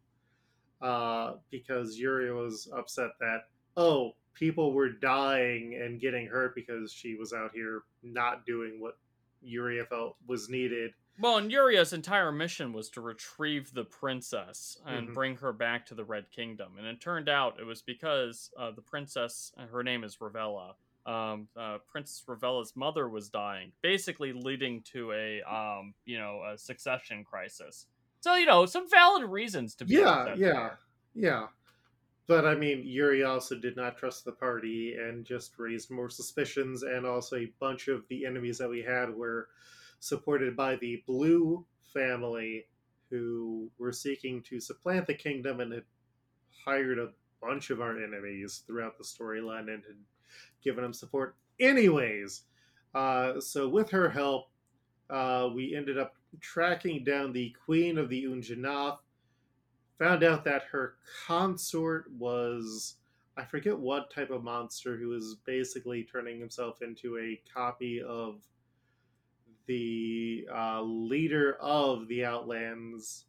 uh, 0.81 1.33
because 1.49 1.99
Yuria 1.99 2.35
was 2.35 2.69
upset 2.77 3.09
that, 3.19 3.47
oh, 3.75 4.11
people 4.35 4.73
were 4.73 4.89
dying 4.89 5.79
and 5.81 5.99
getting 5.99 6.27
hurt 6.27 6.53
because 6.53 6.91
she 6.91 7.15
was 7.15 7.33
out 7.33 7.51
here 7.53 7.83
not 8.03 8.45
doing 8.45 8.79
what 8.79 8.99
Yuria 9.43 9.87
felt 9.87 10.15
was 10.27 10.47
needed. 10.47 10.91
Well 11.19 11.37
and 11.37 11.51
Yuria's 11.51 11.93
entire 11.93 12.31
mission 12.31 12.73
was 12.73 12.89
to 12.89 13.01
retrieve 13.01 13.73
the 13.73 13.85
princess 13.85 14.77
and 14.85 15.09
Mhm. 15.09 15.13
bring 15.13 15.35
her 15.37 15.53
back 15.53 15.85
to 15.87 15.95
the 15.95 16.03
red 16.05 16.29
kingdom 16.31 16.77
and 16.77 16.85
it 16.87 16.99
turned 17.01 17.29
out 17.29 17.59
it 17.59 17.65
was 17.65 17.81
because 17.81 18.51
uh, 18.57 18.71
the 18.71 18.81
princess 18.81 19.53
her 19.71 19.83
name 19.83 20.03
is 20.03 20.17
Ravella 20.17 20.75
um, 21.05 21.47
uh, 21.55 21.77
Princess 21.87 22.23
Ravella's 22.27 22.75
mother 22.75 23.07
was 23.07 23.29
dying, 23.29 23.71
basically 23.81 24.33
leading 24.33 24.81
to 24.93 25.11
a 25.11 25.41
um, 25.43 25.93
you 26.05 26.17
know 26.17 26.41
a 26.51 26.57
succession 26.57 27.23
crisis. 27.23 27.85
So 28.21 28.35
you 28.35 28.45
know 28.47 28.65
some 28.65 28.89
valid 28.89 29.23
reasons 29.29 29.75
to 29.75 29.85
be 29.85 29.93
Yeah, 29.95 30.33
yeah, 30.35 30.35
there. 30.35 30.79
yeah. 31.13 31.47
But 32.27 32.45
I 32.47 32.55
mean, 32.55 32.81
Yuri 32.83 33.23
also 33.23 33.55
did 33.55 33.75
not 33.75 33.97
trust 33.97 34.25
the 34.25 34.31
party 34.31 34.95
and 34.95 35.23
just 35.23 35.59
raised 35.59 35.91
more 35.91 36.09
suspicions. 36.09 36.81
And 36.81 37.05
also, 37.05 37.35
a 37.35 37.53
bunch 37.59 37.87
of 37.87 38.07
the 38.07 38.25
enemies 38.25 38.57
that 38.57 38.67
we 38.69 38.81
had 38.81 39.13
were 39.13 39.49
supported 40.05 40.55
by 40.55 40.75
the 40.75 41.03
Blue 41.07 41.65
family, 41.93 42.65
who 43.09 43.69
were 43.77 43.91
seeking 43.91 44.41
to 44.43 44.59
supplant 44.59 45.07
the 45.07 45.13
kingdom 45.13 45.59
and 45.59 45.73
had 45.73 45.83
hired 46.65 46.99
a 46.99 47.09
bunch 47.41 47.69
of 47.69 47.81
our 47.81 48.01
enemies 48.01 48.63
throughout 48.67 48.97
the 48.97 49.03
storyline 49.03 49.67
and 49.73 49.83
had 49.83 49.97
given 50.63 50.83
them 50.83 50.93
support. 50.93 51.35
Anyways, 51.59 52.43
uh, 52.93 53.39
so 53.39 53.67
with 53.67 53.89
her 53.89 54.09
help, 54.09 54.49
uh, 55.09 55.49
we 55.53 55.75
ended 55.75 55.97
up 55.97 56.15
tracking 56.39 57.03
down 57.03 57.31
the 57.31 57.53
Queen 57.65 57.97
of 57.97 58.09
the 58.09 58.25
Unjanath 58.25 58.97
found 59.97 60.23
out 60.23 60.43
that 60.43 60.63
her 60.71 60.95
consort 61.25 62.11
was 62.17 62.97
I 63.37 63.43
forget 63.43 63.77
what 63.77 64.11
type 64.11 64.29
of 64.29 64.43
monster 64.43 64.95
who 64.95 65.09
was 65.09 65.35
basically 65.45 66.03
turning 66.03 66.39
himself 66.39 66.81
into 66.81 67.17
a 67.17 67.41
copy 67.53 68.01
of 68.01 68.41
the 69.67 70.47
uh, 70.53 70.81
leader 70.81 71.57
of 71.59 72.07
the 72.07 72.25
Outlands. 72.25 73.25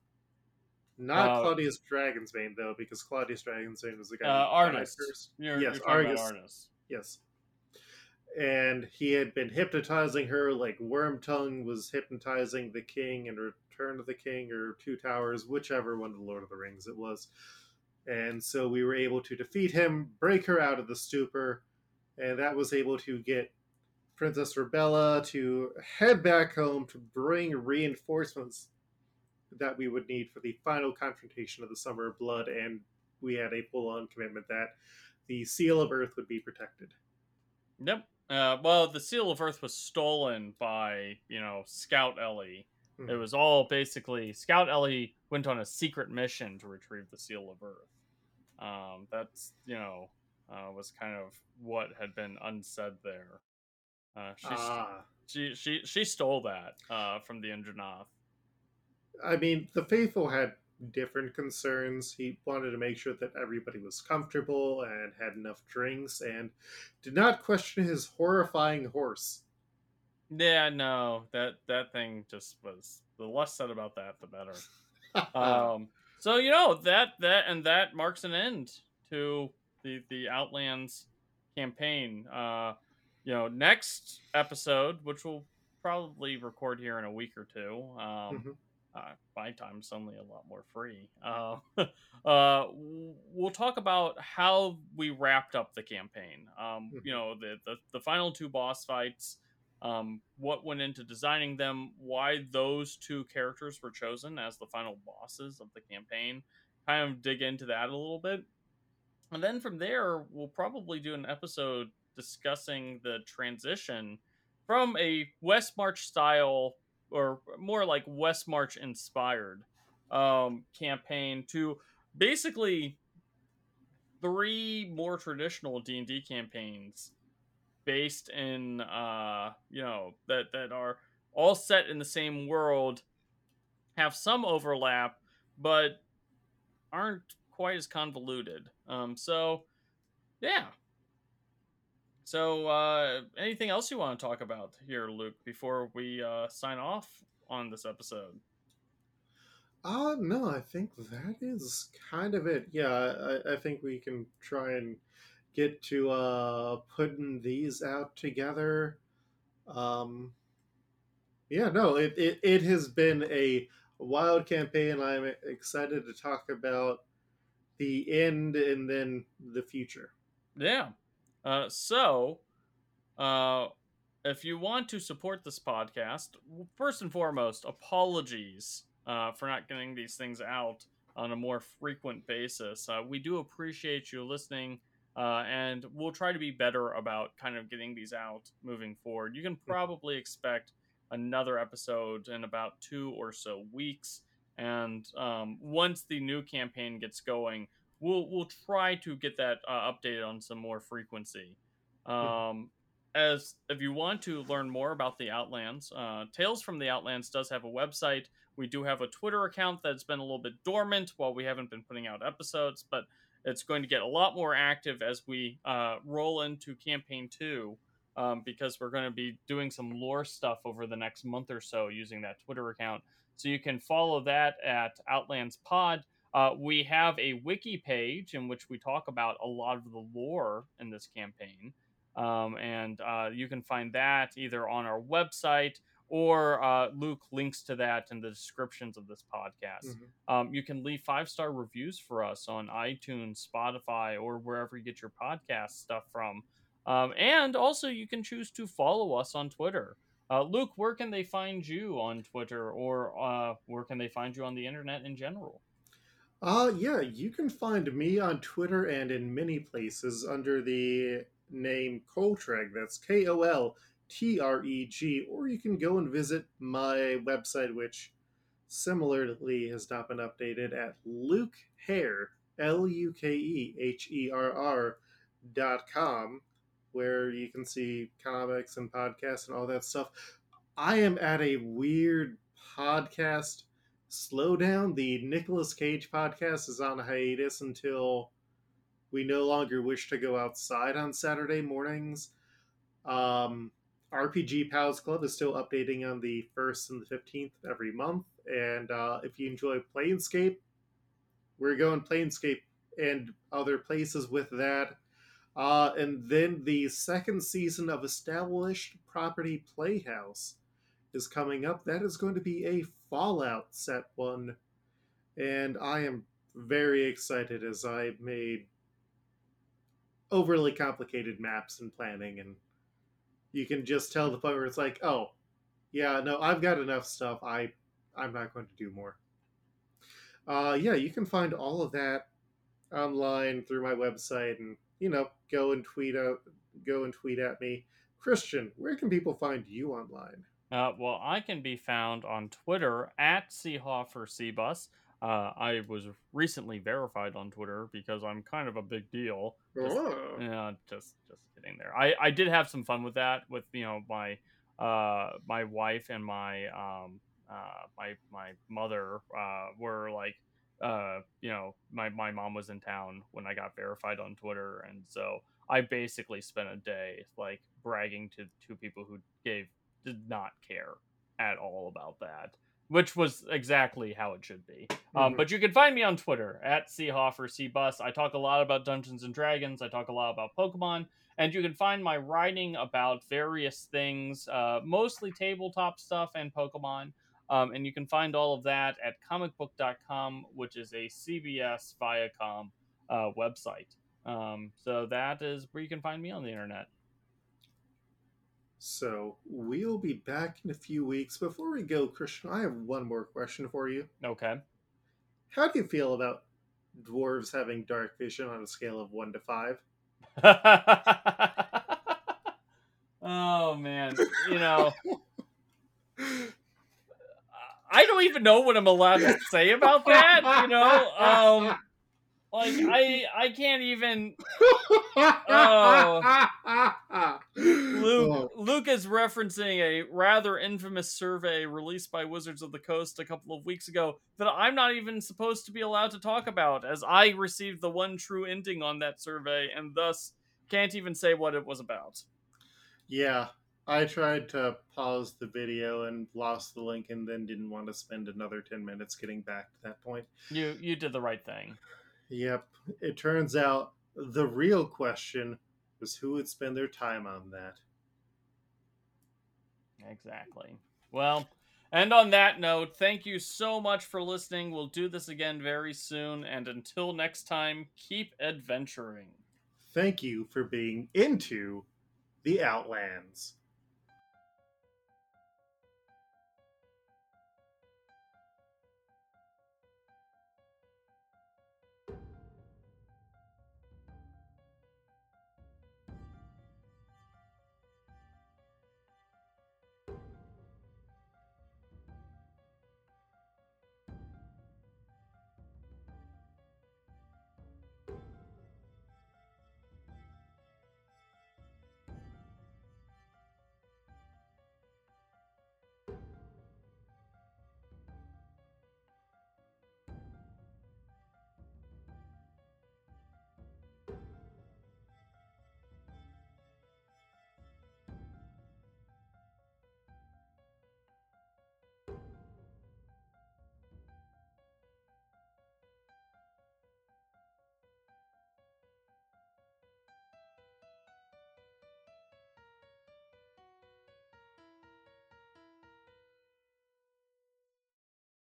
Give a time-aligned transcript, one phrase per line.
[0.99, 4.29] Not Uh, Claudius Dragonsbane though, because Claudius Dragonsbane was the guy.
[4.29, 5.31] Uh, artist.
[5.39, 6.21] You're, Yes, you're Argus.
[6.21, 6.69] artists.
[6.89, 7.19] Yes.
[8.39, 14.07] And he had been hypnotizing her like Wormtongue was hypnotizing the king in Return of
[14.07, 17.29] the King or Two Towers, whichever one of the Lord of the Rings it was.
[18.07, 21.63] And so we were able to defeat him, break her out of the stupor,
[22.19, 23.51] and that was able to get
[24.17, 28.69] Princess Ravella to head back home to bring reinforcements
[29.59, 32.81] that we would need for the final confrontation of the Summer of Blood, and
[33.21, 34.75] we had a full on commitment that
[35.29, 36.93] the Seal of Earth would be protected.
[37.79, 38.07] Yep.
[38.29, 42.67] Uh, well, the seal of Earth was stolen by you know Scout Ellie.
[42.99, 43.21] It Mhm.
[43.21, 47.63] was all basically Scout Ellie went on a secret mission to retrieve the seal of
[47.63, 47.91] Earth.
[48.59, 50.09] Um, that's you know
[50.51, 53.41] uh, was kind of what had been unsaid there.
[54.17, 58.07] Uh, she, Ah, she she she stole that uh, from the Indranoth.
[59.25, 60.53] I mean, the faithful had
[60.93, 62.13] different concerns.
[62.13, 66.51] He wanted to make sure that everybody was comfortable and had enough drinks, and
[67.03, 69.43] did not question his horrifying horse.
[70.31, 74.55] Yeah, no, that that thing just was the less said about that, the better.
[75.15, 75.39] Uh,
[75.75, 75.89] um
[76.19, 78.71] so you know that that and that marks an end
[79.11, 79.51] to
[79.83, 81.07] the the outlands
[81.57, 82.73] campaign uh
[83.27, 85.45] you know next episode which we'll
[85.83, 88.57] probably record here in a week or two um Mhm.
[88.95, 91.57] uh, my time's suddenly a lot more free uh
[92.25, 92.69] uh
[93.35, 98.01] we'll talk about how we wrapped up the campaign um you know the the, the
[98.01, 99.37] final two boss fights
[99.83, 104.97] um, what went into designing them, why those two characters were chosen as the final
[105.05, 106.43] bosses of the campaign,
[106.89, 108.43] kind of dig into that a little bit.
[109.33, 114.19] And then from there, we'll probably do an episode discussing the transition
[114.67, 116.75] from a West March style,
[117.11, 119.63] or more like West March inspired
[120.11, 121.79] um, campaign to
[122.17, 122.97] basically
[124.21, 127.13] three more traditional D&D campaigns
[127.85, 130.99] based in uh you know that that are
[131.33, 133.03] all set in the same world
[133.97, 135.19] have some overlap
[135.59, 136.03] but
[136.93, 138.69] aren't quite as convoluted.
[138.89, 139.65] Um so
[140.41, 140.65] yeah
[142.27, 146.79] so uh anything else you want to talk about here luke before we uh sign
[146.79, 147.09] off
[147.49, 148.41] on this episode
[149.85, 152.69] Uh, no, I think that is kind of it.
[152.73, 153.15] Yeah,
[153.47, 154.97] I, I think we can try and
[155.55, 158.99] get to uh, putting these out together.
[159.69, 160.33] Um,
[161.51, 163.69] yeah, no, it, it, it has been a
[163.99, 165.01] wild campaign.
[165.01, 167.05] I'm excited to talk about
[167.79, 169.25] the end and then
[169.55, 170.15] the future.
[170.57, 170.89] Yeah.
[171.47, 172.41] Uh, so,
[173.19, 173.69] uh,
[174.25, 176.31] if you want to support this podcast,
[176.75, 180.85] first and foremost, apologies uh, for not getting these things out
[181.15, 182.89] on a more frequent basis.
[182.89, 184.81] Uh, we do appreciate you listening,
[185.17, 189.37] uh, and we'll try to be better about kind of getting these out moving forward.
[189.37, 190.73] You can probably expect
[191.13, 194.23] another episode in about two or so weeks.
[194.59, 197.69] And um, once the new campaign gets going,
[198.01, 201.57] we'll we'll try to get that uh, updated on some more frequency.
[202.05, 202.71] Um,
[203.15, 207.31] as if you want to learn more about the Outlands, uh, Tales from the Outlands
[207.31, 208.27] does have a website.
[208.57, 211.71] We do have a Twitter account that's been a little bit dormant while we haven't
[211.71, 213.05] been putting out episodes, but
[213.45, 217.77] it's going to get a lot more active as we uh, roll into campaign two.
[218.19, 221.61] Um, because we're going to be doing some lore stuff over the next month or
[221.61, 223.03] so using that Twitter account.
[223.37, 226.03] So you can follow that at Outlands Pod.
[226.35, 230.07] Uh, we have a wiki page in which we talk about a lot of the
[230.15, 231.73] lore in this campaign.
[232.17, 237.63] Um, and uh, you can find that either on our website or uh, Luke links
[237.63, 239.89] to that in the descriptions of this podcast.
[239.89, 240.35] Mm-hmm.
[240.35, 244.85] Um, you can leave five star reviews for us on iTunes, Spotify, or wherever you
[244.85, 246.43] get your podcast stuff from.
[246.87, 249.97] Um, and also, you can choose to follow us on Twitter.
[250.31, 254.37] Uh, Luke, where can they find you on Twitter, or uh, where can they find
[254.37, 255.61] you on the internet in general?
[256.43, 262.03] Uh, yeah, you can find me on Twitter and in many places under the name
[262.15, 262.73] Koltreg.
[262.75, 263.77] That's K O L
[264.09, 265.27] T R E G.
[265.31, 268.13] Or you can go and visit my website, which
[268.69, 271.55] similarly has not been updated at Luke
[271.87, 274.99] Herr, L U K E H E R R
[275.55, 276.43] dot com,
[276.93, 280.09] where you can see comics and podcasts and all that stuff.
[280.77, 282.37] I am at a weird
[282.77, 283.63] podcast
[284.11, 284.95] slowdown.
[284.95, 288.31] The Nicolas Cage podcast is on hiatus until
[289.13, 292.31] we no longer wish to go outside on Saturday mornings.
[293.05, 293.71] Um,
[294.13, 298.25] RPG Pals Club is still updating on the 1st and the 15th every month.
[298.47, 300.57] And uh, if you enjoy Planescape,
[301.59, 302.61] we're going Planescape
[302.99, 304.97] and other places with that.
[305.57, 310.57] Uh, and then the second season of Established Property Playhouse
[311.15, 311.85] is coming up.
[311.85, 314.57] That is going to be a Fallout set one.
[315.37, 318.67] And I am very excited as I made
[320.31, 322.57] overly complicated maps and planning and
[323.53, 325.31] you can just tell the point where it's like oh
[325.93, 327.71] yeah no i've got enough stuff i
[328.17, 329.17] i'm not going to do more
[330.49, 332.27] uh yeah you can find all of that
[332.93, 336.41] online through my website and you know go and tweet out
[336.87, 337.85] go and tweet at me
[338.19, 343.11] christian where can people find you online uh, well i can be found on twitter
[343.19, 344.29] at seahoffer
[345.23, 349.57] uh, I was recently verified on Twitter because I'm kind of a big deal.
[349.75, 350.37] Just, oh.
[350.39, 351.97] Yeah, just just kidding there.
[351.97, 354.39] I, I did have some fun with that with you know my
[354.79, 360.35] uh my wife and my um uh my my mother uh were like
[360.83, 364.85] uh you know my my mom was in town when I got verified on Twitter
[364.87, 365.39] and so
[365.71, 369.67] I basically spent a day like bragging to two people who gave
[370.07, 370.95] did not care
[371.39, 372.55] at all about that
[372.89, 374.87] which was exactly how it should be.
[374.91, 375.19] Um, mm-hmm.
[375.19, 378.01] Um, but you can find me on Twitter at Seahoffer Cbus.
[378.01, 379.83] I talk a lot about Dungeons and Dragons.
[379.83, 381.07] I talk a lot about Pokemon,
[381.39, 387.13] and you can find my writing about various things, uh, mostly tabletop stuff and Pokemon.
[387.49, 392.71] Um, and you can find all of that at comicbook.com, which is a CBS Viacom
[393.09, 393.87] uh, website.
[394.25, 396.87] Um, so that is where you can find me on the internet.
[398.79, 401.39] So we'll be back in a few weeks.
[401.39, 404.07] Before we go, Christian, I have one more question for you.
[404.25, 404.57] Okay.
[405.51, 406.43] How do you feel about
[407.03, 409.79] dwarves having dark vision on a scale of one to five?
[413.23, 414.15] oh man,
[414.51, 414.93] you know.
[417.91, 420.61] I don't even know what I'm allowed to say about that.
[420.63, 421.79] You know, um,
[422.53, 424.35] like I I can't even.
[425.19, 426.21] Oh,
[428.07, 428.63] Luke oh.
[428.63, 433.57] Luke is referencing a rather infamous survey released by Wizards of the Coast a couple
[433.57, 437.03] of weeks ago that I'm not even supposed to be allowed to talk about, as
[437.07, 440.33] I received the one true ending on that survey and thus
[440.69, 442.23] can't even say what it was about.
[443.09, 443.49] Yeah,
[443.87, 447.95] I tried to pause the video and lost the link, and then didn't want to
[447.95, 450.25] spend another ten minutes getting back to that point.
[450.51, 451.77] You you did the right thing.
[452.29, 452.67] Yep.
[453.01, 455.59] It turns out the real question
[456.01, 457.75] was who would spend their time on that.
[460.11, 460.77] Exactly.
[461.13, 461.49] Well,
[461.93, 464.71] and on that note, thank you so much for listening.
[464.71, 466.45] We'll do this again very soon.
[466.45, 469.29] And until next time, keep adventuring.
[469.95, 471.85] Thank you for being into
[472.43, 473.55] the Outlands.